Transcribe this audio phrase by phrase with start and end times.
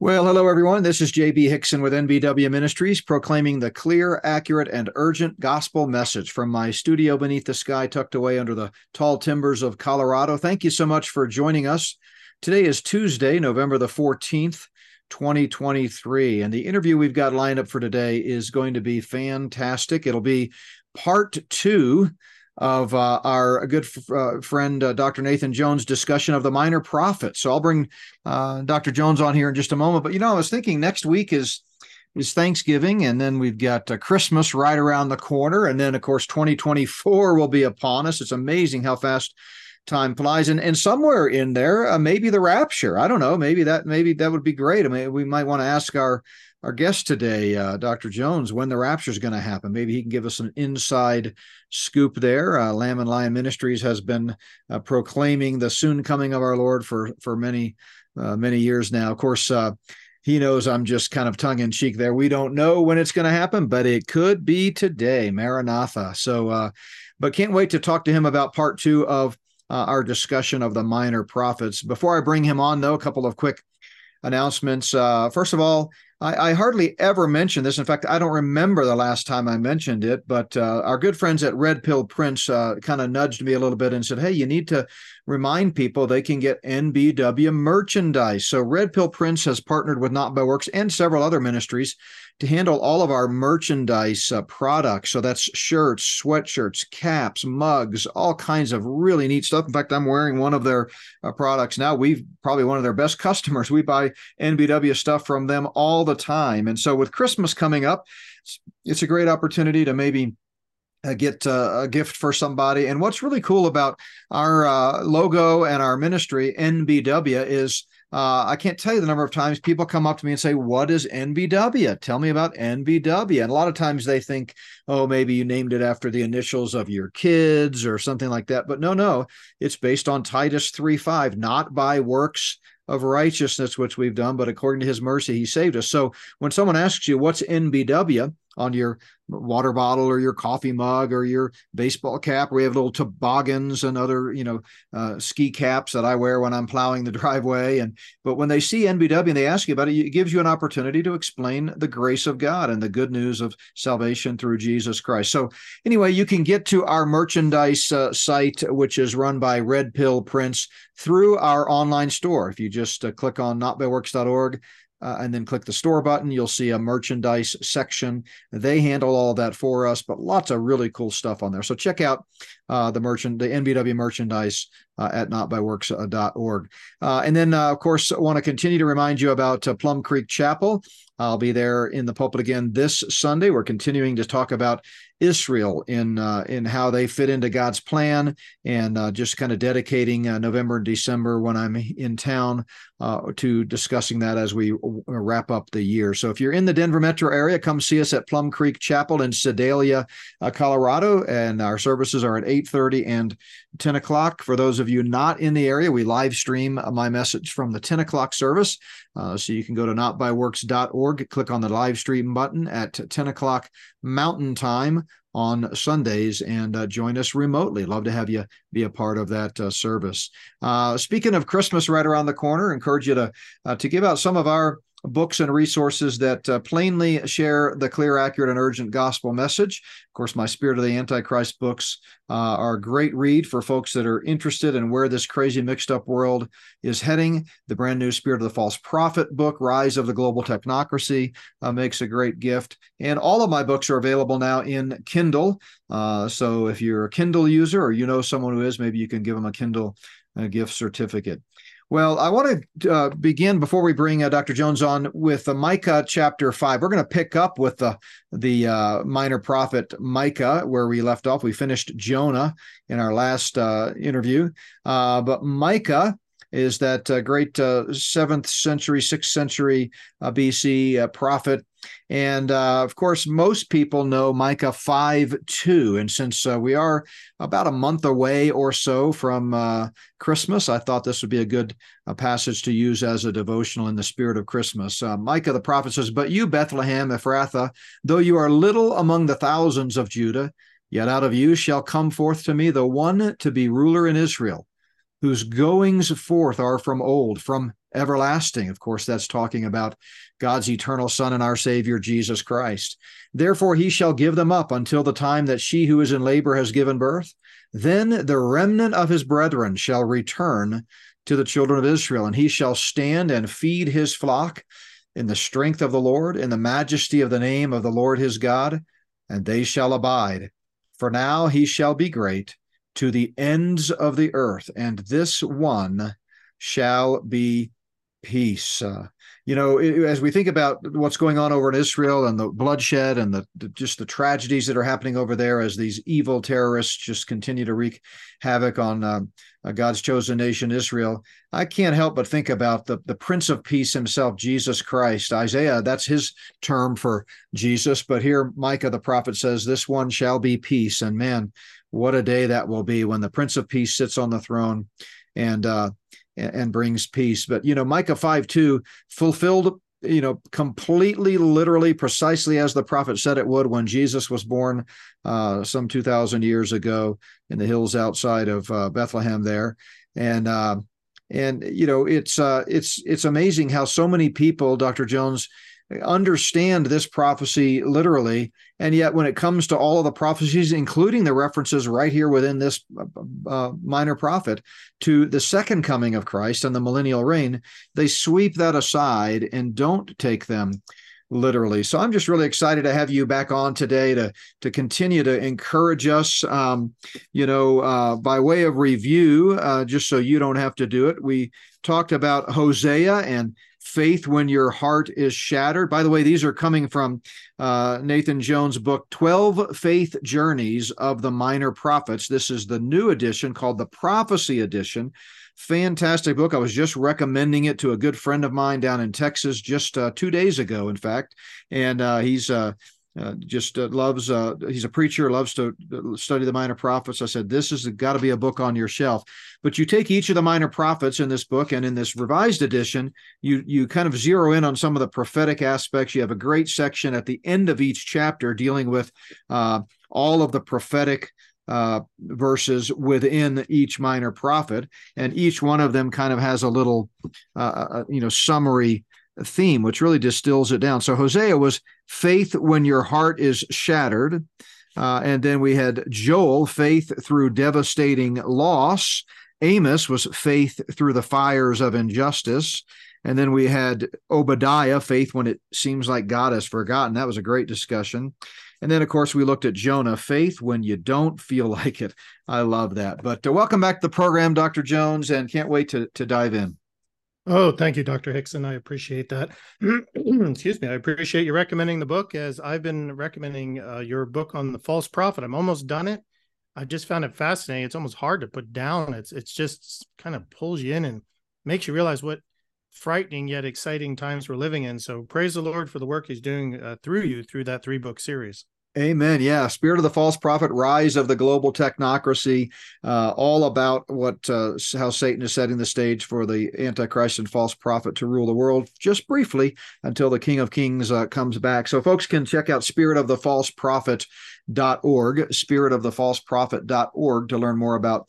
[0.00, 0.84] Well, hello, everyone.
[0.84, 6.30] This is JB Hixson with NBW Ministries, proclaiming the clear, accurate, and urgent gospel message
[6.30, 10.36] from my studio beneath the sky, tucked away under the tall timbers of Colorado.
[10.36, 11.98] Thank you so much for joining us.
[12.40, 14.68] Today is Tuesday, November the 14th,
[15.10, 16.42] 2023.
[16.42, 20.06] And the interview we've got lined up for today is going to be fantastic.
[20.06, 20.52] It'll be
[20.94, 22.12] part two
[22.58, 25.22] of uh, our good f- uh, friend uh, Dr.
[25.22, 27.40] Nathan Jones' discussion of the minor prophets.
[27.40, 27.88] So I'll bring
[28.26, 28.90] uh, Dr.
[28.90, 30.02] Jones on here in just a moment.
[30.02, 31.62] But you know, I was thinking next week is
[32.16, 36.02] is Thanksgiving, and then we've got uh, Christmas right around the corner, and then of
[36.02, 38.20] course 2024 will be upon us.
[38.20, 39.34] It's amazing how fast
[39.86, 43.62] time flies and and somewhere in there uh, maybe the rapture i don't know maybe
[43.62, 46.22] that maybe that would be great i mean we might want to ask our
[46.62, 48.10] our guest today, uh, Dr.
[48.10, 49.72] Jones, when the rapture is going to happen.
[49.72, 51.34] Maybe he can give us an inside
[51.70, 52.58] scoop there.
[52.58, 54.36] Uh, Lamb and Lion Ministries has been
[54.68, 57.76] uh, proclaiming the soon coming of our Lord for for many
[58.18, 59.12] uh, many years now.
[59.12, 59.72] Of course, uh,
[60.22, 62.12] he knows I'm just kind of tongue in cheek there.
[62.12, 66.12] We don't know when it's going to happen, but it could be today, Maranatha.
[66.16, 66.70] So, uh,
[67.20, 69.38] but can't wait to talk to him about part two of
[69.70, 71.82] our discussion of the minor prophets.
[71.82, 73.62] Before I bring him on, though, a couple of quick
[74.22, 74.90] announcements.
[74.90, 77.78] first of all, I, I, hardly ever mention this.
[77.78, 81.16] In fact, I don't remember the last time I mentioned it, but uh, our good
[81.16, 84.18] friends at Red Pill Prints uh, kind of nudged me a little bit and said,
[84.18, 84.86] hey, you need to
[85.28, 88.46] remind people they can get NBW merchandise.
[88.46, 91.96] So Red Pill Prints has partnered with Not by Works and several other ministries
[92.40, 95.10] to handle all of our merchandise uh, products.
[95.10, 99.66] So that's shirts, sweatshirts, caps, mugs, all kinds of really neat stuff.
[99.66, 100.88] In fact, I'm wearing one of their
[101.22, 101.94] uh, products now.
[101.94, 103.70] We've probably one of their best customers.
[103.70, 106.68] We buy NBW stuff from them all the time.
[106.68, 108.06] And so with Christmas coming up,
[108.86, 110.36] it's a great opportunity to maybe
[111.04, 112.86] uh, get uh, a gift for somebody.
[112.86, 113.98] And what's really cool about
[114.30, 119.24] our uh, logo and our ministry, NBW, is uh, I can't tell you the number
[119.24, 122.00] of times people come up to me and say, What is NBW?
[122.00, 123.42] Tell me about NBW.
[123.42, 124.54] And a lot of times they think,
[124.86, 128.66] Oh, maybe you named it after the initials of your kids or something like that.
[128.66, 129.26] But no, no,
[129.60, 132.58] it's based on Titus 3 5, not by works
[132.88, 135.90] of righteousness, which we've done, but according to his mercy, he saved us.
[135.90, 138.34] So when someone asks you, What's NBW?
[138.58, 138.98] On your
[139.28, 142.50] water bottle or your coffee mug or your baseball cap.
[142.50, 144.60] We have little toboggans and other, you know,
[144.94, 147.78] uh, ski caps that I wear when I'm plowing the driveway.
[147.78, 150.40] And but when they see NBW and they ask you about it, it gives you
[150.40, 154.58] an opportunity to explain the grace of God and the good news of salvation through
[154.58, 155.30] Jesus Christ.
[155.30, 155.50] So
[155.84, 160.22] anyway, you can get to our merchandise uh, site, which is run by Red Pill
[160.22, 162.50] Prints, through our online store.
[162.50, 164.60] If you just uh, click on notbyworks.org
[165.00, 166.30] uh, and then click the store button.
[166.30, 168.24] You'll see a merchandise section.
[168.52, 171.62] They handle all that for us, but lots of really cool stuff on there.
[171.62, 172.24] So check out
[172.68, 176.70] uh, the merchant, the NBW merchandise uh, at notbyworks.org.
[177.00, 179.74] Uh, and then, uh, of course, I want to continue to remind you about uh,
[179.74, 180.82] Plum Creek Chapel.
[181.20, 183.50] I'll be there in the pulpit again this Sunday.
[183.50, 184.84] We're continuing to talk about
[185.18, 189.58] Israel in uh, in how they fit into God's plan, and uh, just kind of
[189.58, 192.66] dedicating uh, November and December when I'm in town
[193.00, 194.74] uh, to discussing that as we
[195.06, 196.14] wrap up the year.
[196.14, 199.22] So if you're in the Denver metro area, come see us at Plum Creek Chapel
[199.22, 200.06] in Sedalia,
[200.40, 203.36] uh, Colorado, and our services are at 8:30 and
[203.78, 204.42] 10 o'clock.
[204.42, 207.80] For those of you not in the area, we live stream my message from the
[207.80, 208.78] 10 o'clock service.
[209.14, 213.28] Uh, so you can go to notbyworks.org, click on the live stream button at 10
[213.28, 213.70] o'clock
[214.02, 215.06] Mountain Time
[215.38, 217.86] on Sundays and uh, join us remotely.
[217.86, 220.30] Love to have you be a part of that uh, service.
[220.60, 223.30] Uh, speaking of Christmas right around the corner, encourage you to
[223.64, 227.88] uh, to give out some of our books and resources that uh, plainly share the
[227.88, 229.82] clear, accurate, and urgent gospel message.
[230.08, 231.98] Of course, my Spirit of the Antichrist books
[232.28, 235.90] uh, are a great read for folks that are interested in where this crazy, mixed
[235.90, 236.48] up world
[236.82, 237.46] is heading.
[237.68, 241.72] The brand new Spirit of the False Prophet book, Rise of the Global Technocracy, uh,
[241.72, 242.76] makes a great gift.
[243.00, 245.60] And all of my books are available now in Kindle.
[245.88, 249.08] Uh, so if you're a Kindle user or you know someone who is, maybe you
[249.08, 249.96] can give them a Kindle
[250.36, 251.42] uh, gift certificate.
[251.90, 254.52] Well, I want to uh, begin before we bring uh, Dr.
[254.52, 256.82] Jones on with uh, Micah chapter five.
[256.82, 257.98] We're going to pick up with the
[258.30, 261.42] the uh, minor prophet Micah where we left off.
[261.42, 262.54] We finished Jonah
[262.90, 264.50] in our last uh, interview,
[264.84, 266.14] uh, but Micah
[266.52, 267.56] is that great
[267.96, 269.90] seventh century, sixth century
[270.22, 271.64] BC prophet
[272.10, 275.98] and uh, of course, most people know Micah 5 2.
[275.98, 277.04] And since uh, we are
[277.38, 279.88] about a month away or so from uh,
[280.18, 281.76] Christmas, I thought this would be a good
[282.06, 285.02] uh, passage to use as a devotional in the spirit of Christmas.
[285.02, 287.70] Uh, Micah the prophet says, But you, Bethlehem Ephrathah,
[288.04, 290.50] though you are little among the thousands of Judah,
[290.90, 294.16] yet out of you shall come forth to me the one to be ruler in
[294.16, 294.66] Israel,
[295.20, 298.70] whose goings forth are from old, from everlasting.
[298.70, 299.94] Of course, that's talking about
[300.38, 302.98] God's eternal Son and our Savior, Jesus Christ.
[303.34, 306.54] Therefore, he shall give them up until the time that she who is in labor
[306.54, 307.34] has given birth.
[307.72, 310.86] Then the remnant of his brethren shall return
[311.26, 314.64] to the children of Israel, and he shall stand and feed his flock
[315.14, 318.18] in the strength of the Lord, in the majesty of the name of the Lord
[318.18, 318.84] his God,
[319.28, 320.50] and they shall abide.
[320.98, 322.56] For now he shall be great
[322.96, 326.14] to the ends of the earth, and this one
[326.58, 327.70] shall be
[328.22, 328.82] peace.
[328.82, 329.08] Uh,
[329.48, 333.16] you know, as we think about what's going on over in Israel and the bloodshed
[333.16, 336.94] and the, the, just the tragedies that are happening over there as these evil terrorists
[336.94, 338.02] just continue to wreak
[338.42, 339.20] havoc on uh,
[339.64, 343.64] uh, God's chosen nation, Israel, I can't help but think about the, the Prince of
[343.64, 345.32] Peace himself, Jesus Christ.
[345.32, 347.24] Isaiah, that's his term for
[347.54, 348.02] Jesus.
[348.02, 351.00] But here, Micah the prophet says, This one shall be peace.
[351.00, 351.54] And man,
[351.88, 354.88] what a day that will be when the Prince of Peace sits on the throne
[355.34, 355.90] and uh,
[356.38, 357.46] and brings peace.
[357.46, 363.18] But you know, Micah 5 2 fulfilled, you know, completely, literally, precisely as the prophet
[363.18, 364.86] said it would when Jesus was born
[365.24, 367.18] uh, some 2,000 years ago
[367.50, 369.76] in the hills outside of uh, Bethlehem there.
[370.16, 370.76] And uh,
[371.30, 375.04] and you know, it's uh, it's it's amazing how so many people, Dr.
[375.04, 375.48] Jones,
[376.02, 378.52] understand this prophecy literally.
[378.78, 382.28] And yet, when it comes to all of the prophecies, including the references right here
[382.28, 383.04] within this uh,
[383.46, 384.62] uh, minor prophet
[385.00, 387.62] to the second coming of Christ and the millennial reign,
[387.94, 390.82] they sweep that aside and don't take them
[391.30, 391.82] literally.
[391.82, 395.38] So I'm just really excited to have you back on today to to continue to
[395.38, 396.44] encourage us.
[396.44, 396.94] Um,
[397.32, 401.08] you know, uh, by way of review, uh, just so you don't have to do
[401.08, 401.50] it, we
[401.82, 403.56] talked about Hosea and
[403.88, 405.88] faith when your heart is shattered.
[405.88, 407.22] By the way, these are coming from
[407.58, 412.28] uh, Nathan Jones' book, 12 Faith Journeys of the Minor Prophets.
[412.28, 415.12] This is the new edition called the Prophecy Edition.
[415.56, 416.52] Fantastic book.
[416.52, 419.96] I was just recommending it to a good friend of mine down in Texas just
[419.96, 421.34] uh, two days ago, in fact.
[421.70, 422.50] And uh, he's
[423.18, 427.20] uh, just uh, loves uh, he's a preacher loves to uh, study the minor prophets.
[427.20, 429.24] I said this has got to be a book on your shelf.
[429.62, 432.62] But you take each of the minor prophets in this book and in this revised
[432.62, 433.12] edition
[433.42, 436.14] you you kind of zero in on some of the prophetic aspects.
[436.14, 439.10] You have a great section at the end of each chapter dealing with
[439.50, 439.80] uh,
[440.10, 441.32] all of the prophetic
[442.18, 447.10] verses within each minor prophet, and each one of them kind of has a little,
[448.08, 449.04] you know, summary
[449.44, 451.00] theme, which really distills it down.
[451.00, 454.46] So Hosea was faith when your heart is shattered.
[454.96, 459.24] Uh, and then we had Joel, faith through devastating loss.
[459.60, 462.84] Amos was faith through the fires of injustice.
[463.24, 467.14] And then we had Obadiah, faith when it seems like God has forgotten.
[467.14, 468.34] That was a great discussion.
[468.80, 472.14] And then, of course, we looked at Jonah, faith when you don't feel like it.
[472.46, 473.22] I love that.
[473.22, 474.82] But uh, welcome back to the program, Dr.
[474.82, 476.76] Jones, and can't wait to, to dive in.
[477.50, 478.34] Oh, thank you, Dr.
[478.34, 478.66] Hixson.
[478.66, 479.50] I appreciate that.
[480.14, 480.88] Excuse me.
[480.88, 484.78] I appreciate you recommending the book as I've been recommending uh, your book on the
[484.78, 485.44] false prophet.
[485.44, 486.20] I'm almost done it.
[486.76, 487.86] I just found it fascinating.
[487.86, 489.14] It's almost hard to put down.
[489.14, 491.22] It's it's just kind of pulls you in and
[491.64, 492.40] makes you realize what
[492.90, 494.98] frightening yet exciting times we're living in.
[494.98, 497.98] So praise the Lord for the work he's doing uh, through you through that three
[497.98, 498.66] book series.
[498.96, 499.42] Amen.
[499.42, 499.68] Yeah.
[499.68, 502.72] Spirit of the False Prophet, Rise of the Global Technocracy,
[503.04, 507.48] uh, all about what uh, how Satan is setting the stage for the Antichrist and
[507.48, 511.58] false prophet to rule the world, just briefly until the King of Kings uh, comes
[511.58, 511.86] back.
[511.86, 518.28] So folks can check out Spirit of the False Prophet.org, spiritofthefalseprophet.org to learn more about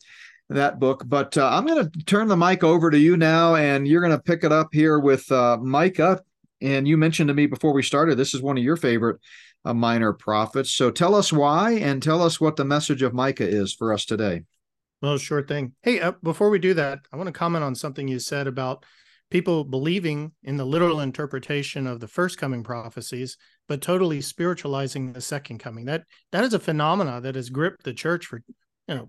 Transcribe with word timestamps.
that 0.50 0.78
book. 0.78 1.04
But 1.06 1.38
uh, 1.38 1.48
I'm 1.48 1.66
going 1.66 1.90
to 1.90 2.04
turn 2.04 2.28
the 2.28 2.36
mic 2.36 2.62
over 2.62 2.90
to 2.90 2.98
you 2.98 3.16
now, 3.16 3.54
and 3.54 3.88
you're 3.88 4.02
going 4.02 4.16
to 4.16 4.22
pick 4.22 4.44
it 4.44 4.52
up 4.52 4.68
here 4.72 5.00
with 5.00 5.30
uh, 5.32 5.56
Micah. 5.56 6.20
And 6.62 6.86
you 6.86 6.98
mentioned 6.98 7.28
to 7.28 7.34
me 7.34 7.46
before 7.46 7.72
we 7.72 7.82
started, 7.82 8.16
this 8.16 8.34
is 8.34 8.42
one 8.42 8.58
of 8.58 8.62
your 8.62 8.76
favorite 8.76 9.18
a 9.64 9.74
minor 9.74 10.12
prophet. 10.12 10.66
So 10.66 10.90
tell 10.90 11.14
us 11.14 11.32
why 11.32 11.72
and 11.72 12.02
tell 12.02 12.22
us 12.22 12.40
what 12.40 12.56
the 12.56 12.64
message 12.64 13.02
of 13.02 13.14
Micah 13.14 13.48
is 13.48 13.72
for 13.72 13.92
us 13.92 14.04
today. 14.04 14.42
Well, 15.02 15.18
sure 15.18 15.42
thing. 15.42 15.72
Hey, 15.82 16.00
uh, 16.00 16.12
before 16.22 16.50
we 16.50 16.58
do 16.58 16.74
that, 16.74 17.00
I 17.12 17.16
want 17.16 17.26
to 17.26 17.32
comment 17.32 17.64
on 17.64 17.74
something 17.74 18.06
you 18.06 18.18
said 18.18 18.46
about 18.46 18.84
people 19.30 19.64
believing 19.64 20.32
in 20.42 20.56
the 20.56 20.64
literal 20.64 21.00
interpretation 21.00 21.86
of 21.86 22.00
the 22.00 22.08
first 22.08 22.36
coming 22.36 22.62
prophecies, 22.62 23.36
but 23.68 23.80
totally 23.80 24.20
spiritualizing 24.20 25.12
the 25.12 25.20
second 25.20 25.58
coming. 25.58 25.86
That 25.86 26.04
that 26.32 26.44
is 26.44 26.52
a 26.52 26.58
phenomena 26.58 27.20
that 27.22 27.34
has 27.34 27.48
gripped 27.48 27.84
the 27.84 27.94
church 27.94 28.26
for 28.26 28.42
you 28.88 28.94
know 28.94 29.08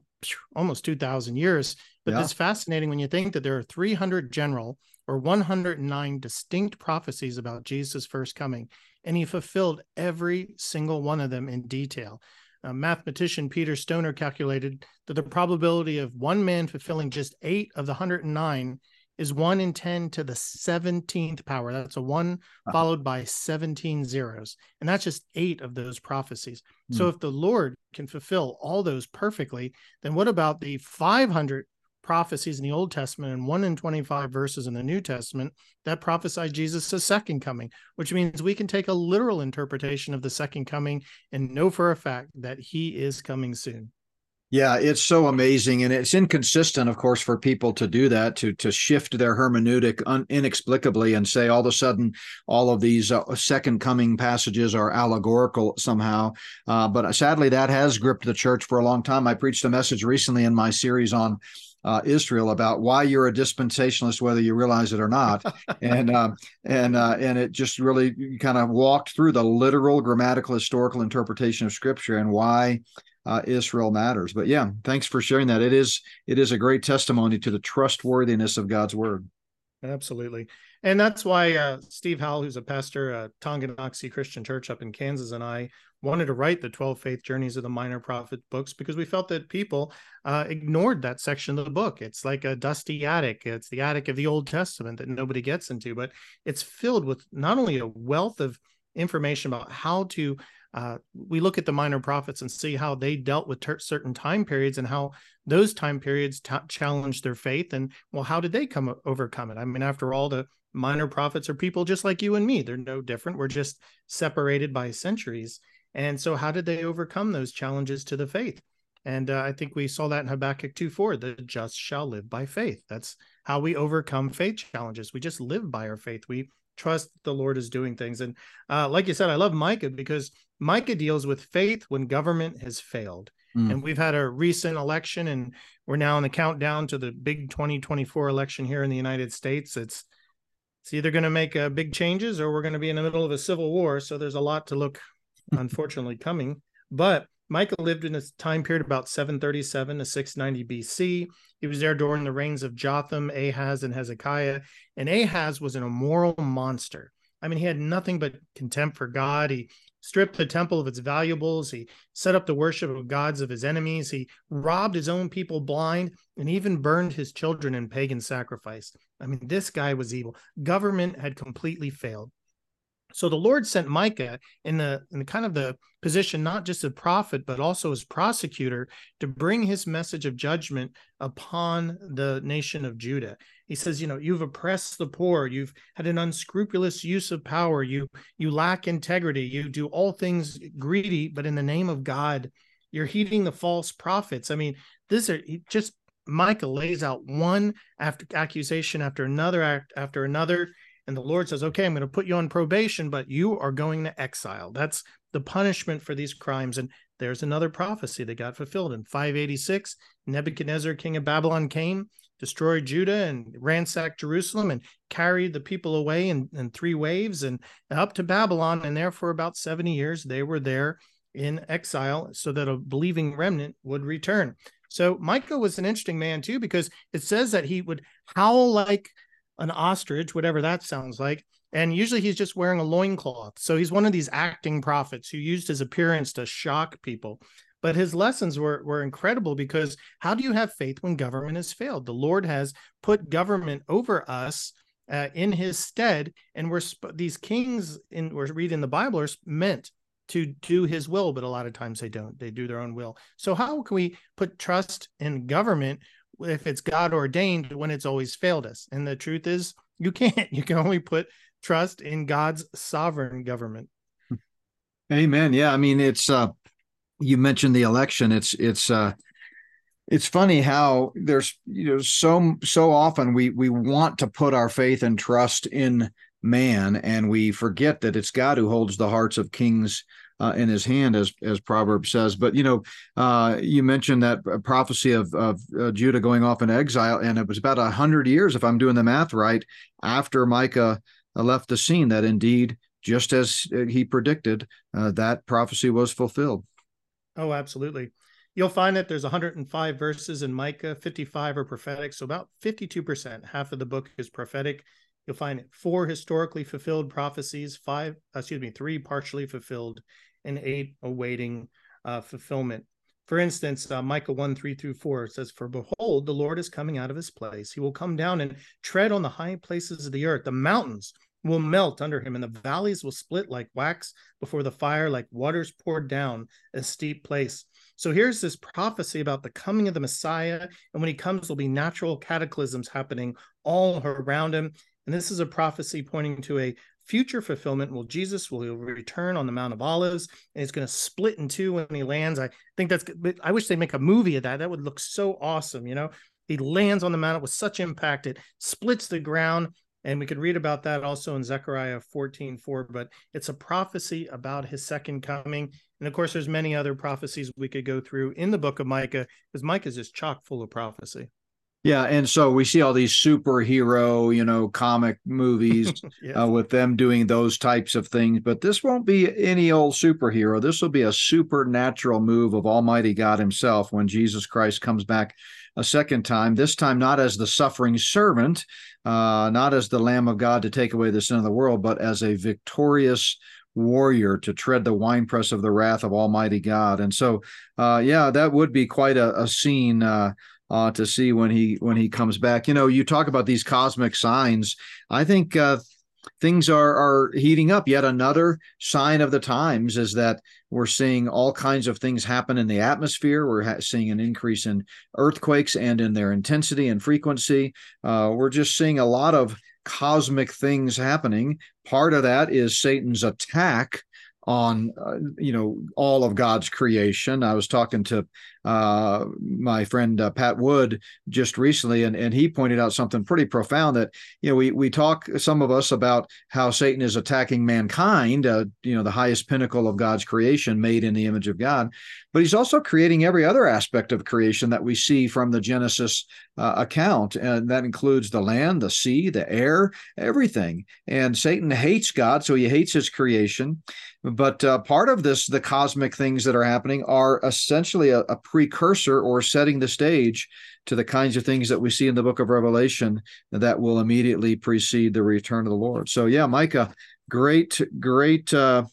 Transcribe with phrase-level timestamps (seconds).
[0.56, 2.22] almost 2000 years but yeah.
[2.22, 4.78] it's fascinating when you think that there are 300 general
[5.08, 8.70] or 109 distinct prophecies about jesus first coming
[9.04, 12.22] and he fulfilled every single one of them in detail.
[12.64, 17.86] Uh, mathematician Peter Stoner calculated that the probability of one man fulfilling just eight of
[17.88, 18.80] the 109
[19.18, 21.74] is one in 10 to the 17th power.
[21.74, 22.40] That's a one
[22.72, 24.58] followed by 17 zeros.
[24.80, 26.64] And that's just eight of those prophecies.
[26.92, 26.98] Mm.
[26.98, 31.66] So if the Lord can fulfill all those perfectly, then what about the 500
[32.02, 35.54] prophecies in the Old Testament and one in 25 verses in the New Testament
[35.86, 40.30] that prophesy Jesus' second coming, which means we can take a literal interpretation of the
[40.30, 43.92] second coming and know for a fact that he is coming soon.
[44.54, 48.52] Yeah, it's so amazing, and it's inconsistent, of course, for people to do that to
[48.56, 52.16] to shift their hermeneutic un- inexplicably and say all of a sudden
[52.48, 56.34] all of these uh, second coming passages are allegorical somehow.
[56.68, 59.26] Uh, but sadly, that has gripped the church for a long time.
[59.26, 61.38] I preached a message recently in my series on
[61.84, 65.44] uh, Israel about why you're a dispensationalist, whether you realize it or not,
[65.82, 66.32] and uh,
[66.64, 71.66] and uh, and it just really kind of walked through the literal, grammatical, historical interpretation
[71.66, 72.82] of Scripture and why
[73.26, 74.34] uh, Israel matters.
[74.34, 75.62] But yeah, thanks for sharing that.
[75.62, 79.28] It is it is a great testimony to the trustworthiness of God's word.
[79.84, 80.48] Absolutely.
[80.84, 84.92] And that's why uh, Steve Howell, who's a pastor at Tonganoxie Christian Church up in
[84.92, 85.70] Kansas, and I
[86.02, 89.28] wanted to write the 12 Faith Journeys of the Minor Prophet books because we felt
[89.28, 89.94] that people
[90.26, 92.02] uh, ignored that section of the book.
[92.02, 93.44] It's like a dusty attic.
[93.46, 96.12] It's the attic of the Old Testament that nobody gets into, but
[96.46, 98.58] it's filled with not only a wealth of
[98.96, 100.38] information about how to
[100.74, 104.14] uh, we look at the minor prophets and see how they dealt with ter- certain
[104.14, 105.12] time periods and how
[105.46, 109.58] those time periods t- challenged their faith and well how did they come overcome it
[109.58, 112.62] i mean after all the minor prophets are people just like you and me.
[112.62, 113.38] They're no different.
[113.38, 115.60] We're just separated by centuries.
[115.94, 118.62] And so how did they overcome those challenges to the faith?
[119.04, 122.30] And uh, i think we saw that in habakkuk 2 4 the just shall live
[122.30, 122.84] by faith.
[122.88, 125.12] That's how we overcome faith challenges.
[125.12, 126.24] We just live by our faith.
[126.30, 128.22] We trust the lord is doing things.
[128.22, 128.38] And
[128.70, 132.80] uh, like you said i love micah because Micah deals with faith when government has
[132.80, 133.32] failed.
[133.58, 133.72] Mm.
[133.72, 135.56] And we've had a recent election, and
[135.88, 139.76] we're now in the countdown to the big 2024 election here in the United States.
[139.76, 140.06] It's
[140.82, 143.04] it's either going to make uh, big changes or we're going to be in the
[143.04, 144.00] middle of a civil war.
[144.00, 145.00] So there's a lot to look,
[145.52, 146.62] unfortunately, coming.
[146.90, 151.28] But Micah lived in a time period about 737 to 690 BC.
[151.60, 154.62] He was there during the reigns of Jotham, Ahaz, and Hezekiah.
[154.98, 157.12] And Ahaz was an immoral monster.
[157.42, 159.50] I mean, he had nothing but contempt for God.
[159.50, 159.70] He
[160.02, 161.72] stripped the temple of its valuables.
[161.72, 164.12] He set up the worship of gods of his enemies.
[164.12, 168.92] He robbed his own people blind and even burned his children in pagan sacrifice.
[169.20, 170.36] I mean, this guy was evil.
[170.62, 172.32] Government had completely failed.
[173.14, 176.84] So the Lord sent Micah in the in the kind of the position not just
[176.84, 178.88] as prophet but also as prosecutor
[179.20, 183.38] to bring his message of judgment upon the nation of Judah.
[183.72, 187.84] He says, you know, you've oppressed the poor, you've had an unscrupulous use of power,
[187.84, 192.52] you you lack integrity, you do all things greedy, but in the name of God,
[192.92, 194.52] you're heeding the false prophets.
[194.52, 194.76] I mean,
[195.10, 195.94] this are just
[196.28, 200.72] Micah lays out one after accusation after another act after another
[201.08, 203.72] and the Lord says, okay, I'm going to put you on probation, but you are
[203.72, 204.74] going to exile.
[204.74, 205.02] That's
[205.32, 206.78] the punishment for these crimes.
[206.78, 209.96] And there's another prophecy that got fulfilled in 586.
[210.28, 212.10] Nebuchadnezzar, king of Babylon, came,
[212.42, 217.60] destroyed Judah, and ransacked Jerusalem and carried the people away in, in three waves and
[217.90, 218.82] up to Babylon.
[218.84, 220.98] And there for about 70 years, they were there
[221.34, 224.56] in exile so that a believing remnant would return.
[224.90, 228.02] So Micah was an interesting man too, because it says that he would
[228.36, 229.10] howl like
[229.60, 231.46] an ostrich, whatever that sounds like.
[231.72, 233.60] And usually he's just wearing a loincloth.
[233.60, 237.40] So he's one of these acting prophets who used his appearance to shock people.
[237.82, 241.74] But his lessons were, were incredible because how do you have faith when government has
[241.74, 242.06] failed?
[242.06, 244.74] The Lord has put government over us
[245.10, 246.34] uh, in his stead.
[246.56, 246.82] And we're
[247.14, 249.92] these kings in we're reading the Bible are meant
[250.30, 252.40] to do his will, but a lot of times they don't.
[252.40, 253.18] They do their own will.
[253.36, 256.00] So how can we put trust in government
[256.44, 258.88] if it's God ordained when it's always failed us.
[258.92, 260.36] And the truth is, you can't.
[260.52, 261.28] You can only put
[261.62, 263.90] trust in God's sovereign government.
[265.12, 265.54] Amen.
[265.54, 266.48] Yeah, I mean, it's uh,
[267.22, 268.32] you mentioned the election.
[268.32, 269.14] It's it's uh,
[270.08, 274.70] it's funny how there's you know so so often we we want to put our
[274.70, 276.12] faith and trust in
[276.44, 280.04] man, and we forget that it's God who holds the hearts of kings
[280.42, 282.36] uh, in his hand, as as Proverbs says.
[282.36, 282.84] But you know,
[283.16, 287.48] uh, you mentioned that prophecy of of uh, Judah going off in exile, and it
[287.48, 289.64] was about a hundred years, if I'm doing the math right,
[290.04, 291.00] after Micah
[291.36, 292.10] uh, left the scene.
[292.10, 296.66] That indeed, just as uh, he predicted, uh, that prophecy was fulfilled.
[297.38, 298.12] Oh, absolutely.
[298.54, 303.72] You'll find that there's 105 verses in Micah, 55 are prophetic, so about 52%, half
[303.72, 304.84] of the book is prophetic.
[305.26, 310.02] You'll find four historically fulfilled prophecies, five, excuse me, three partially fulfilled,
[310.44, 311.70] and eight awaiting
[312.04, 312.86] uh, fulfillment.
[313.28, 316.98] For instance, uh, Micah 1 3 through 4 says, For behold, the Lord is coming
[316.98, 317.72] out of his place.
[317.72, 320.44] He will come down and tread on the high places of the earth.
[320.44, 324.72] The mountains will melt under him, and the valleys will split like wax before the
[324.72, 327.66] fire, like waters poured down a steep place.
[327.96, 330.68] So here's this prophecy about the coming of the Messiah.
[330.94, 334.72] And when he comes, there'll be natural cataclysms happening all around him.
[335.06, 337.92] And this is a prophecy pointing to a future fulfillment.
[337.92, 341.48] Well, Jesus will return on the Mount of Olives and it's going to split in
[341.48, 342.40] two when he lands.
[342.40, 343.06] I think that's,
[343.44, 344.58] I wish they make a movie of that.
[344.58, 345.86] That would look so awesome.
[345.88, 346.10] You know,
[346.48, 349.70] he lands on the mountain with such impact, it splits the ground.
[350.04, 354.28] And we could read about that also in Zechariah 14 4, but it's a prophecy
[354.28, 355.72] about his second coming.
[356.00, 358.88] And of course, there's many other prophecies we could go through in the book of
[358.88, 361.30] Micah, because Micah is just chock full of prophecy.
[361.84, 365.92] Yeah, and so we see all these superhero, you know, comic movies
[366.22, 366.38] yes.
[366.40, 368.42] uh, with them doing those types of things.
[368.42, 370.62] But this won't be any old superhero.
[370.62, 375.36] This will be a supernatural move of Almighty God Himself when Jesus Christ comes back
[375.78, 376.56] a second time.
[376.56, 378.66] This time, not as the suffering servant,
[379.06, 381.82] uh, not as the Lamb of God to take away the sin of the world,
[381.82, 383.38] but as a victorious
[383.74, 387.00] warrior to tread the winepress of the wrath of Almighty God.
[387.00, 387.42] And so,
[387.78, 390.34] uh, yeah, that would be quite a, a scene uh,
[390.70, 392.68] uh, to see when he when he comes back.
[392.68, 394.76] You know, you talk about these cosmic signs.
[395.10, 395.78] I think uh,
[396.40, 397.88] things are are heating up.
[397.88, 402.58] Yet another sign of the times is that we're seeing all kinds of things happen
[402.58, 403.46] in the atmosphere.
[403.46, 404.86] We're ha- seeing an increase in
[405.18, 407.74] earthquakes and in their intensity and frequency.
[408.04, 411.60] Uh, we're just seeing a lot of cosmic things happening.
[411.86, 414.02] Part of that is Satan's attack
[414.44, 417.44] on uh, you know all of God's creation.
[417.44, 418.28] I was talking to
[418.64, 423.46] uh, my friend uh, Pat Wood just recently, and, and he pointed out something pretty
[423.46, 427.66] profound that you know we we talk some of us about how Satan is attacking
[427.66, 431.58] mankind, uh, you know the highest pinnacle of God's creation, made in the image of
[431.58, 431.92] God,
[432.34, 436.26] but he's also creating every other aspect of creation that we see from the Genesis
[436.58, 440.86] uh, account, and that includes the land, the sea, the air, everything.
[441.08, 443.82] And Satan hates God, so he hates his creation.
[444.24, 448.36] But uh, part of this, the cosmic things that are happening, are essentially a, a
[448.36, 450.48] precursor or setting the stage
[450.86, 454.00] to the kinds of things that we see in the book of Revelation that will
[454.00, 456.08] immediately precede the return of the Lord.
[456.08, 456.94] So, yeah, Micah,
[457.30, 458.84] great, great, uh,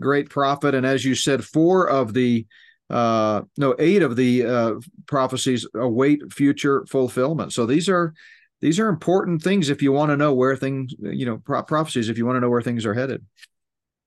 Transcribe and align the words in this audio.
great 0.00 0.30
prophet. 0.30 0.74
And 0.74 0.86
as 0.86 1.04
you 1.04 1.14
said, 1.14 1.44
four 1.44 1.88
of 1.88 2.14
the 2.14 2.46
uh, 2.90 3.42
no, 3.56 3.74
eight 3.78 4.02
of 4.02 4.14
the 4.14 4.44
uh, 4.44 4.74
prophecies 5.06 5.66
await 5.74 6.32
future 6.32 6.84
fulfillment. 6.86 7.52
So 7.52 7.64
these 7.66 7.88
are 7.88 8.12
these 8.60 8.78
are 8.78 8.88
important 8.88 9.42
things 9.42 9.68
if 9.68 9.82
you 9.82 9.92
want 9.92 10.10
to 10.10 10.16
know 10.16 10.34
where 10.34 10.56
things, 10.56 10.94
you 10.98 11.26
know, 11.26 11.38
pro- 11.38 11.62
prophecies 11.62 12.08
if 12.08 12.18
you 12.18 12.26
want 12.26 12.36
to 12.36 12.40
know 12.40 12.50
where 12.50 12.62
things 12.62 12.86
are 12.86 12.94
headed. 12.94 13.24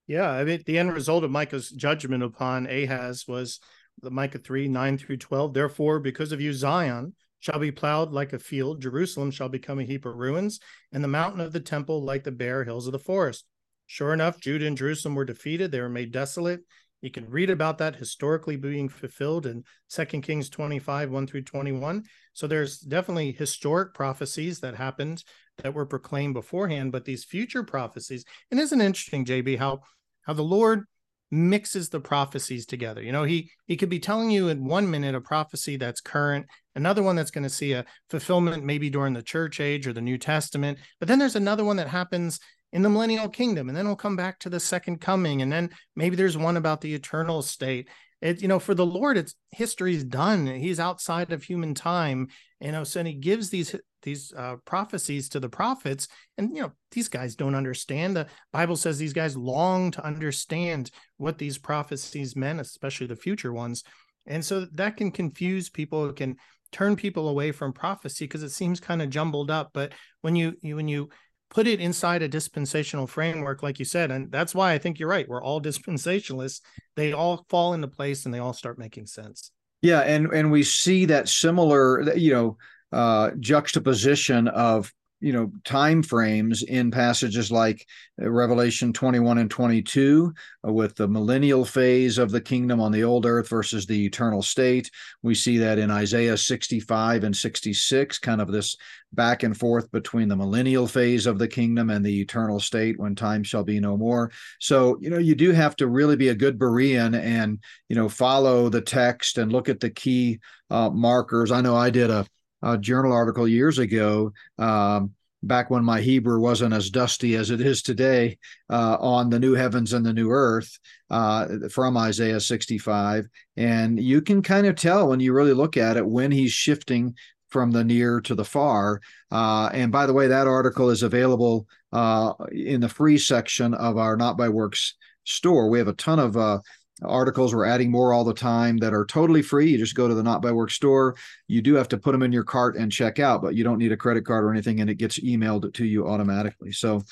Yeah, 0.08 0.30
I 0.30 0.42
mean, 0.42 0.62
the 0.64 0.78
end 0.78 0.92
result 0.94 1.22
of 1.22 1.30
Micah's 1.30 1.68
judgment 1.68 2.22
upon 2.22 2.66
Ahaz 2.66 3.26
was 3.28 3.60
the 4.00 4.10
Micah 4.10 4.38
3 4.38 4.66
9 4.66 4.96
through 4.96 5.18
12. 5.18 5.52
Therefore, 5.52 6.00
because 6.00 6.32
of 6.32 6.40
you, 6.40 6.52
Zion 6.54 7.14
shall 7.40 7.58
be 7.58 7.70
plowed 7.70 8.10
like 8.10 8.32
a 8.32 8.38
field, 8.38 8.80
Jerusalem 8.80 9.30
shall 9.30 9.50
become 9.50 9.78
a 9.78 9.84
heap 9.84 10.06
of 10.06 10.16
ruins, 10.16 10.60
and 10.92 11.04
the 11.04 11.08
mountain 11.08 11.40
of 11.40 11.52
the 11.52 11.60
temple 11.60 12.02
like 12.02 12.24
the 12.24 12.32
bare 12.32 12.64
hills 12.64 12.86
of 12.86 12.92
the 12.92 12.98
forest. 12.98 13.44
Sure 13.86 14.14
enough, 14.14 14.40
Judah 14.40 14.66
and 14.66 14.78
Jerusalem 14.78 15.14
were 15.14 15.26
defeated, 15.26 15.70
they 15.70 15.80
were 15.80 15.90
made 15.90 16.10
desolate. 16.10 16.60
You 17.00 17.10
can 17.10 17.30
read 17.30 17.48
about 17.50 17.78
that 17.78 17.94
historically 17.94 18.56
being 18.56 18.88
fulfilled 18.88 19.46
in 19.46 19.62
2 19.90 20.04
Kings 20.22 20.48
25, 20.48 21.10
1 21.10 21.26
through 21.28 21.42
21. 21.42 22.02
So 22.32 22.46
there's 22.46 22.78
definitely 22.78 23.32
historic 23.32 23.94
prophecies 23.94 24.58
that 24.60 24.74
happened 24.74 25.22
that 25.58 25.74
were 25.74 25.86
proclaimed 25.86 26.34
beforehand, 26.34 26.92
but 26.92 27.04
these 27.04 27.24
future 27.24 27.62
prophecies, 27.62 28.24
and 28.50 28.58
isn't 28.58 28.80
interesting, 28.80 29.24
JB, 29.24 29.58
how 29.58 29.82
how 30.28 30.34
the 30.34 30.42
Lord 30.42 30.84
mixes 31.30 31.88
the 31.88 32.00
prophecies 32.00 32.66
together. 32.66 33.02
You 33.02 33.12
know, 33.12 33.24
he 33.24 33.50
he 33.66 33.76
could 33.76 33.88
be 33.88 33.98
telling 33.98 34.30
you 34.30 34.48
in 34.48 34.64
one 34.64 34.90
minute 34.90 35.14
a 35.14 35.20
prophecy 35.20 35.76
that's 35.76 36.00
current, 36.00 36.46
another 36.74 37.02
one 37.02 37.16
that's 37.16 37.30
going 37.30 37.44
to 37.44 37.50
see 37.50 37.72
a 37.72 37.84
fulfillment 38.10 38.64
maybe 38.64 38.90
during 38.90 39.14
the 39.14 39.22
church 39.22 39.58
age 39.58 39.86
or 39.86 39.92
the 39.92 40.00
New 40.00 40.18
Testament, 40.18 40.78
but 41.00 41.08
then 41.08 41.18
there's 41.18 41.36
another 41.36 41.64
one 41.64 41.76
that 41.76 41.88
happens 41.88 42.38
in 42.72 42.82
the 42.82 42.90
millennial 42.90 43.28
kingdom 43.30 43.68
and 43.68 43.76
then 43.76 43.86
we'll 43.86 43.96
come 43.96 44.16
back 44.16 44.38
to 44.38 44.50
the 44.50 44.60
second 44.60 45.00
coming 45.00 45.40
and 45.40 45.50
then 45.50 45.70
maybe 45.96 46.16
there's 46.16 46.36
one 46.36 46.58
about 46.58 46.82
the 46.82 46.94
eternal 46.94 47.40
state. 47.40 47.88
It 48.20 48.42
you 48.42 48.48
know, 48.48 48.58
for 48.58 48.74
the 48.74 48.86
Lord 48.86 49.16
it's 49.16 49.34
history's 49.50 50.04
done. 50.04 50.46
He's 50.46 50.78
outside 50.78 51.32
of 51.32 51.42
human 51.42 51.74
time, 51.74 52.28
you 52.60 52.72
know, 52.72 52.84
so 52.84 53.02
he 53.02 53.14
gives 53.14 53.48
these 53.48 53.74
these 54.02 54.32
uh, 54.36 54.56
prophecies 54.64 55.28
to 55.30 55.40
the 55.40 55.48
prophets 55.48 56.08
and 56.36 56.54
you 56.54 56.62
know 56.62 56.72
these 56.92 57.08
guys 57.08 57.34
don't 57.34 57.54
understand. 57.54 58.16
The 58.16 58.26
bible 58.52 58.76
says 58.76 58.98
these 58.98 59.12
guys 59.12 59.36
long 59.36 59.90
to 59.92 60.04
understand 60.04 60.90
what 61.16 61.38
these 61.38 61.58
prophecies 61.58 62.36
meant 62.36 62.60
especially 62.60 63.06
the 63.06 63.16
future 63.16 63.52
ones. 63.52 63.84
And 64.26 64.44
so 64.44 64.66
that 64.74 64.96
can 64.96 65.10
confuse 65.10 65.70
people 65.70 66.08
it 66.08 66.16
can 66.16 66.36
turn 66.70 66.96
people 66.96 67.28
away 67.28 67.52
from 67.52 67.72
prophecy 67.72 68.26
because 68.26 68.42
it 68.42 68.50
seems 68.50 68.80
kind 68.80 69.00
of 69.00 69.10
jumbled 69.10 69.50
up. 69.50 69.70
But 69.72 69.94
when 70.20 70.36
you, 70.36 70.54
you 70.60 70.76
when 70.76 70.88
you 70.88 71.08
put 71.50 71.66
it 71.66 71.80
inside 71.80 72.22
a 72.22 72.28
dispensational 72.28 73.06
framework 73.06 73.62
like 73.62 73.78
you 73.78 73.84
said 73.84 74.10
and 74.10 74.30
that's 74.30 74.54
why 74.54 74.72
i 74.72 74.76
think 74.76 74.98
you're 74.98 75.08
right 75.08 75.28
we're 75.28 75.42
all 75.42 75.60
dispensationalists. 75.62 76.60
They 76.96 77.12
all 77.12 77.46
fall 77.48 77.74
into 77.74 77.88
place 77.88 78.24
and 78.24 78.34
they 78.34 78.38
all 78.38 78.52
start 78.52 78.78
making 78.78 79.06
sense. 79.06 79.50
Yeah 79.80 80.00
and 80.00 80.32
and 80.32 80.50
we 80.50 80.62
see 80.62 81.06
that 81.06 81.28
similar 81.28 82.14
you 82.14 82.32
know 82.32 82.56
uh, 82.92 83.30
juxtaposition 83.38 84.48
of 84.48 84.92
you 85.20 85.32
know 85.32 85.50
time 85.64 86.02
frames 86.02 86.62
in 86.62 86.90
passages 86.90 87.50
like 87.50 87.84
uh, 88.22 88.30
revelation 88.30 88.92
21 88.92 89.38
and 89.38 89.50
22 89.50 90.32
uh, 90.66 90.72
with 90.72 90.94
the 90.94 91.08
millennial 91.08 91.64
phase 91.64 92.18
of 92.18 92.30
the 92.30 92.40
kingdom 92.40 92.80
on 92.80 92.92
the 92.92 93.02
old 93.02 93.26
earth 93.26 93.48
versus 93.48 93.86
the 93.86 94.06
eternal 94.06 94.42
state. 94.42 94.90
We 95.22 95.34
see 95.34 95.58
that 95.58 95.78
in 95.78 95.90
isaiah 95.90 96.36
65 96.36 97.24
and 97.24 97.36
66 97.36 98.18
kind 98.18 98.40
of 98.40 98.52
this 98.52 98.76
back 99.12 99.42
and 99.42 99.56
forth 99.56 99.90
between 99.90 100.28
the 100.28 100.36
millennial 100.36 100.86
phase 100.86 101.26
of 101.26 101.38
the 101.38 101.48
kingdom 101.48 101.90
and 101.90 102.04
the 102.04 102.20
eternal 102.20 102.60
state 102.60 102.98
when 102.98 103.14
time 103.14 103.42
shall 103.42 103.64
be 103.64 103.80
no 103.80 103.96
more. 103.96 104.30
So 104.60 104.98
you 105.00 105.10
know 105.10 105.18
you 105.18 105.34
do 105.34 105.50
have 105.50 105.74
to 105.76 105.88
really 105.88 106.16
be 106.16 106.28
a 106.28 106.34
good 106.34 106.58
berean 106.58 107.18
and 107.18 107.58
you 107.88 107.96
know 107.96 108.08
follow 108.08 108.68
the 108.68 108.82
text 108.82 109.38
and 109.38 109.52
look 109.52 109.68
at 109.68 109.80
the 109.80 109.90
key 109.90 110.38
uh, 110.70 110.90
markers. 110.90 111.50
I 111.50 111.60
know 111.60 111.74
i 111.74 111.90
did 111.90 112.10
a 112.10 112.26
a 112.62 112.78
journal 112.78 113.12
article 113.12 113.46
years 113.46 113.78
ago, 113.78 114.32
um, 114.58 115.14
back 115.42 115.70
when 115.70 115.84
my 115.84 116.00
Hebrew 116.00 116.40
wasn't 116.40 116.74
as 116.74 116.90
dusty 116.90 117.36
as 117.36 117.50
it 117.50 117.60
is 117.60 117.82
today, 117.82 118.38
uh, 118.70 118.96
on 119.00 119.30
the 119.30 119.38
new 119.38 119.54
heavens 119.54 119.92
and 119.92 120.04
the 120.04 120.12
new 120.12 120.30
earth 120.30 120.78
uh, 121.10 121.46
from 121.70 121.96
Isaiah 121.96 122.40
65. 122.40 123.28
And 123.56 124.00
you 124.00 124.20
can 124.20 124.42
kind 124.42 124.66
of 124.66 124.76
tell 124.76 125.08
when 125.08 125.20
you 125.20 125.32
really 125.32 125.52
look 125.52 125.76
at 125.76 125.96
it 125.96 126.06
when 126.06 126.30
he's 126.30 126.52
shifting 126.52 127.14
from 127.48 127.70
the 127.70 127.84
near 127.84 128.20
to 128.22 128.34
the 128.34 128.44
far. 128.44 129.00
Uh, 129.30 129.70
and 129.72 129.90
by 129.90 130.06
the 130.06 130.12
way, 130.12 130.26
that 130.26 130.46
article 130.46 130.90
is 130.90 131.02
available 131.02 131.66
uh, 131.92 132.32
in 132.52 132.80
the 132.80 132.88
free 132.88 133.18
section 133.18 133.74
of 133.74 133.96
our 133.96 134.16
Not 134.16 134.36
by 134.36 134.48
Works 134.48 134.94
store. 135.24 135.70
We 135.70 135.78
have 135.78 135.88
a 135.88 135.94
ton 135.94 136.18
of 136.18 136.36
uh, 136.36 136.60
articles. 137.02 137.54
We're 137.54 137.66
adding 137.66 137.90
more 137.90 138.12
all 138.12 138.24
the 138.24 138.34
time 138.34 138.78
that 138.78 138.94
are 138.94 139.04
totally 139.04 139.42
free. 139.42 139.70
You 139.70 139.78
just 139.78 139.94
go 139.94 140.08
to 140.08 140.14
the 140.14 140.22
Not 140.22 140.42
by 140.42 140.52
Work 140.52 140.70
store. 140.70 141.16
You 141.46 141.62
do 141.62 141.74
have 141.74 141.88
to 141.88 141.98
put 141.98 142.12
them 142.12 142.22
in 142.22 142.32
your 142.32 142.44
cart 142.44 142.76
and 142.76 142.90
check 142.90 143.18
out, 143.18 143.42
but 143.42 143.54
you 143.54 143.64
don't 143.64 143.78
need 143.78 143.92
a 143.92 143.96
credit 143.96 144.24
card 144.24 144.44
or 144.44 144.52
anything, 144.52 144.80
and 144.80 144.90
it 144.90 144.96
gets 144.96 145.18
emailed 145.18 145.72
to 145.74 145.84
you 145.84 146.06
automatically. 146.06 146.72
So, 146.72 147.02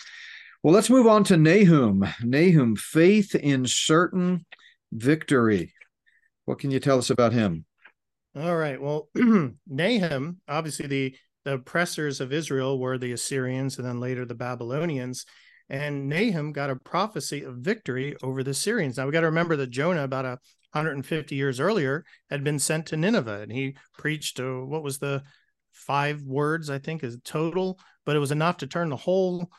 well, 0.62 0.74
let's 0.74 0.90
move 0.90 1.06
on 1.06 1.24
to 1.24 1.36
Nahum. 1.36 2.06
Nahum, 2.22 2.76
faith 2.76 3.34
in 3.34 3.66
certain 3.66 4.44
victory. 4.92 5.72
What 6.44 6.58
can 6.58 6.70
you 6.70 6.80
tell 6.80 6.98
us 6.98 7.10
about 7.10 7.32
him? 7.32 7.64
All 8.36 8.56
right. 8.56 8.80
Well, 8.80 9.08
Nahum, 9.66 10.40
obviously 10.48 10.86
the 10.86 11.16
the 11.46 11.54
oppressors 11.54 12.20
of 12.20 12.32
Israel 12.32 12.76
were 12.76 12.98
the 12.98 13.12
Assyrians 13.12 13.78
and 13.78 13.86
then 13.86 14.00
later 14.00 14.26
the 14.26 14.34
Babylonians. 14.34 15.26
And 15.68 16.08
Nahum 16.08 16.52
got 16.52 16.70
a 16.70 16.76
prophecy 16.76 17.42
of 17.42 17.56
victory 17.56 18.16
over 18.22 18.42
the 18.42 18.54
Syrians. 18.54 18.96
Now 18.96 19.06
we 19.06 19.12
got 19.12 19.20
to 19.20 19.26
remember 19.26 19.56
that 19.56 19.70
Jonah, 19.70 20.04
about 20.04 20.24
a 20.24 20.38
150 20.72 21.34
years 21.34 21.58
earlier, 21.58 22.04
had 22.30 22.44
been 22.44 22.58
sent 22.58 22.86
to 22.86 22.96
Nineveh 22.96 23.42
and 23.42 23.52
he 23.52 23.76
preached 23.98 24.38
uh, 24.38 24.60
what 24.60 24.82
was 24.82 24.98
the 24.98 25.22
five 25.72 26.22
words, 26.22 26.70
I 26.70 26.78
think, 26.78 27.02
is 27.02 27.18
total, 27.24 27.78
but 28.04 28.16
it 28.16 28.20
was 28.20 28.32
enough 28.32 28.58
to 28.58 28.66
turn 28.66 28.88
the 28.88 28.96
whole 28.96 29.50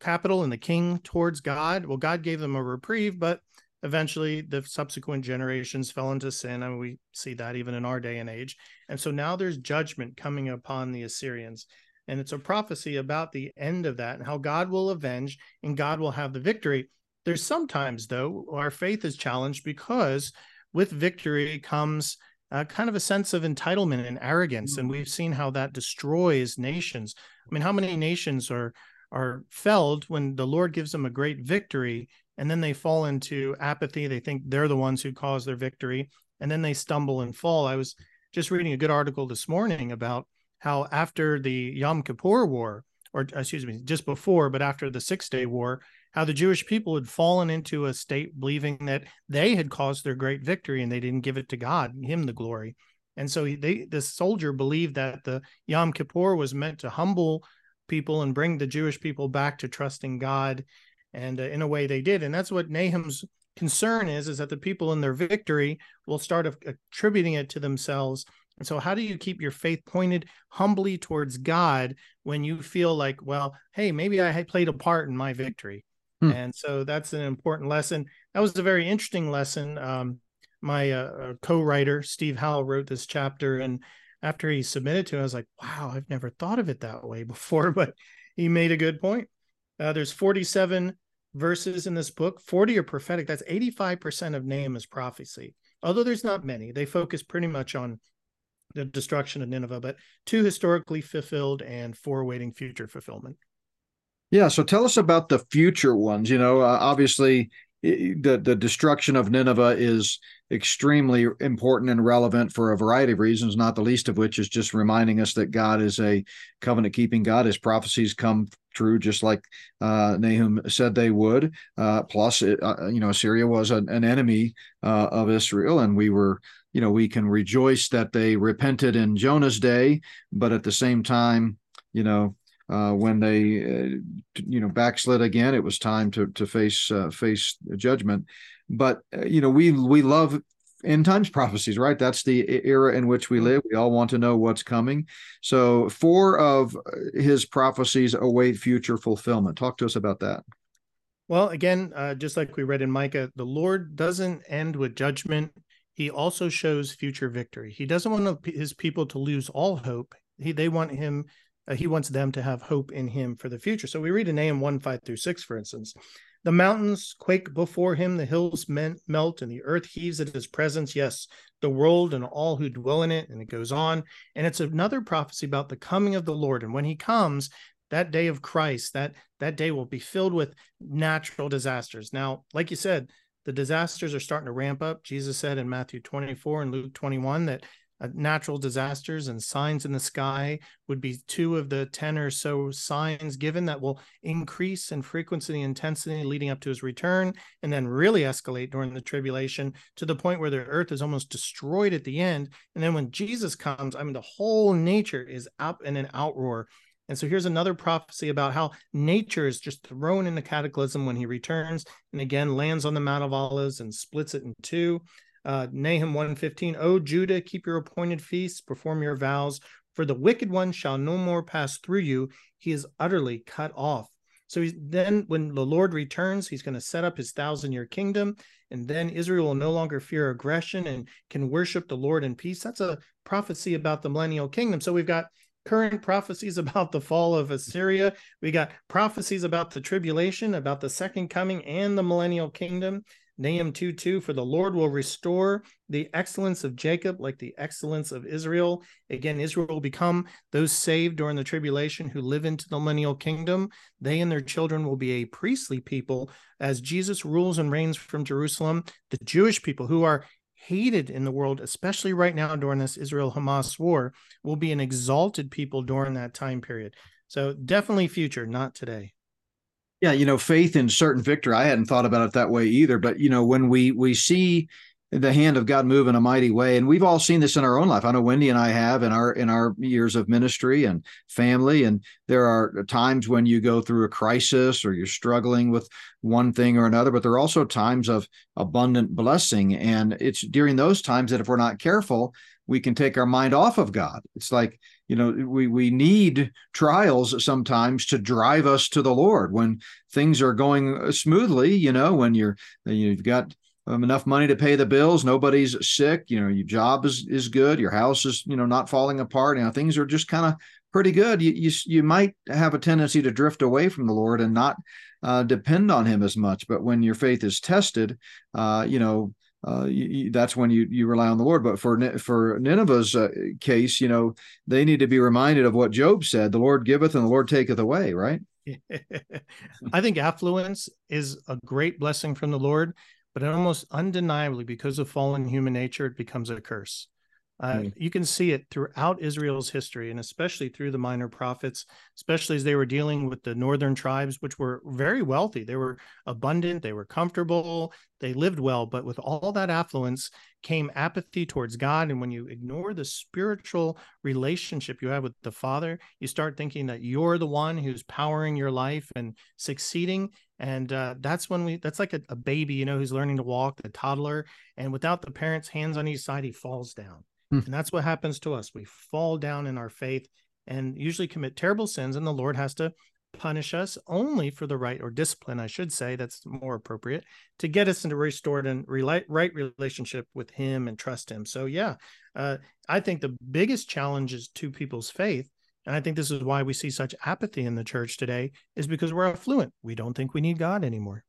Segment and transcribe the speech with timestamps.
[0.00, 1.86] capital and the king towards God.
[1.86, 3.40] Well, God gave them a reprieve, but
[3.82, 6.62] eventually the subsequent generations fell into sin.
[6.62, 8.56] and we see that even in our day and age.
[8.88, 11.66] And so now there's judgment coming upon the Assyrians.
[12.08, 15.76] And it's a prophecy about the end of that and how God will avenge and
[15.76, 16.90] God will have the victory.
[17.24, 20.32] There's sometimes, though, our faith is challenged because
[20.72, 22.18] with victory comes
[22.50, 24.72] uh, kind of a sense of entitlement and arrogance.
[24.72, 24.80] Mm-hmm.
[24.80, 27.14] And we've seen how that destroys nations.
[27.48, 28.74] I mean, how many nations are
[29.12, 33.54] are felled when the Lord gives them a great victory, and then they fall into
[33.60, 34.08] apathy.
[34.08, 37.66] They think they're the ones who caused their victory, and then they stumble and fall.
[37.66, 37.94] I was
[38.32, 40.26] just reading a good article this morning about
[40.64, 45.28] how after the Yom Kippur War, or excuse me, just before, but after the Six
[45.28, 49.70] Day War, how the Jewish people had fallen into a state believing that they had
[49.70, 52.76] caused their great victory and they didn't give it to God, Him the glory.
[53.14, 57.44] And so they, the soldier believed that the Yom Kippur was meant to humble
[57.86, 60.64] people and bring the Jewish people back to trusting God.
[61.12, 62.22] And uh, in a way, they did.
[62.22, 63.22] And that's what Nahum's
[63.54, 68.24] concern is: is that the people in their victory will start attributing it to themselves.
[68.58, 72.94] And so, how do you keep your faith pointed humbly towards God when you feel
[72.94, 75.84] like, well, hey, maybe I had played a part in my victory?
[76.20, 76.30] Hmm.
[76.30, 78.06] And so, that's an important lesson.
[78.32, 79.78] That was a very interesting lesson.
[79.78, 80.20] Um,
[80.60, 83.82] my uh, uh co-writer Steve Howell wrote this chapter, and
[84.22, 87.06] after he submitted to it, I was like, wow, I've never thought of it that
[87.06, 87.94] way before, but
[88.36, 89.28] he made a good point.
[89.78, 90.96] Uh, there's 47
[91.34, 92.40] verses in this book.
[92.40, 93.26] 40 are prophetic.
[93.26, 95.54] That's 85% of Nahum's prophecy.
[95.82, 98.00] Although there's not many, they focus pretty much on
[98.74, 103.36] the destruction of Nineveh, but two historically fulfilled and four awaiting future fulfillment.
[104.30, 106.28] Yeah, so tell us about the future ones.
[106.28, 107.50] You know, uh, obviously
[107.84, 110.18] the the destruction of Nineveh is
[110.50, 114.48] extremely important and relevant for a variety of reasons, not the least of which is
[114.48, 116.24] just reminding us that God is a
[116.60, 117.44] covenant keeping God.
[117.44, 119.44] His prophecies come true, just like
[119.80, 121.52] uh, Nahum said they would.
[121.76, 125.96] Uh, plus, it, uh, you know, Assyria was an, an enemy uh, of Israel, and
[125.96, 126.40] we were.
[126.74, 131.02] You know, we can rejoice that they repented in Jonah's day, but at the same
[131.02, 131.56] time,
[131.94, 132.36] you know,
[132.68, 133.96] uh, when they uh,
[134.46, 138.24] you know backslid again it was time to to face uh, face judgment.
[138.70, 140.40] But uh, you know we we love
[140.82, 141.98] end times prophecies right?
[141.98, 143.62] That's the era in which we live.
[143.70, 145.06] We all want to know what's coming.
[145.42, 146.76] So four of
[147.14, 149.56] his prophecies await future fulfillment.
[149.56, 150.42] Talk to us about that.
[151.28, 155.52] Well again uh, just like we read in micah the lord doesn't end with judgment
[155.94, 160.52] he also shows future victory he doesn't want his people to lose all hope he,
[160.52, 161.24] they want him
[161.66, 163.86] uh, he wants them to have hope in him for the future.
[163.86, 165.94] So we read in Nahum 1 5 through 6, for instance.
[166.44, 170.94] The mountains quake before him, the hills melt, and the earth heaves at his presence.
[170.94, 171.26] Yes,
[171.62, 173.30] the world and all who dwell in it.
[173.30, 174.04] And it goes on.
[174.34, 176.62] And it's another prophecy about the coming of the Lord.
[176.62, 177.48] And when he comes,
[177.90, 182.12] that day of Christ, that, that day will be filled with natural disasters.
[182.12, 183.10] Now, like you said,
[183.44, 185.02] the disasters are starting to ramp up.
[185.02, 187.64] Jesus said in Matthew 24 and Luke 21 that
[188.00, 192.30] uh, natural disasters and signs in the sky would be two of the 10 or
[192.30, 197.32] so signs given that will increase in frequency and intensity leading up to his return
[197.62, 201.30] and then really escalate during the tribulation to the point where the earth is almost
[201.30, 205.48] destroyed at the end and then when jesus comes i mean the whole nature is
[205.60, 206.64] up in an outroar
[207.08, 211.16] and so here's another prophecy about how nature is just thrown in a cataclysm when
[211.16, 215.00] he returns and again lands on the Mount of Olives and splits it in two.
[215.44, 219.60] Uh, Nahum 115, O Judah, keep your appointed feasts, perform your vows,
[219.94, 222.30] for the wicked one shall no more pass through you.
[222.58, 224.08] He is utterly cut off.
[224.46, 228.36] So then, when the Lord returns, he's going to set up his thousand year kingdom,
[228.70, 232.62] and then Israel will no longer fear aggression and can worship the Lord in peace.
[232.62, 234.80] That's a prophecy about the millennial kingdom.
[234.80, 235.26] So we've got
[235.64, 238.14] current prophecies about the fall of Assyria.
[238.42, 243.04] We got prophecies about the tribulation, about the second coming and the millennial kingdom.
[243.36, 248.12] Nahum 2 2 For the Lord will restore the excellence of Jacob like the excellence
[248.12, 248.84] of Israel.
[249.10, 253.70] Again, Israel will become those saved during the tribulation who live into the millennial kingdom.
[254.00, 258.24] They and their children will be a priestly people as Jesus rules and reigns from
[258.24, 258.84] Jerusalem.
[259.10, 260.24] The Jewish people who are
[260.66, 264.80] hated in the world, especially right now during this Israel Hamas war, will be an
[264.80, 266.94] exalted people during that time period.
[267.28, 269.12] So definitely future, not today.
[270.00, 271.54] Yeah, you know, faith in certain victory.
[271.54, 272.98] I hadn't thought about it that way either.
[272.98, 274.68] But you know, when we we see
[275.20, 276.76] the hand of God move in a mighty way.
[276.76, 278.04] And we've all seen this in our own life.
[278.04, 281.84] I know Wendy and I have in our in our years of ministry and family.
[281.84, 285.88] And there are times when you go through a crisis or you're struggling with
[286.22, 289.76] one thing or another, but there are also times of abundant blessing.
[289.76, 292.34] And it's during those times that if we're not careful,
[292.66, 294.20] we can take our mind off of God.
[294.34, 299.52] It's like, you know, we we need trials sometimes to drive us to the Lord
[299.52, 303.54] when things are going smoothly, you know, when you're you've got
[303.86, 305.24] um, enough money to pay the bills.
[305.24, 306.24] Nobody's sick.
[306.28, 307.78] You know, your job is is good.
[307.78, 309.58] Your house is you know not falling apart.
[309.58, 310.54] You know, things are just kind of
[310.92, 311.42] pretty good.
[311.42, 314.76] You, you you might have a tendency to drift away from the Lord and not
[315.22, 316.66] uh, depend on Him as much.
[316.66, 318.18] But when your faith is tested,
[318.54, 319.34] uh, you know.
[319.66, 321.64] Uh, you, you, that's when you you rely on the Lord.
[321.64, 323.30] But for for Nineveh's uh,
[323.62, 324.34] case, you know
[324.66, 327.48] they need to be reminded of what Job said: "The Lord giveth, and the Lord
[327.48, 328.42] taketh away." Right.
[329.92, 332.94] I think affluence is a great blessing from the Lord,
[333.34, 337.08] but almost undeniably, because of fallen human nature, it becomes a curse.
[337.60, 337.92] Uh, mm.
[337.96, 342.64] You can see it throughout Israel's history, and especially through the minor prophets, especially as
[342.64, 345.62] they were dealing with the northern tribes, which were very wealthy.
[345.62, 348.86] They were abundant, they were comfortable, they lived well.
[348.86, 350.30] But with all that affluence
[350.64, 352.10] came apathy towards God.
[352.10, 356.86] And when you ignore the spiritual relationship you have with the Father, you start thinking
[356.86, 360.30] that you're the one who's powering your life and succeeding.
[360.58, 363.42] And uh, that's when we, that's like a, a baby, you know, who's learning to
[363.42, 364.46] walk, the toddler.
[364.76, 367.60] And without the parents' hands on each side, he falls down Hmm.
[367.66, 368.74] And that's what happens to us.
[368.74, 370.26] We fall down in our faith
[370.66, 372.92] and usually commit terrible sins, and the Lord has to
[373.38, 377.24] punish us only for the right or discipline, I should say, that's more appropriate
[377.58, 381.44] to get us into restored and right relationship with Him and trust Him.
[381.44, 381.96] So, yeah,
[382.34, 385.48] uh, I think the biggest challenge is to people's faith.
[385.86, 388.86] And I think this is why we see such apathy in the church today, is
[388.86, 389.72] because we're affluent.
[389.82, 391.24] We don't think we need God anymore.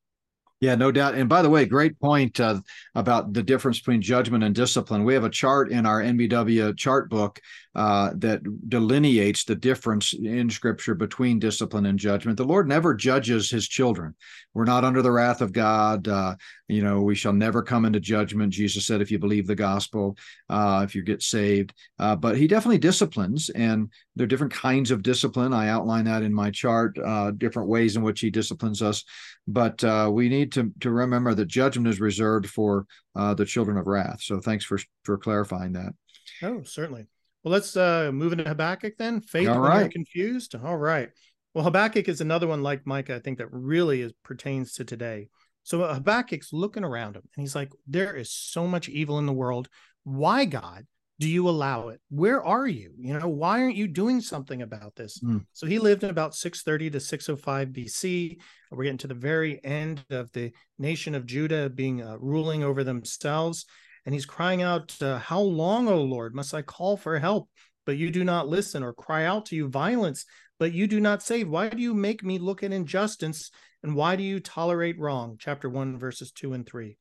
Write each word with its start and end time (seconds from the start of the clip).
Yeah, 0.62 0.76
no 0.76 0.90
doubt. 0.90 1.16
And 1.16 1.28
by 1.28 1.42
the 1.42 1.50
way, 1.50 1.66
great 1.66 2.00
point 2.00 2.40
uh, 2.40 2.62
about 2.96 3.34
the 3.34 3.44
difference 3.44 3.80
between 3.80 4.02
judgment 4.02 4.44
and 4.44 4.56
discipline. 4.56 5.04
We 5.04 5.14
have 5.14 5.26
a 5.26 5.30
chart 5.30 5.70
in 5.70 5.86
our 5.86 6.02
NBW 6.02 6.78
chart 6.78 7.10
book 7.10 7.42
uh, 7.76 8.12
that 8.16 8.42
delineates 8.70 9.44
the 9.44 9.56
difference 9.56 10.14
in 10.14 10.50
Scripture 10.50 10.96
between 10.96 11.40
discipline 11.40 11.86
and 11.86 12.00
judgment. 12.00 12.38
The 12.38 12.46
Lord 12.46 12.70
never 12.70 12.96
judges 12.96 13.50
His 13.50 13.68
children. 13.68 14.16
We're 14.54 14.64
not 14.64 14.86
under 14.86 15.02
the 15.02 15.12
wrath 15.12 15.42
of 15.42 15.52
God. 15.52 16.08
Uh, 16.08 16.36
you 16.68 16.84
know, 16.84 17.02
we 17.02 17.16
shall 17.16 17.34
never 17.34 17.62
come 17.62 17.86
into 17.86 18.00
judgment. 18.00 18.54
Jesus 18.54 18.86
said, 18.86 19.02
if 19.02 19.12
you 19.12 19.20
believe 19.20 19.48
the 19.48 19.56
gospel, 19.56 20.18
uh, 20.50 20.82
if 20.84 20.96
you 20.96 21.04
get 21.04 21.22
saved. 21.22 21.74
Uh, 22.00 22.16
but 22.16 22.38
He 22.38 22.48
definitely 22.48 22.78
disciplines, 22.78 23.50
and 23.50 23.90
there 24.16 24.26
are 24.26 24.28
different 24.28 24.54
kinds 24.54 24.92
of 24.92 25.04
discipline. 25.04 25.54
I 25.54 25.70
outline 25.70 26.06
that 26.06 26.24
in 26.24 26.34
my 26.34 26.52
chart, 26.52 26.98
uh, 26.98 27.32
different 27.32 27.70
ways 27.70 27.96
in 27.96 28.04
which 28.04 28.20
He 28.20 28.30
disciplines 28.30 28.82
us. 28.82 29.04
But 29.48 29.84
we 30.12 30.30
need 30.30 30.52
to 30.54 30.72
to 30.80 30.90
remember 30.90 31.34
that 31.36 31.46
judgment 31.48 31.88
is 31.88 32.00
reserved 32.00 32.50
for 32.50 32.88
the 33.14 33.46
children 33.46 33.78
of 33.78 33.88
wrath. 33.88 34.22
So 34.22 34.40
thanks 34.40 34.66
for 34.66 34.80
for 35.04 35.18
clarifying 35.18 35.74
that. 35.74 35.94
Oh, 36.42 36.64
certainly. 36.64 37.06
Well, 37.44 37.52
let's 37.52 37.78
uh, 37.78 38.12
move 38.12 38.32
into 38.32 38.46
Habakkuk 38.46 38.98
then. 38.98 39.22
Faith 39.22 39.50
All 39.50 39.60
right. 39.60 39.92
confused. 39.92 40.56
All 40.56 40.78
right. 40.78 41.10
Well, 41.54 41.64
Habakkuk 41.64 42.10
is 42.10 42.20
another 42.20 42.48
one 42.48 42.64
like 42.64 42.88
Micah, 42.88 43.16
I 43.16 43.20
think 43.20 43.38
that 43.38 43.52
really 43.52 44.02
is 44.02 44.12
pertains 44.24 44.74
to 44.74 44.84
today. 44.84 45.30
So 45.66 45.80
Habakkuk's 45.80 46.54
looking 46.54 46.84
around 46.84 47.16
him 47.16 47.24
and 47.36 47.44
he's 47.44 47.56
like, 47.56 47.72
there 47.88 48.16
is 48.16 48.32
so 48.32 48.68
much 48.68 48.88
evil 48.88 49.20
in 49.20 49.26
the 49.26 49.34
world. 49.34 49.68
Why, 50.04 50.46
God, 50.46 50.86
do 51.20 51.28
you 51.28 51.50
allow 51.50 51.90
it? 51.90 52.00
Where 52.10 52.44
are 52.44 52.68
you? 52.68 52.94
You 53.00 53.18
know, 53.18 53.28
why 53.28 53.62
aren't 53.62 53.76
you 53.76 53.88
doing 53.88 54.22
something 54.22 54.62
about 54.62 54.96
this? 54.96 55.20
Mm. 55.20 55.46
So 55.54 55.66
he 55.66 55.80
lived 55.80 56.04
in 56.04 56.12
about 56.12 56.36
630 56.36 56.92
to 56.92 57.00
605 57.00 57.70
BC. 57.70 58.38
We're 58.72 58.84
getting 58.84 59.00
to 59.00 59.08
the 59.08 59.16
very 59.16 59.60
end 59.64 60.06
of 60.12 60.32
the 60.34 60.52
nation 60.78 61.16
of 61.16 61.26
Judah 61.26 61.70
being 61.70 62.02
uh, 62.02 62.18
ruling 62.20 62.64
over 62.64 62.84
themselves 62.84 63.66
and 64.06 64.14
he's 64.14 64.26
crying 64.26 64.62
out, 64.62 64.96
uh, 65.02 65.18
How 65.18 65.40
long, 65.40 65.88
O 65.88 66.02
Lord, 66.02 66.36
must 66.36 66.54
I 66.54 66.62
call 66.62 66.96
for 66.96 67.18
help, 67.18 67.50
but 67.86 67.98
you 67.98 68.12
do 68.12 68.24
not 68.24 68.48
listen, 68.48 68.84
or 68.84 68.94
cry 68.94 69.26
out 69.26 69.48
to 69.48 69.56
you 69.56 69.68
violence, 69.68 70.26
but 70.60 70.74
you 70.74 70.88
do 70.88 71.00
not 71.00 71.24
save? 71.24 71.50
Why 71.50 71.70
do 71.70 71.82
you 71.82 71.94
make 71.94 72.24
me 72.24 72.38
look 72.38 72.62
at 72.62 72.72
injustice, 72.72 73.50
and 73.86 73.96
why 73.96 74.16
do 74.16 74.24
you 74.24 74.40
tolerate 74.40 75.00
wrong? 75.00 75.38
Chapter 75.40 75.70
1, 75.70 76.00
verses 76.00 76.32
2 76.32 76.54
and 76.54 76.66
3. 76.66 76.98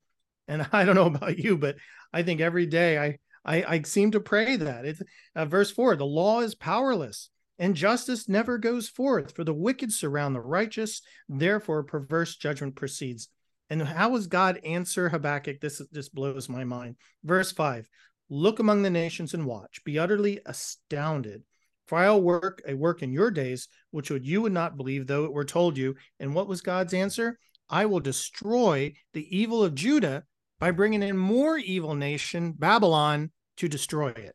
And 0.49 0.67
I 0.73 0.85
don't 0.85 0.95
know 0.95 1.07
about 1.07 1.39
you, 1.39 1.57
but 1.57 1.77
I 2.13 2.23
think 2.23 2.41
every 2.41 2.67
day 2.67 2.99
I 2.99 3.19
I, 3.47 3.65
I 3.75 3.83
seem 3.83 4.13
to 4.13 4.21
pray 4.21 4.57
that. 4.57 4.85
It's 4.85 5.03
uh, 5.35 5.45
verse 5.47 5.71
4 5.71 5.97
the 5.97 6.07
law 6.07 6.41
is 6.41 6.55
powerless 6.55 7.31
and 7.59 7.75
justice 7.75 8.29
never 8.29 8.59
goes 8.59 8.89
forth, 8.89 9.35
for 9.35 9.45
the 9.45 9.55
wicked 9.55 9.93
surround 9.93 10.35
the 10.35 10.41
righteous, 10.41 11.03
therefore 11.29 11.85
perverse 11.85 12.37
judgment 12.37 12.75
proceeds. 12.75 13.29
And 13.71 13.81
how 13.83 14.11
does 14.11 14.27
God 14.27 14.61
answer 14.65 15.09
Habakkuk? 15.09 15.61
This 15.61 15.81
just 15.93 16.15
blows 16.15 16.49
my 16.49 16.65
mind. 16.65 16.97
Verse 17.23 17.53
5 17.53 17.89
Look 18.29 18.59
among 18.59 18.83
the 18.83 18.91
nations 18.91 19.35
and 19.35 19.47
watch, 19.47 19.85
be 19.85 19.99
utterly 19.99 20.41
astounded. 20.47 21.43
For 21.87 21.99
I'll 21.99 22.23
work 22.23 22.63
a 22.67 22.75
work 22.75 23.03
in 23.03 23.13
your 23.13 23.31
days, 23.31 23.69
which 23.91 24.11
would 24.11 24.27
you 24.27 24.43
would 24.43 24.53
not 24.53 24.77
believe, 24.77 25.07
though 25.07 25.25
it 25.25 25.33
were 25.33 25.45
told 25.45 25.77
you. 25.77 25.97
And 26.19 26.35
what 26.35 26.49
was 26.49 26.61
God's 26.61 26.95
answer? 26.95 27.39
I 27.69 27.87
will 27.87 28.01
destroy 28.01 28.95
the 29.13 29.37
evil 29.37 29.63
of 29.63 29.75
Judah 29.75 30.25
by 30.59 30.71
bringing 30.71 31.03
in 31.03 31.17
more 31.17 31.59
evil 31.59 31.95
nation, 31.95 32.53
Babylon, 32.53 33.31
to 33.59 33.69
destroy 33.69 34.09
it. 34.09 34.35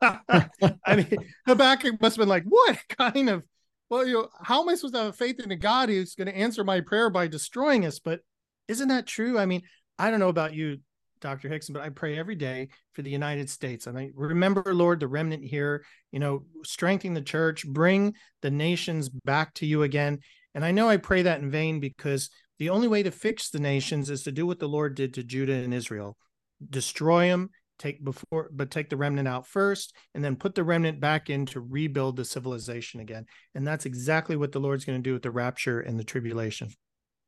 I 0.00 0.96
mean, 0.96 1.16
Habakkuk 1.46 2.00
must 2.00 2.16
have 2.16 2.22
been 2.22 2.28
like, 2.28 2.44
what 2.44 2.78
kind 2.88 3.28
of, 3.28 3.42
well, 3.88 4.06
you 4.06 4.14
know, 4.14 4.28
how 4.42 4.62
am 4.62 4.68
I 4.68 4.74
supposed 4.74 4.94
to 4.94 5.02
have 5.04 5.16
faith 5.16 5.40
in 5.40 5.50
a 5.50 5.56
God 5.56 5.88
who's 5.88 6.14
going 6.14 6.28
to 6.28 6.36
answer 6.36 6.64
my 6.64 6.80
prayer 6.80 7.10
by 7.10 7.26
destroying 7.26 7.86
us? 7.86 7.98
But 7.98 8.20
isn't 8.68 8.88
that 8.88 9.06
true? 9.06 9.38
I 9.38 9.46
mean, 9.46 9.62
I 9.98 10.10
don't 10.10 10.20
know 10.20 10.28
about 10.28 10.54
you, 10.54 10.78
Dr. 11.20 11.48
Hixson, 11.48 11.72
but 11.72 11.82
I 11.82 11.88
pray 11.88 12.18
every 12.18 12.34
day 12.34 12.68
for 12.92 13.02
the 13.02 13.10
United 13.10 13.48
States. 13.48 13.86
And 13.86 13.98
I 13.98 14.10
remember, 14.14 14.74
Lord, 14.74 15.00
the 15.00 15.08
remnant 15.08 15.44
here, 15.44 15.84
you 16.12 16.18
know, 16.18 16.44
strengthen 16.64 17.14
the 17.14 17.22
church, 17.22 17.66
bring 17.66 18.14
the 18.42 18.50
nations 18.50 19.08
back 19.08 19.54
to 19.54 19.66
you 19.66 19.82
again. 19.82 20.20
And 20.54 20.64
I 20.64 20.70
know 20.70 20.88
I 20.88 20.98
pray 20.98 21.22
that 21.22 21.40
in 21.40 21.50
vain 21.50 21.80
because 21.80 22.30
the 22.58 22.70
only 22.70 22.88
way 22.88 23.02
to 23.02 23.10
fix 23.10 23.50
the 23.50 23.58
nations 23.58 24.10
is 24.10 24.22
to 24.24 24.32
do 24.32 24.46
what 24.46 24.58
the 24.58 24.68
Lord 24.68 24.94
did 24.94 25.14
to 25.14 25.22
Judah 25.22 25.54
and 25.54 25.74
Israel 25.74 26.16
destroy 26.70 27.28
them 27.28 27.50
take 27.78 28.04
before 28.04 28.50
but 28.52 28.70
take 28.70 28.88
the 28.88 28.96
remnant 28.96 29.26
out 29.26 29.46
first 29.46 29.94
and 30.14 30.22
then 30.22 30.36
put 30.36 30.54
the 30.54 30.62
remnant 30.62 31.00
back 31.00 31.28
in 31.28 31.44
to 31.44 31.60
rebuild 31.60 32.16
the 32.16 32.24
civilization 32.24 33.00
again 33.00 33.26
and 33.54 33.66
that's 33.66 33.86
exactly 33.86 34.36
what 34.36 34.52
the 34.52 34.60
lord's 34.60 34.84
going 34.84 34.98
to 34.98 35.02
do 35.02 35.12
with 35.12 35.22
the 35.22 35.30
rapture 35.30 35.80
and 35.80 35.98
the 35.98 36.04
tribulation 36.04 36.68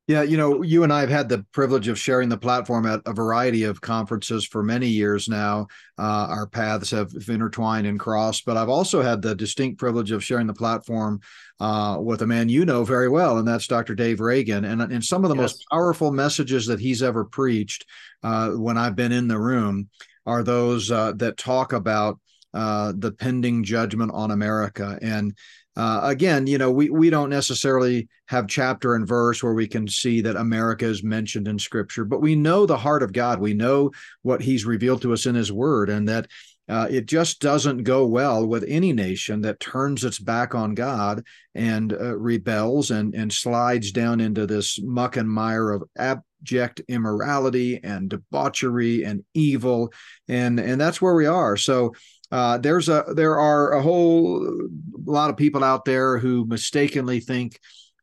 yeah, 0.08 0.22
you 0.22 0.36
know, 0.36 0.62
you 0.62 0.84
and 0.84 0.92
I 0.92 1.00
have 1.00 1.10
had 1.10 1.28
the 1.28 1.44
privilege 1.50 1.88
of 1.88 1.98
sharing 1.98 2.28
the 2.28 2.36
platform 2.36 2.86
at 2.86 3.00
a 3.06 3.12
variety 3.12 3.64
of 3.64 3.80
conferences 3.80 4.46
for 4.46 4.62
many 4.62 4.86
years 4.86 5.28
now. 5.28 5.66
Uh, 5.98 6.26
our 6.30 6.46
paths 6.46 6.92
have 6.92 7.10
intertwined 7.28 7.88
and 7.88 7.98
crossed, 7.98 8.44
but 8.44 8.56
I've 8.56 8.68
also 8.68 9.02
had 9.02 9.20
the 9.20 9.34
distinct 9.34 9.80
privilege 9.80 10.12
of 10.12 10.22
sharing 10.22 10.46
the 10.46 10.54
platform 10.54 11.20
uh, 11.58 11.98
with 12.00 12.22
a 12.22 12.26
man 12.26 12.48
you 12.48 12.64
know 12.64 12.84
very 12.84 13.08
well, 13.08 13.38
and 13.38 13.48
that's 13.48 13.66
Dr. 13.66 13.96
Dave 13.96 14.20
Reagan. 14.20 14.64
And, 14.64 14.80
and 14.80 15.04
some 15.04 15.24
of 15.24 15.30
the 15.30 15.36
yes. 15.36 15.42
most 15.42 15.64
powerful 15.72 16.12
messages 16.12 16.66
that 16.66 16.78
he's 16.78 17.02
ever 17.02 17.24
preached 17.24 17.84
uh, 18.22 18.50
when 18.50 18.78
I've 18.78 18.94
been 18.94 19.12
in 19.12 19.26
the 19.26 19.40
room 19.40 19.88
are 20.24 20.44
those 20.44 20.88
uh, 20.88 21.12
that 21.16 21.36
talk 21.36 21.72
about 21.72 22.20
uh, 22.54 22.92
the 22.96 23.10
pending 23.10 23.64
judgment 23.64 24.12
on 24.14 24.30
America. 24.30 24.98
And 25.02 25.36
uh, 25.76 26.00
again, 26.04 26.46
you 26.46 26.56
know, 26.56 26.70
we 26.70 26.88
we 26.88 27.10
don't 27.10 27.28
necessarily 27.30 28.08
have 28.28 28.48
chapter 28.48 28.94
and 28.94 29.06
verse 29.06 29.42
where 29.42 29.52
we 29.52 29.68
can 29.68 29.86
see 29.86 30.22
that 30.22 30.36
America 30.36 30.86
is 30.86 31.04
mentioned 31.04 31.46
in 31.46 31.58
Scripture, 31.58 32.04
but 32.04 32.22
we 32.22 32.34
know 32.34 32.64
the 32.64 32.78
heart 32.78 33.02
of 33.02 33.12
God. 33.12 33.40
We 33.40 33.52
know 33.52 33.90
what 34.22 34.40
He's 34.40 34.64
revealed 34.64 35.02
to 35.02 35.12
us 35.12 35.26
in 35.26 35.34
His 35.34 35.52
Word, 35.52 35.90
and 35.90 36.08
that 36.08 36.28
uh, 36.68 36.88
it 36.90 37.06
just 37.06 37.40
doesn't 37.40 37.84
go 37.84 38.06
well 38.06 38.46
with 38.46 38.64
any 38.66 38.92
nation 38.92 39.42
that 39.42 39.60
turns 39.60 40.02
its 40.02 40.18
back 40.18 40.54
on 40.54 40.74
God 40.74 41.22
and 41.54 41.92
uh, 41.92 42.16
rebels 42.16 42.90
and 42.90 43.14
and 43.14 43.32
slides 43.32 43.92
down 43.92 44.20
into 44.20 44.46
this 44.46 44.80
muck 44.82 45.16
and 45.16 45.30
mire 45.30 45.70
of 45.70 45.84
abject 45.96 46.80
immorality 46.88 47.80
and 47.84 48.08
debauchery 48.08 49.04
and 49.04 49.24
evil, 49.34 49.92
and 50.26 50.58
and 50.58 50.80
that's 50.80 51.02
where 51.02 51.14
we 51.14 51.26
are. 51.26 51.56
So 51.58 51.92
uh, 52.30 52.58
there's 52.58 52.88
a 52.88 53.04
there 53.14 53.38
are 53.38 53.72
a 53.72 53.82
whole 53.82 54.68
lot 55.04 55.30
of 55.30 55.36
people 55.36 55.62
out 55.62 55.84
there 55.84 56.18
who 56.18 56.44
mistakenly 56.44 57.20
think 57.20 57.58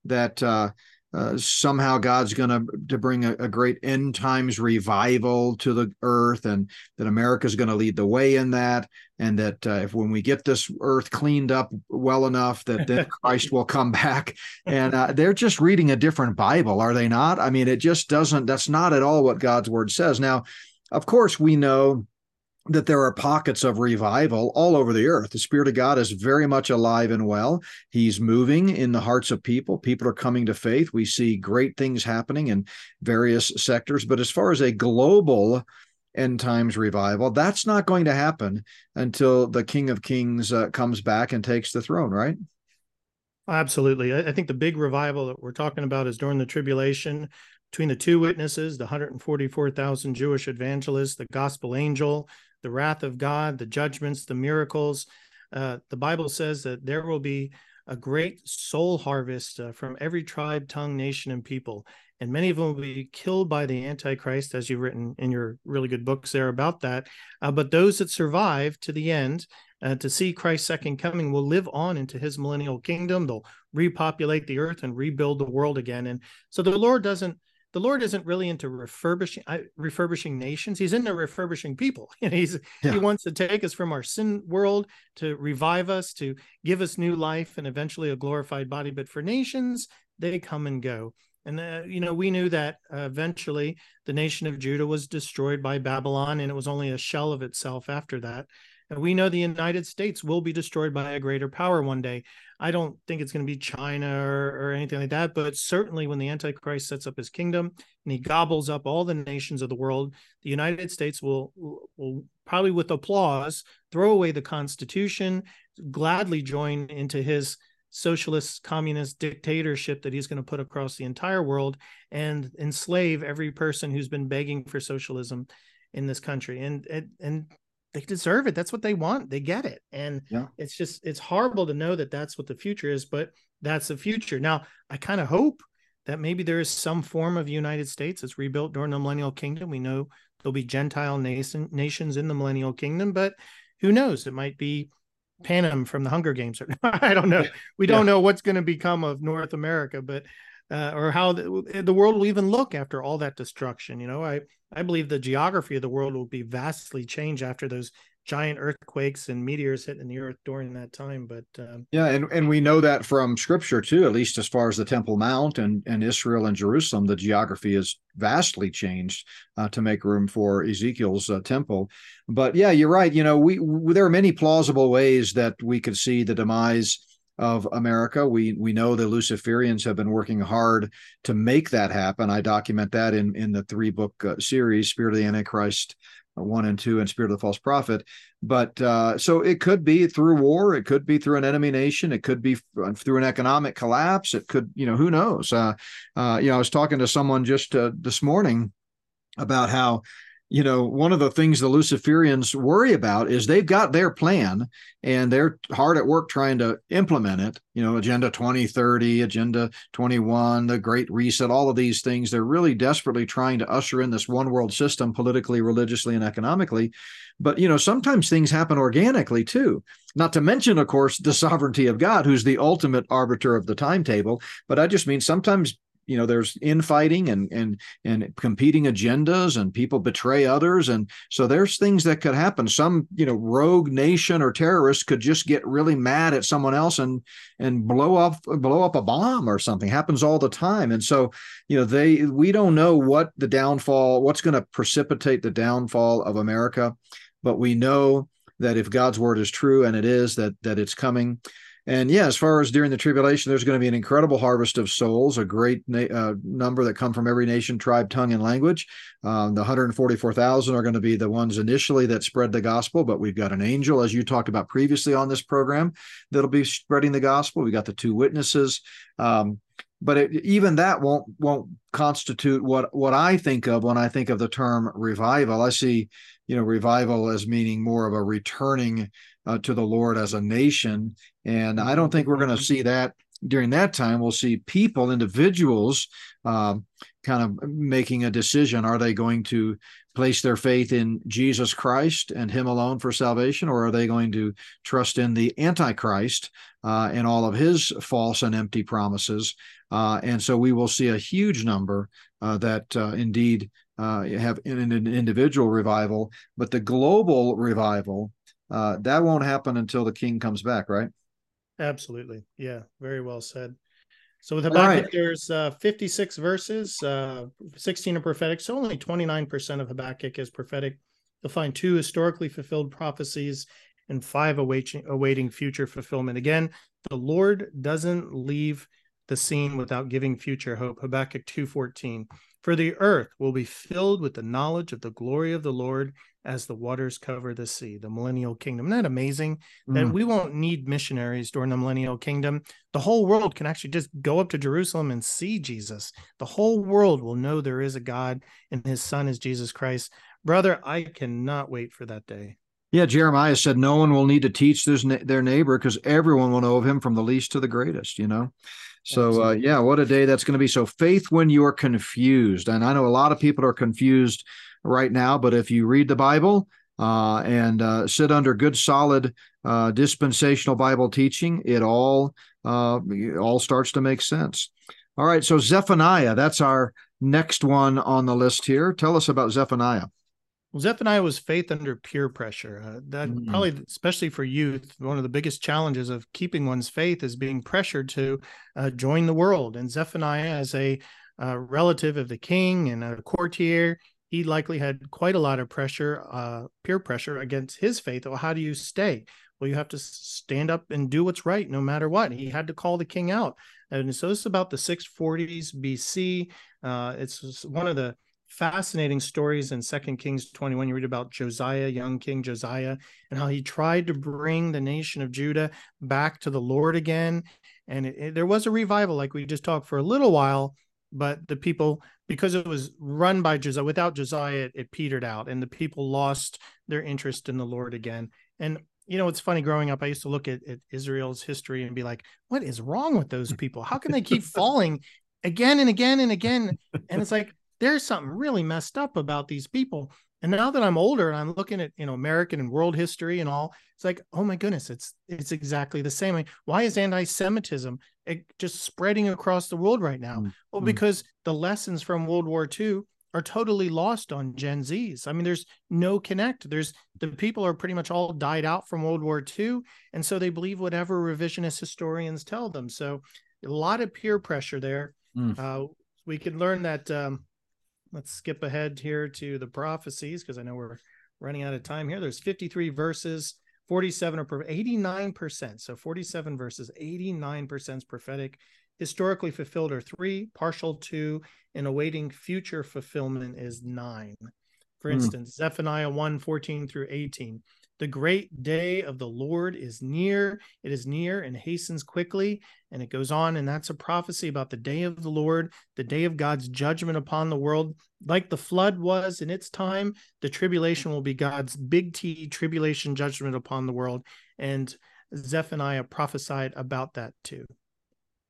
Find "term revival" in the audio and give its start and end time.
274.49-275.61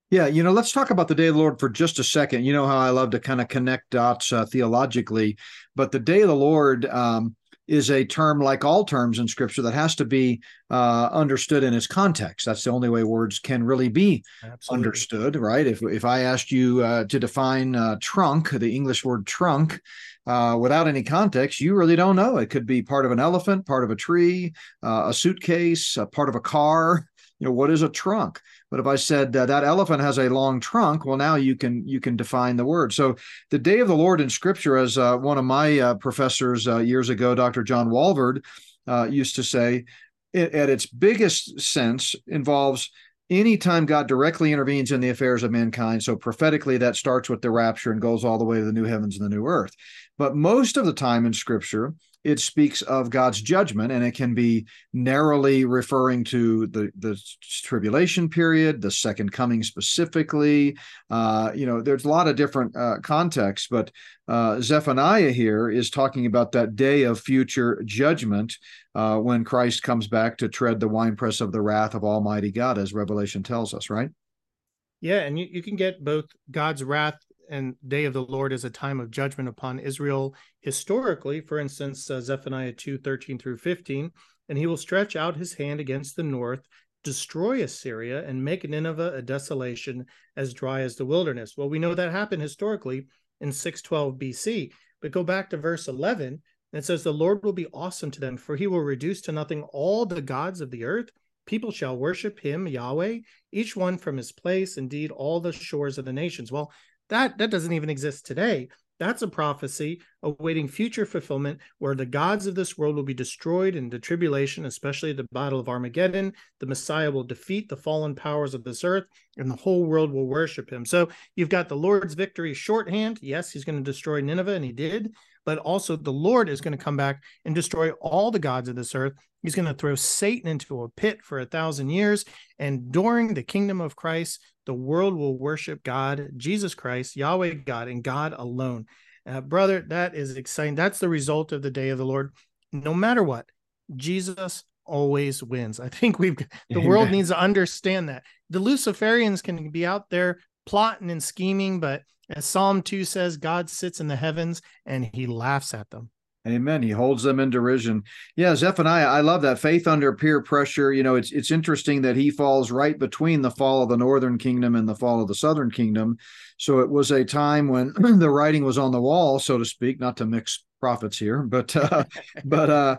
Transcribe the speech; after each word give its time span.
Yeah, 0.09 0.27
you 0.27 0.43
know, 0.43 0.51
let's 0.51 0.71
talk 0.71 0.91
about 0.91 1.07
the 1.07 1.15
day 1.15 1.25
of 1.25 1.33
the 1.33 1.39
Lord 1.39 1.59
for 1.59 1.69
just 1.69 1.97
a 1.97 2.03
second. 2.03 2.45
You 2.45 2.53
know 2.53 2.67
how 2.67 2.77
I 2.77 2.91
love 2.91 3.09
to 3.11 3.19
kind 3.19 3.41
of 3.41 3.47
connect 3.47 3.89
dots 3.89 4.31
uh, 4.31 4.45
theologically, 4.45 5.37
but 5.75 5.91
the 5.91 5.99
day 5.99 6.21
of 6.21 6.27
the 6.27 6.35
Lord, 6.35 6.85
um, 6.85 7.35
is 7.67 7.89
a 7.89 8.05
term 8.05 8.39
like 8.39 8.65
all 8.65 8.83
terms 8.83 9.19
in 9.19 9.27
scripture 9.27 9.61
that 9.61 9.73
has 9.73 9.95
to 9.95 10.05
be 10.05 10.41
uh, 10.69 11.09
understood 11.11 11.63
in 11.63 11.73
its 11.73 11.87
context. 11.87 12.45
That's 12.45 12.63
the 12.63 12.71
only 12.71 12.89
way 12.89 13.03
words 13.03 13.39
can 13.39 13.63
really 13.63 13.89
be 13.89 14.23
Absolutely. 14.43 14.85
understood, 14.85 15.35
right? 15.35 15.65
If 15.65 15.81
if 15.81 16.05
I 16.05 16.21
asked 16.21 16.51
you 16.51 16.83
uh, 16.83 17.05
to 17.05 17.19
define 17.19 17.75
uh, 17.75 17.97
trunk, 18.01 18.49
the 18.51 18.75
English 18.75 19.05
word 19.05 19.25
trunk, 19.25 19.81
uh, 20.25 20.57
without 20.59 20.87
any 20.87 21.03
context, 21.03 21.59
you 21.59 21.75
really 21.75 21.95
don't 21.95 22.15
know. 22.15 22.37
It 22.37 22.49
could 22.49 22.65
be 22.65 22.81
part 22.81 23.05
of 23.05 23.11
an 23.11 23.19
elephant, 23.19 23.65
part 23.65 23.83
of 23.83 23.91
a 23.91 23.95
tree, 23.95 24.53
uh, 24.81 25.05
a 25.07 25.13
suitcase, 25.13 25.97
a 25.97 26.05
part 26.05 26.29
of 26.29 26.35
a 26.35 26.39
car. 26.39 27.07
You 27.43 27.49
know, 27.49 27.55
what 27.55 27.71
is 27.71 27.81
a 27.81 27.89
trunk? 27.89 28.39
But 28.71 28.79
if 28.79 28.87
I 28.87 28.95
said 28.95 29.35
uh, 29.35 29.45
that 29.47 29.65
elephant 29.65 29.99
has 29.99 30.17
a 30.17 30.29
long 30.29 30.61
trunk, 30.61 31.03
well, 31.03 31.17
now 31.17 31.35
you 31.35 31.57
can 31.57 31.85
you 31.85 31.99
can 31.99 32.15
define 32.15 32.55
the 32.55 32.63
word. 32.63 32.93
So 32.93 33.17
the 33.49 33.59
day 33.59 33.81
of 33.81 33.89
the 33.89 33.97
Lord 33.97 34.21
in 34.21 34.29
Scripture, 34.29 34.77
as 34.77 34.97
uh, 34.97 35.17
one 35.17 35.37
of 35.37 35.43
my 35.43 35.77
uh, 35.77 35.95
professors 35.95 36.69
uh, 36.69 36.77
years 36.77 37.09
ago, 37.09 37.35
Dr. 37.35 37.61
John 37.63 37.89
Walvoord, 37.89 38.45
uh, 38.87 39.09
used 39.11 39.35
to 39.35 39.43
say, 39.43 39.83
it, 40.31 40.55
at 40.55 40.69
its 40.69 40.85
biggest 40.85 41.59
sense 41.59 42.15
involves 42.27 42.89
anytime 43.29 43.85
God 43.85 44.07
directly 44.07 44.53
intervenes 44.53 44.93
in 44.93 45.01
the 45.01 45.09
affairs 45.09 45.43
of 45.43 45.51
mankind, 45.51 46.01
so 46.01 46.15
prophetically 46.15 46.77
that 46.77 46.95
starts 46.95 47.29
with 47.29 47.41
the 47.41 47.51
rapture 47.51 47.91
and 47.91 47.99
goes 47.99 48.23
all 48.23 48.37
the 48.37 48.45
way 48.45 48.59
to 48.59 48.63
the 48.63 48.71
new 48.71 48.85
heavens 48.85 49.19
and 49.19 49.25
the 49.29 49.35
new 49.35 49.45
earth. 49.47 49.75
But 50.17 50.33
most 50.33 50.77
of 50.77 50.85
the 50.85 50.93
time 50.93 51.25
in 51.25 51.33
Scripture, 51.33 51.93
it 52.23 52.39
speaks 52.39 52.81
of 52.81 53.09
God's 53.09 53.41
judgment, 53.41 53.91
and 53.91 54.03
it 54.03 54.13
can 54.13 54.33
be 54.33 54.65
narrowly 54.93 55.65
referring 55.65 56.23
to 56.25 56.67
the 56.67 56.91
the 56.97 57.19
tribulation 57.41 58.29
period, 58.29 58.81
the 58.81 58.91
second 58.91 59.31
coming 59.31 59.63
specifically. 59.63 60.77
Uh, 61.09 61.51
you 61.53 61.65
know, 61.65 61.81
there's 61.81 62.05
a 62.05 62.09
lot 62.09 62.27
of 62.27 62.35
different 62.35 62.75
uh, 62.75 62.99
contexts, 63.01 63.67
but 63.69 63.91
uh, 64.27 64.61
Zephaniah 64.61 65.31
here 65.31 65.69
is 65.69 65.89
talking 65.89 66.25
about 66.25 66.53
that 66.53 66.75
day 66.75 67.03
of 67.03 67.19
future 67.19 67.81
judgment 67.85 68.55
uh, 68.95 69.17
when 69.17 69.43
Christ 69.43 69.83
comes 69.83 70.07
back 70.07 70.37
to 70.37 70.47
tread 70.47 70.79
the 70.79 70.87
winepress 70.87 71.41
of 71.41 71.51
the 71.51 71.61
wrath 71.61 71.93
of 71.93 72.03
Almighty 72.03 72.51
God, 72.51 72.77
as 72.77 72.93
Revelation 72.93 73.43
tells 73.43 73.73
us, 73.73 73.89
right? 73.89 74.09
Yeah, 75.01 75.19
and 75.19 75.37
you, 75.37 75.47
you 75.51 75.61
can 75.61 75.75
get 75.75 76.01
both 76.01 76.25
God's 76.49 76.81
wrath 76.81 77.19
and 77.53 77.75
day 77.87 78.05
of 78.05 78.13
the 78.13 78.23
Lord 78.23 78.51
is 78.51 78.65
a 78.65 78.69
time 78.71 78.99
of 78.99 79.11
judgment 79.11 79.47
upon 79.47 79.77
Israel 79.77 80.33
historically. 80.61 81.39
For 81.39 81.59
instance, 81.59 82.09
uh, 82.09 82.19
Zephaniah 82.19 82.71
2 82.71 82.97
13 82.97 83.37
through 83.37 83.57
15. 83.57 84.11
And 84.49 84.57
he 84.57 84.65
will 84.65 84.75
stretch 84.75 85.15
out 85.15 85.37
his 85.37 85.53
hand 85.53 85.79
against 85.79 86.15
the 86.15 86.23
north, 86.23 86.67
destroy 87.03 87.61
Assyria, 87.61 88.27
and 88.27 88.43
make 88.43 88.67
Nineveh 88.67 89.13
a 89.13 89.21
desolation 89.21 90.05
as 90.35 90.53
dry 90.53 90.81
as 90.81 90.95
the 90.95 91.05
wilderness. 91.05 91.53
Well, 91.55 91.69
we 91.69 91.77
know 91.77 91.93
that 91.93 92.11
happened 92.11 92.41
historically 92.41 93.05
in 93.39 93.51
612 93.51 94.15
BC. 94.15 94.71
But 94.99 95.11
go 95.11 95.23
back 95.23 95.51
to 95.51 95.57
verse 95.57 95.87
11, 95.87 96.27
and 96.27 96.41
it 96.73 96.83
says, 96.83 97.03
The 97.03 97.13
Lord 97.13 97.43
will 97.43 97.53
be 97.53 97.67
awesome 97.71 98.09
to 98.11 98.19
them, 98.19 98.35
for 98.35 98.55
he 98.55 98.65
will 98.65 98.81
reduce 98.81 99.21
to 99.21 99.31
nothing 99.31 99.61
all 99.73 100.07
the 100.07 100.21
gods 100.21 100.59
of 100.59 100.71
the 100.71 100.85
earth. 100.85 101.09
People 101.45 101.71
shall 101.71 101.97
worship 101.97 102.39
him, 102.39 102.67
Yahweh, 102.67 103.19
each 103.51 103.75
one 103.75 103.97
from 103.97 104.17
his 104.17 104.31
place, 104.31 104.77
indeed, 104.77 105.11
all 105.11 105.39
the 105.39 105.51
shores 105.51 105.97
of 105.97 106.05
the 106.05 106.13
nations. 106.13 106.51
Well, 106.51 106.71
that 107.13 107.37
that 107.37 107.49
doesn't 107.49 107.73
even 107.73 107.89
exist 107.89 108.25
today 108.25 108.67
that's 108.99 109.21
a 109.21 109.27
prophecy 109.27 110.01
awaiting 110.21 110.67
future 110.67 111.05
fulfillment 111.05 111.59
where 111.79 111.95
the 111.95 112.05
gods 112.05 112.47
of 112.47 112.55
this 112.55 112.77
world 112.77 112.95
will 112.95 113.03
be 113.03 113.13
destroyed 113.13 113.75
in 113.75 113.89
the 113.89 113.99
tribulation, 113.99 114.65
especially 114.65 115.13
the 115.13 115.27
battle 115.31 115.59
of 115.59 115.67
Armageddon. 115.67 116.33
The 116.59 116.67
Messiah 116.67 117.11
will 117.11 117.23
defeat 117.23 117.67
the 117.67 117.75
fallen 117.75 118.15
powers 118.15 118.53
of 118.53 118.63
this 118.63 118.83
earth 118.83 119.05
and 119.37 119.49
the 119.49 119.55
whole 119.55 119.83
world 119.83 120.11
will 120.13 120.27
worship 120.27 120.71
him. 120.71 120.85
So 120.85 121.09
you've 121.35 121.49
got 121.49 121.69
the 121.69 121.75
Lord's 121.75 122.13
victory 122.13 122.53
shorthand. 122.53 123.19
Yes, 123.21 123.51
he's 123.51 123.65
going 123.65 123.77
to 123.77 123.83
destroy 123.83 124.21
Nineveh, 124.21 124.53
and 124.53 124.63
he 124.63 124.71
did 124.71 125.13
but 125.45 125.57
also 125.59 125.95
the 125.95 126.11
Lord 126.11 126.49
is 126.49 126.61
going 126.61 126.77
to 126.77 126.83
come 126.83 126.97
back 126.97 127.21
and 127.45 127.53
destroy 127.53 127.91
all 127.91 128.31
the 128.31 128.39
gods 128.39 128.69
of 128.69 128.75
this 128.75 128.95
earth. 128.95 129.13
He's 129.41 129.55
going 129.55 129.67
to 129.67 129.73
throw 129.73 129.95
Satan 129.95 130.49
into 130.49 130.83
a 130.83 130.89
pit 130.89 131.21
for 131.21 131.39
a 131.39 131.45
thousand 131.45 131.89
years. 131.89 132.23
And 132.59 132.91
during 132.91 133.33
the 133.33 133.43
kingdom 133.43 133.81
of 133.81 133.95
Christ, 133.95 134.39
the 134.65 134.73
world 134.73 135.15
will 135.15 135.37
worship 135.37 135.83
God, 135.83 136.29
Jesus 136.37 136.73
Christ, 136.75 137.15
Yahweh 137.15 137.55
God, 137.65 137.89
and 137.89 138.03
God 138.03 138.33
alone. 138.37 138.85
Uh, 139.25 139.41
brother, 139.41 139.85
that 139.89 140.15
is 140.15 140.37
exciting. 140.37 140.75
That's 140.75 140.99
the 140.99 141.09
result 141.09 141.51
of 141.51 141.61
the 141.61 141.71
day 141.71 141.89
of 141.89 141.97
the 141.97 142.05
Lord. 142.05 142.33
No 142.71 142.93
matter 142.93 143.23
what, 143.23 143.45
Jesus 143.95 144.63
always 144.85 145.43
wins. 145.43 145.79
I 145.79 145.89
think 145.89 146.19
we've 146.19 146.37
the 146.69 146.81
world 146.81 147.09
needs 147.09 147.29
to 147.29 147.39
understand 147.39 148.09
that. 148.09 148.23
The 148.49 148.59
Luciferians 148.59 149.43
can 149.43 149.69
be 149.69 149.85
out 149.85 150.09
there 150.09 150.39
plotting 150.65 151.11
and 151.11 151.23
scheming, 151.23 151.79
but 151.79 152.03
as 152.29 152.45
Psalm 152.45 152.81
2 152.81 153.05
says, 153.05 153.37
God 153.37 153.69
sits 153.69 153.99
in 153.99 154.07
the 154.07 154.15
heavens 154.15 154.61
and 154.85 155.09
he 155.13 155.27
laughs 155.27 155.73
at 155.73 155.89
them. 155.89 156.09
Amen. 156.45 156.83
He 156.83 156.89
holds 156.89 157.23
them 157.23 157.39
in 157.39 157.49
derision. 157.49 158.03
Yeah, 158.35 158.53
Zephaniah, 158.53 159.07
I 159.07 159.21
love 159.21 159.41
that 159.43 159.59
faith 159.59 159.87
under 159.87 160.13
peer 160.13 160.41
pressure. 160.41 160.91
You 160.91 161.01
know, 161.01 161.15
it's 161.15 161.31
it's 161.31 161.51
interesting 161.51 162.01
that 162.01 162.17
he 162.17 162.29
falls 162.29 162.69
right 162.69 162.99
between 162.99 163.41
the 163.41 163.51
fall 163.51 163.81
of 163.81 163.87
the 163.87 163.95
northern 163.95 164.37
kingdom 164.37 164.75
and 164.75 164.87
the 164.87 164.95
fall 164.95 165.21
of 165.21 165.29
the 165.29 165.35
southern 165.35 165.71
kingdom. 165.71 166.17
So 166.57 166.79
it 166.79 166.89
was 166.89 167.11
a 167.11 167.23
time 167.23 167.69
when 167.69 167.93
the 168.19 168.29
writing 168.29 168.65
was 168.65 168.77
on 168.77 168.91
the 168.91 169.01
wall, 169.01 169.39
so 169.39 169.57
to 169.57 169.63
speak, 169.63 170.01
not 170.01 170.17
to 170.17 170.25
mix 170.25 170.65
prophets 170.81 171.17
here, 171.17 171.43
but 171.43 171.73
uh, 171.77 172.03
but 172.43 172.69
uh, 172.69 172.97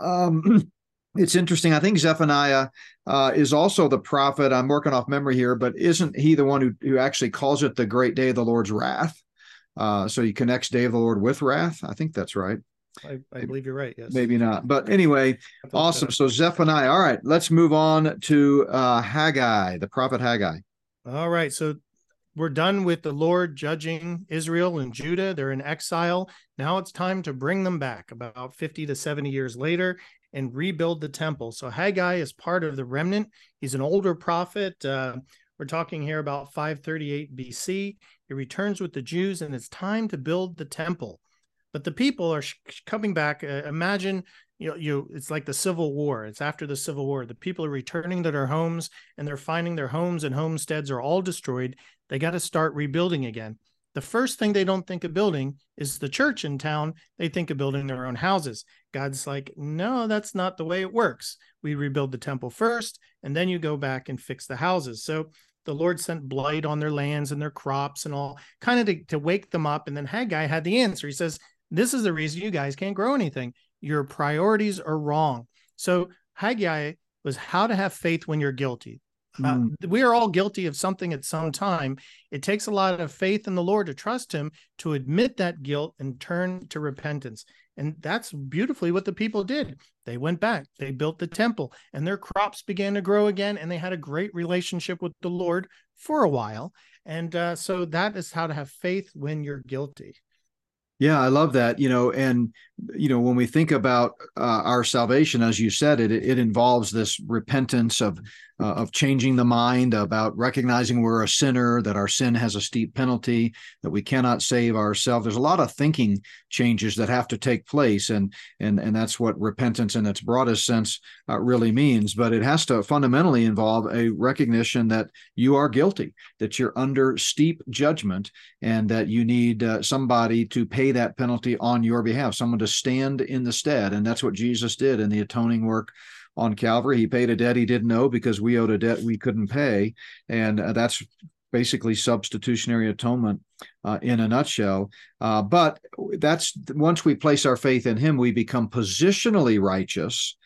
um, 0.00 0.68
it's 1.16 1.34
interesting. 1.34 1.72
I 1.72 1.80
think 1.80 1.98
Zephaniah 1.98 2.68
uh, 3.06 3.32
is 3.34 3.52
also 3.52 3.88
the 3.88 3.98
prophet. 3.98 4.52
I'm 4.52 4.68
working 4.68 4.92
off 4.92 5.08
memory 5.08 5.34
here, 5.34 5.54
but 5.54 5.76
isn't 5.76 6.16
he 6.16 6.34
the 6.34 6.44
one 6.44 6.60
who, 6.60 6.74
who 6.80 6.98
actually 6.98 7.30
calls 7.30 7.62
it 7.62 7.74
the 7.74 7.86
great 7.86 8.14
day 8.14 8.28
of 8.28 8.36
the 8.36 8.44
Lord's 8.44 8.70
wrath? 8.70 9.20
Uh, 9.76 10.06
so 10.08 10.22
he 10.22 10.32
connects 10.32 10.68
day 10.68 10.84
of 10.84 10.92
the 10.92 10.98
Lord 10.98 11.20
with 11.20 11.42
wrath. 11.42 11.80
I 11.82 11.94
think 11.94 12.14
that's 12.14 12.36
right. 12.36 12.58
I, 13.04 13.18
I 13.32 13.44
believe 13.44 13.66
you're 13.66 13.74
right. 13.74 13.94
Yes. 13.96 14.12
Maybe 14.12 14.36
not. 14.36 14.66
But 14.66 14.88
anyway, 14.88 15.38
awesome. 15.72 16.10
So 16.10 16.28
Zephaniah. 16.28 16.90
All 16.90 17.00
right, 17.00 17.20
let's 17.22 17.50
move 17.50 17.72
on 17.72 18.20
to 18.20 18.66
uh, 18.68 19.00
Haggai, 19.00 19.78
the 19.78 19.88
prophet 19.88 20.20
Haggai. 20.20 20.58
All 21.06 21.30
right. 21.30 21.52
So 21.52 21.76
we're 22.36 22.50
done 22.50 22.84
with 22.84 23.02
the 23.02 23.12
Lord 23.12 23.56
judging 23.56 24.26
Israel 24.28 24.80
and 24.80 24.92
Judah. 24.92 25.34
They're 25.34 25.52
in 25.52 25.62
exile. 25.62 26.30
Now 26.58 26.78
it's 26.78 26.92
time 26.92 27.22
to 27.22 27.32
bring 27.32 27.64
them 27.64 27.78
back 27.78 28.12
about 28.12 28.54
50 28.54 28.86
to 28.86 28.94
70 28.94 29.30
years 29.30 29.56
later 29.56 29.98
and 30.32 30.54
rebuild 30.54 31.00
the 31.00 31.08
temple. 31.08 31.52
So 31.52 31.70
Haggai 31.70 32.16
is 32.16 32.32
part 32.32 32.64
of 32.64 32.76
the 32.76 32.84
remnant. 32.84 33.28
He's 33.60 33.74
an 33.74 33.80
older 33.80 34.14
prophet. 34.14 34.84
Uh, 34.84 35.16
we're 35.58 35.66
talking 35.66 36.02
here 36.02 36.18
about 36.18 36.52
538 36.52 37.36
BC. 37.36 37.96
He 38.28 38.34
returns 38.34 38.80
with 38.80 38.92
the 38.92 39.02
Jews, 39.02 39.42
and 39.42 39.54
it's 39.54 39.68
time 39.68 40.08
to 40.08 40.18
build 40.18 40.56
the 40.56 40.64
temple. 40.64 41.20
But 41.72 41.84
the 41.84 41.92
people 41.92 42.32
are 42.32 42.42
sh- 42.42 42.56
coming 42.86 43.14
back. 43.14 43.44
Uh, 43.44 43.62
imagine, 43.64 44.24
you 44.58 44.70
know, 44.70 44.76
you 44.76 45.08
it's 45.12 45.30
like 45.30 45.44
the 45.44 45.52
Civil 45.52 45.94
War. 45.94 46.24
It's 46.24 46.40
after 46.40 46.66
the 46.66 46.76
Civil 46.76 47.06
War. 47.06 47.26
The 47.26 47.34
people 47.34 47.64
are 47.64 47.70
returning 47.70 48.22
to 48.22 48.30
their 48.30 48.46
homes, 48.46 48.90
and 49.18 49.28
they're 49.28 49.36
finding 49.36 49.76
their 49.76 49.88
homes 49.88 50.24
and 50.24 50.34
homesteads 50.34 50.90
are 50.90 51.00
all 51.00 51.22
destroyed. 51.22 51.76
They 52.08 52.18
got 52.18 52.32
to 52.32 52.40
start 52.40 52.74
rebuilding 52.74 53.26
again 53.26 53.58
the 53.94 54.00
first 54.00 54.38
thing 54.38 54.52
they 54.52 54.64
don't 54.64 54.86
think 54.86 55.02
of 55.04 55.12
building 55.12 55.56
is 55.76 55.98
the 55.98 56.08
church 56.08 56.44
in 56.44 56.58
town. 56.58 56.94
They 57.18 57.28
think 57.28 57.50
of 57.50 57.56
building 57.56 57.86
their 57.86 58.06
own 58.06 58.14
houses. 58.14 58.64
God's 58.92 59.26
like, 59.26 59.52
no, 59.56 60.06
that's 60.06 60.34
not 60.34 60.56
the 60.56 60.64
way 60.64 60.80
it 60.80 60.92
works. 60.92 61.36
We 61.62 61.74
rebuild 61.74 62.12
the 62.12 62.18
temple 62.18 62.50
first, 62.50 63.00
and 63.22 63.34
then 63.34 63.48
you 63.48 63.58
go 63.58 63.76
back 63.76 64.08
and 64.08 64.20
fix 64.20 64.46
the 64.46 64.56
houses. 64.56 65.02
So 65.02 65.30
the 65.64 65.74
Lord 65.74 66.00
sent 66.00 66.28
blight 66.28 66.64
on 66.64 66.78
their 66.78 66.90
lands 66.90 67.32
and 67.32 67.42
their 67.42 67.50
crops 67.50 68.06
and 68.06 68.14
all, 68.14 68.38
kind 68.60 68.80
of 68.80 68.86
to, 68.86 69.04
to 69.06 69.18
wake 69.18 69.50
them 69.50 69.66
up. 69.66 69.88
And 69.88 69.96
then 69.96 70.06
Haggai 70.06 70.46
had 70.46 70.64
the 70.64 70.80
answer. 70.80 71.06
He 71.06 71.12
says, 71.12 71.38
This 71.70 71.92
is 71.92 72.02
the 72.02 72.12
reason 72.12 72.42
you 72.42 72.50
guys 72.50 72.76
can't 72.76 72.96
grow 72.96 73.14
anything. 73.14 73.54
Your 73.80 74.04
priorities 74.04 74.78
are 74.78 74.98
wrong. 74.98 75.46
So 75.76 76.10
Haggai 76.34 76.92
was 77.24 77.36
how 77.36 77.66
to 77.66 77.74
have 77.74 77.92
faith 77.92 78.26
when 78.26 78.40
you're 78.40 78.52
guilty. 78.52 79.00
Uh, 79.38 79.54
mm. 79.54 79.74
we 79.86 80.02
are 80.02 80.12
all 80.12 80.28
guilty 80.28 80.66
of 80.66 80.76
something 80.76 81.12
at 81.12 81.24
some 81.24 81.52
time. 81.52 81.96
It 82.30 82.42
takes 82.42 82.66
a 82.66 82.72
lot 82.72 83.00
of 83.00 83.12
faith 83.12 83.46
in 83.46 83.54
the 83.54 83.62
Lord 83.62 83.86
to 83.86 83.94
trust 83.94 84.32
Him, 84.32 84.50
to 84.78 84.94
admit 84.94 85.36
that 85.36 85.62
guilt 85.62 85.94
and 85.98 86.20
turn 86.20 86.66
to 86.68 86.80
repentance. 86.80 87.44
And 87.76 87.94
that's 88.00 88.32
beautifully 88.32 88.92
what 88.92 89.04
the 89.04 89.12
people 89.12 89.44
did. 89.44 89.80
They 90.04 90.16
went 90.16 90.40
back, 90.40 90.66
they 90.78 90.90
built 90.90 91.18
the 91.18 91.26
temple, 91.26 91.72
and 91.92 92.06
their 92.06 92.18
crops 92.18 92.62
began 92.62 92.94
to 92.94 93.00
grow 93.00 93.28
again, 93.28 93.56
and 93.56 93.70
they 93.70 93.78
had 93.78 93.92
a 93.92 93.96
great 93.96 94.34
relationship 94.34 95.00
with 95.00 95.12
the 95.22 95.30
Lord 95.30 95.68
for 95.96 96.24
a 96.24 96.28
while. 96.28 96.72
And 97.06 97.34
uh, 97.34 97.56
so 97.56 97.84
that 97.86 98.16
is 98.16 98.32
how 98.32 98.46
to 98.46 98.54
have 98.54 98.70
faith 98.70 99.10
when 99.14 99.44
you're 99.44 99.62
guilty. 99.66 100.14
Yeah, 100.98 101.18
I 101.18 101.28
love 101.28 101.54
that. 101.54 101.78
You 101.78 101.88
know, 101.88 102.10
and 102.10 102.52
you 102.96 103.08
know 103.08 103.20
when 103.20 103.36
we 103.36 103.46
think 103.46 103.70
about 103.70 104.14
uh, 104.36 104.62
our 104.64 104.84
salvation, 104.84 105.42
as 105.42 105.58
you 105.58 105.70
said, 105.70 106.00
it 106.00 106.12
it 106.12 106.38
involves 106.38 106.90
this 106.90 107.20
repentance 107.20 108.00
of 108.00 108.18
uh, 108.60 108.74
of 108.74 108.92
changing 108.92 109.36
the 109.36 109.44
mind 109.44 109.94
about 109.94 110.36
recognizing 110.36 111.00
we're 111.00 111.22
a 111.22 111.28
sinner, 111.28 111.80
that 111.80 111.96
our 111.96 112.08
sin 112.08 112.34
has 112.34 112.54
a 112.54 112.60
steep 112.60 112.94
penalty, 112.94 113.54
that 113.82 113.90
we 113.90 114.02
cannot 114.02 114.42
save 114.42 114.76
ourselves. 114.76 115.24
There's 115.24 115.36
a 115.36 115.40
lot 115.40 115.60
of 115.60 115.72
thinking 115.72 116.22
changes 116.50 116.94
that 116.96 117.08
have 117.08 117.26
to 117.28 117.38
take 117.38 117.66
place, 117.66 118.10
and 118.10 118.32
and 118.58 118.78
and 118.78 118.94
that's 118.94 119.18
what 119.18 119.40
repentance 119.40 119.96
in 119.96 120.06
its 120.06 120.20
broadest 120.20 120.66
sense 120.66 121.00
uh, 121.28 121.38
really 121.38 121.72
means. 121.72 122.14
But 122.14 122.32
it 122.32 122.42
has 122.42 122.66
to 122.66 122.82
fundamentally 122.82 123.46
involve 123.46 123.94
a 123.94 124.10
recognition 124.10 124.88
that 124.88 125.08
you 125.34 125.56
are 125.56 125.68
guilty, 125.68 126.12
that 126.38 126.58
you're 126.58 126.76
under 126.76 127.16
steep 127.16 127.62
judgment, 127.70 128.30
and 128.60 128.88
that 128.90 129.08
you 129.08 129.24
need 129.24 129.62
uh, 129.62 129.80
somebody 129.82 130.44
to 130.46 130.66
pay 130.66 130.92
that 130.92 131.16
penalty 131.16 131.56
on 131.58 131.82
your 131.82 132.02
behalf, 132.02 132.34
someone 132.34 132.58
to 132.58 132.68
stand 132.70 133.20
in 133.20 133.44
the 133.44 133.52
stead, 133.52 133.92
and 133.92 134.06
that's 134.06 134.22
what 134.22 134.34
Jesus 134.34 134.76
did 134.76 135.00
in 135.00 135.10
the 135.10 135.20
atoning 135.20 135.66
work 135.66 135.92
on 136.36 136.54
Calvary. 136.54 136.96
He 136.96 137.06
paid 137.06 137.30
a 137.30 137.36
debt 137.36 137.56
he 137.56 137.66
didn't 137.66 137.92
owe 137.92 138.08
because 138.08 138.40
we 138.40 138.58
owed 138.58 138.70
a 138.70 138.78
debt 138.78 139.00
we 139.00 139.18
couldn't 139.18 139.48
pay. 139.48 139.94
And 140.28 140.60
uh, 140.60 140.72
that's 140.72 141.02
basically 141.52 141.94
substitutionary 141.94 142.88
atonement 142.88 143.40
uh, 143.84 143.98
in 144.02 144.20
a 144.20 144.28
nutshell. 144.28 144.90
Uh, 145.20 145.42
but 145.42 145.80
that's 146.18 146.56
once 146.74 147.04
we 147.04 147.14
place 147.14 147.44
our 147.44 147.56
faith 147.56 147.86
in 147.86 147.96
him, 147.96 148.16
we 148.16 148.32
become 148.32 148.68
positionally 148.68 149.60
righteous 149.60 150.36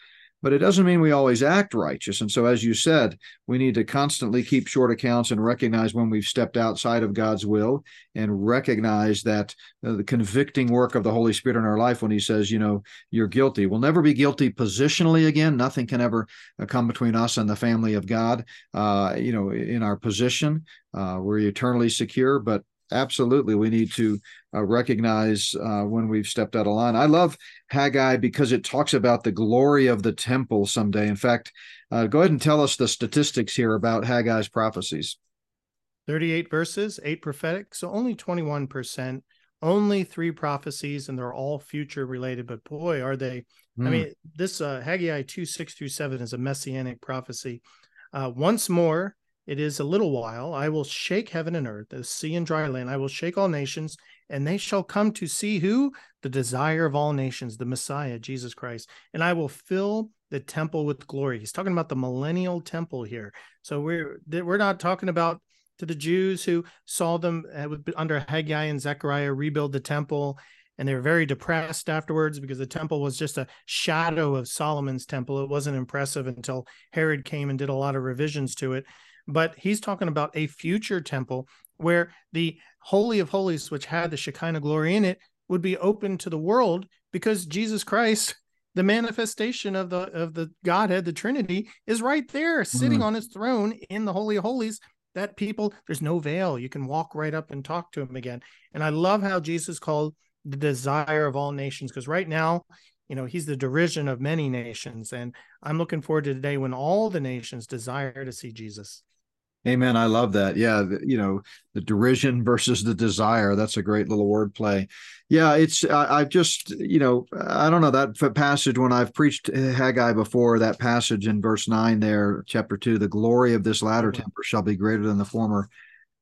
but 0.44 0.52
it 0.52 0.58
doesn't 0.58 0.84
mean 0.84 1.00
we 1.00 1.10
always 1.10 1.42
act 1.42 1.72
righteous. 1.72 2.20
And 2.20 2.30
so, 2.30 2.44
as 2.44 2.62
you 2.62 2.74
said, 2.74 3.16
we 3.46 3.56
need 3.56 3.74
to 3.76 3.82
constantly 3.82 4.42
keep 4.42 4.68
short 4.68 4.90
accounts 4.90 5.30
and 5.30 5.42
recognize 5.42 5.94
when 5.94 6.10
we've 6.10 6.26
stepped 6.26 6.58
outside 6.58 7.02
of 7.02 7.14
God's 7.14 7.46
will 7.46 7.82
and 8.14 8.46
recognize 8.46 9.22
that 9.22 9.54
uh, 9.86 9.92
the 9.92 10.04
convicting 10.04 10.70
work 10.70 10.96
of 10.96 11.02
the 11.02 11.10
Holy 11.10 11.32
Spirit 11.32 11.56
in 11.56 11.64
our 11.64 11.78
life 11.78 12.02
when 12.02 12.10
He 12.10 12.20
says, 12.20 12.50
you 12.50 12.58
know, 12.58 12.82
you're 13.10 13.26
guilty. 13.26 13.64
We'll 13.64 13.80
never 13.80 14.02
be 14.02 14.12
guilty 14.12 14.50
positionally 14.50 15.28
again. 15.28 15.56
Nothing 15.56 15.86
can 15.86 16.02
ever 16.02 16.26
uh, 16.60 16.66
come 16.66 16.88
between 16.88 17.16
us 17.16 17.38
and 17.38 17.48
the 17.48 17.56
family 17.56 17.94
of 17.94 18.06
God, 18.06 18.44
uh, 18.74 19.14
you 19.16 19.32
know, 19.32 19.50
in 19.50 19.82
our 19.82 19.96
position. 19.96 20.66
Uh, 20.92 21.20
we're 21.22 21.38
eternally 21.38 21.88
secure, 21.88 22.38
but 22.38 22.62
absolutely. 22.92 23.54
We 23.54 23.70
need 23.70 23.92
to 23.92 24.18
uh, 24.54 24.62
recognize 24.62 25.54
uh, 25.54 25.82
when 25.82 26.08
we've 26.08 26.26
stepped 26.26 26.56
out 26.56 26.66
of 26.66 26.74
line. 26.74 26.96
I 26.96 27.06
love 27.06 27.36
haggai 27.68 28.16
because 28.16 28.52
it 28.52 28.64
talks 28.64 28.94
about 28.94 29.24
the 29.24 29.32
glory 29.32 29.86
of 29.86 30.02
the 30.02 30.12
temple 30.12 30.66
someday. 30.66 31.08
In 31.08 31.16
fact 31.16 31.52
uh, 31.90 32.06
go 32.06 32.20
ahead 32.20 32.30
and 32.32 32.42
tell 32.42 32.60
us 32.60 32.74
the 32.76 32.88
statistics 32.88 33.54
here 33.54 33.74
about 33.74 34.04
haggai's 34.04 34.48
prophecies. 34.48 35.16
38 36.08 36.50
verses 36.50 37.00
8 37.02 37.22
prophetic 37.22 37.74
so 37.74 37.90
only 37.90 38.14
21% 38.14 39.22
only 39.62 40.04
three 40.04 40.30
prophecies 40.30 41.08
and 41.08 41.16
they're 41.16 41.32
all 41.32 41.58
future 41.58 42.04
related 42.04 42.46
but 42.46 42.64
boy 42.64 43.00
are 43.00 43.16
they. 43.16 43.44
Mm. 43.78 43.82
i 43.82 43.84
hmm. 43.84 43.90
mean 43.90 44.12
this 44.34 44.60
uh, 44.60 44.80
haggai 44.80 45.22
2 45.22 45.44
6 45.44 45.74
through 45.74 45.88
7 45.88 46.20
is 46.20 46.32
a 46.32 46.38
messianic 46.38 47.00
prophecy. 47.00 47.62
Uh, 48.12 48.30
once 48.34 48.68
more 48.68 49.14
it 49.46 49.60
is 49.60 49.80
a 49.80 49.84
little 49.84 50.10
while. 50.10 50.54
I 50.54 50.68
will 50.68 50.84
shake 50.84 51.28
heaven 51.28 51.54
and 51.54 51.66
earth, 51.66 51.88
the 51.90 52.02
sea 52.02 52.34
and 52.34 52.46
dry 52.46 52.66
land. 52.68 52.88
I 52.88 52.96
will 52.96 53.08
shake 53.08 53.36
all 53.36 53.48
nations, 53.48 53.96
and 54.30 54.46
they 54.46 54.56
shall 54.56 54.82
come 54.82 55.12
to 55.12 55.26
see 55.26 55.58
who? 55.58 55.92
The 56.22 56.28
desire 56.30 56.86
of 56.86 56.94
all 56.94 57.12
nations, 57.12 57.56
the 57.56 57.66
Messiah, 57.66 58.18
Jesus 58.18 58.54
Christ. 58.54 58.88
And 59.12 59.22
I 59.22 59.34
will 59.34 59.48
fill 59.48 60.10
the 60.30 60.40
temple 60.40 60.86
with 60.86 61.06
glory. 61.06 61.38
He's 61.38 61.52
talking 61.52 61.72
about 61.72 61.88
the 61.88 61.96
millennial 61.96 62.60
temple 62.60 63.04
here. 63.04 63.32
So 63.62 63.80
we're 63.80 64.20
we're 64.28 64.56
not 64.56 64.80
talking 64.80 65.08
about 65.08 65.42
to 65.78 65.86
the 65.86 65.94
Jews 65.94 66.44
who 66.44 66.64
saw 66.86 67.18
them 67.18 67.44
uh, 67.54 67.68
under 67.96 68.20
Haggai 68.20 68.64
and 68.64 68.80
Zechariah 68.80 69.32
rebuild 69.32 69.72
the 69.72 69.80
temple 69.80 70.38
and 70.78 70.88
they 70.88 70.94
were 70.94 71.00
very 71.00 71.26
depressed 71.26 71.88
afterwards 71.88 72.40
because 72.40 72.58
the 72.58 72.66
temple 72.66 73.00
was 73.00 73.16
just 73.16 73.38
a 73.38 73.46
shadow 73.66 74.34
of 74.34 74.48
Solomon's 74.48 75.06
temple. 75.06 75.42
It 75.42 75.48
wasn't 75.48 75.76
impressive 75.76 76.26
until 76.26 76.66
Herod 76.92 77.24
came 77.24 77.50
and 77.50 77.58
did 77.58 77.68
a 77.68 77.74
lot 77.74 77.96
of 77.96 78.02
revisions 78.02 78.54
to 78.56 78.72
it 78.72 78.84
but 79.26 79.54
he's 79.56 79.80
talking 79.80 80.08
about 80.08 80.30
a 80.34 80.46
future 80.46 81.00
temple 81.00 81.48
where 81.76 82.12
the 82.32 82.58
Holy 82.80 83.18
of 83.20 83.30
Holies, 83.30 83.70
which 83.70 83.86
had 83.86 84.10
the 84.10 84.16
Shekinah 84.16 84.60
glory 84.60 84.96
in 84.96 85.04
it, 85.04 85.18
would 85.48 85.62
be 85.62 85.76
open 85.76 86.18
to 86.18 86.30
the 86.30 86.38
world 86.38 86.86
because 87.12 87.46
Jesus 87.46 87.84
Christ, 87.84 88.34
the 88.74 88.82
manifestation 88.82 89.76
of 89.76 89.90
the 89.90 90.10
of 90.12 90.34
the 90.34 90.50
Godhead, 90.64 91.04
the 91.04 91.12
Trinity, 91.12 91.68
is 91.86 92.02
right 92.02 92.26
there, 92.32 92.64
sitting 92.64 93.00
mm. 93.00 93.04
on 93.04 93.14
his 93.14 93.28
throne 93.28 93.72
in 93.88 94.04
the 94.04 94.12
Holy 94.12 94.36
of 94.36 94.44
Holies. 94.44 94.80
That 95.14 95.36
people, 95.36 95.72
there's 95.86 96.02
no 96.02 96.18
veil. 96.18 96.58
You 96.58 96.68
can 96.68 96.86
walk 96.86 97.14
right 97.14 97.32
up 97.32 97.52
and 97.52 97.64
talk 97.64 97.92
to 97.92 98.00
him 98.00 98.16
again. 98.16 98.42
And 98.72 98.82
I 98.82 98.88
love 98.88 99.22
how 99.22 99.38
Jesus 99.38 99.78
called 99.78 100.16
the 100.44 100.56
desire 100.56 101.26
of 101.26 101.36
all 101.36 101.52
nations, 101.52 101.92
because 101.92 102.08
right 102.08 102.28
now, 102.28 102.64
you 103.08 103.14
know, 103.14 103.24
he's 103.24 103.46
the 103.46 103.56
derision 103.56 104.08
of 104.08 104.20
many 104.20 104.48
nations. 104.48 105.12
And 105.12 105.32
I'm 105.62 105.78
looking 105.78 106.02
forward 106.02 106.24
to 106.24 106.34
the 106.34 106.40
day 106.40 106.56
when 106.56 106.74
all 106.74 107.10
the 107.10 107.20
nations 107.20 107.68
desire 107.68 108.24
to 108.24 108.32
see 108.32 108.50
Jesus. 108.50 109.04
Amen. 109.66 109.96
I 109.96 110.06
love 110.06 110.32
that. 110.34 110.56
Yeah, 110.56 110.82
the, 110.82 111.00
you 111.04 111.16
know, 111.16 111.40
the 111.72 111.80
derision 111.80 112.44
versus 112.44 112.84
the 112.84 112.94
desire. 112.94 113.56
That's 113.56 113.78
a 113.78 113.82
great 113.82 114.08
little 114.08 114.28
wordplay. 114.28 114.88
Yeah, 115.30 115.54
it's 115.54 115.84
I, 115.84 116.20
I, 116.20 116.24
just 116.24 116.70
you 116.70 116.98
know 116.98 117.26
I 117.32 117.70
don't 117.70 117.80
know 117.80 117.90
that 117.90 118.34
passage 118.34 118.78
when 118.78 118.92
I've 118.92 119.14
preached 119.14 119.46
Haggai 119.46 120.12
before. 120.12 120.58
That 120.58 120.78
passage 120.78 121.26
in 121.26 121.40
verse 121.40 121.66
nine 121.66 121.98
there, 121.98 122.44
chapter 122.46 122.76
two, 122.76 122.98
the 122.98 123.08
glory 123.08 123.54
of 123.54 123.64
this 123.64 123.82
latter 123.82 124.12
mm-hmm. 124.12 124.22
temper 124.22 124.42
shall 124.42 124.62
be 124.62 124.76
greater 124.76 125.02
than 125.02 125.18
the 125.18 125.24
former. 125.24 125.68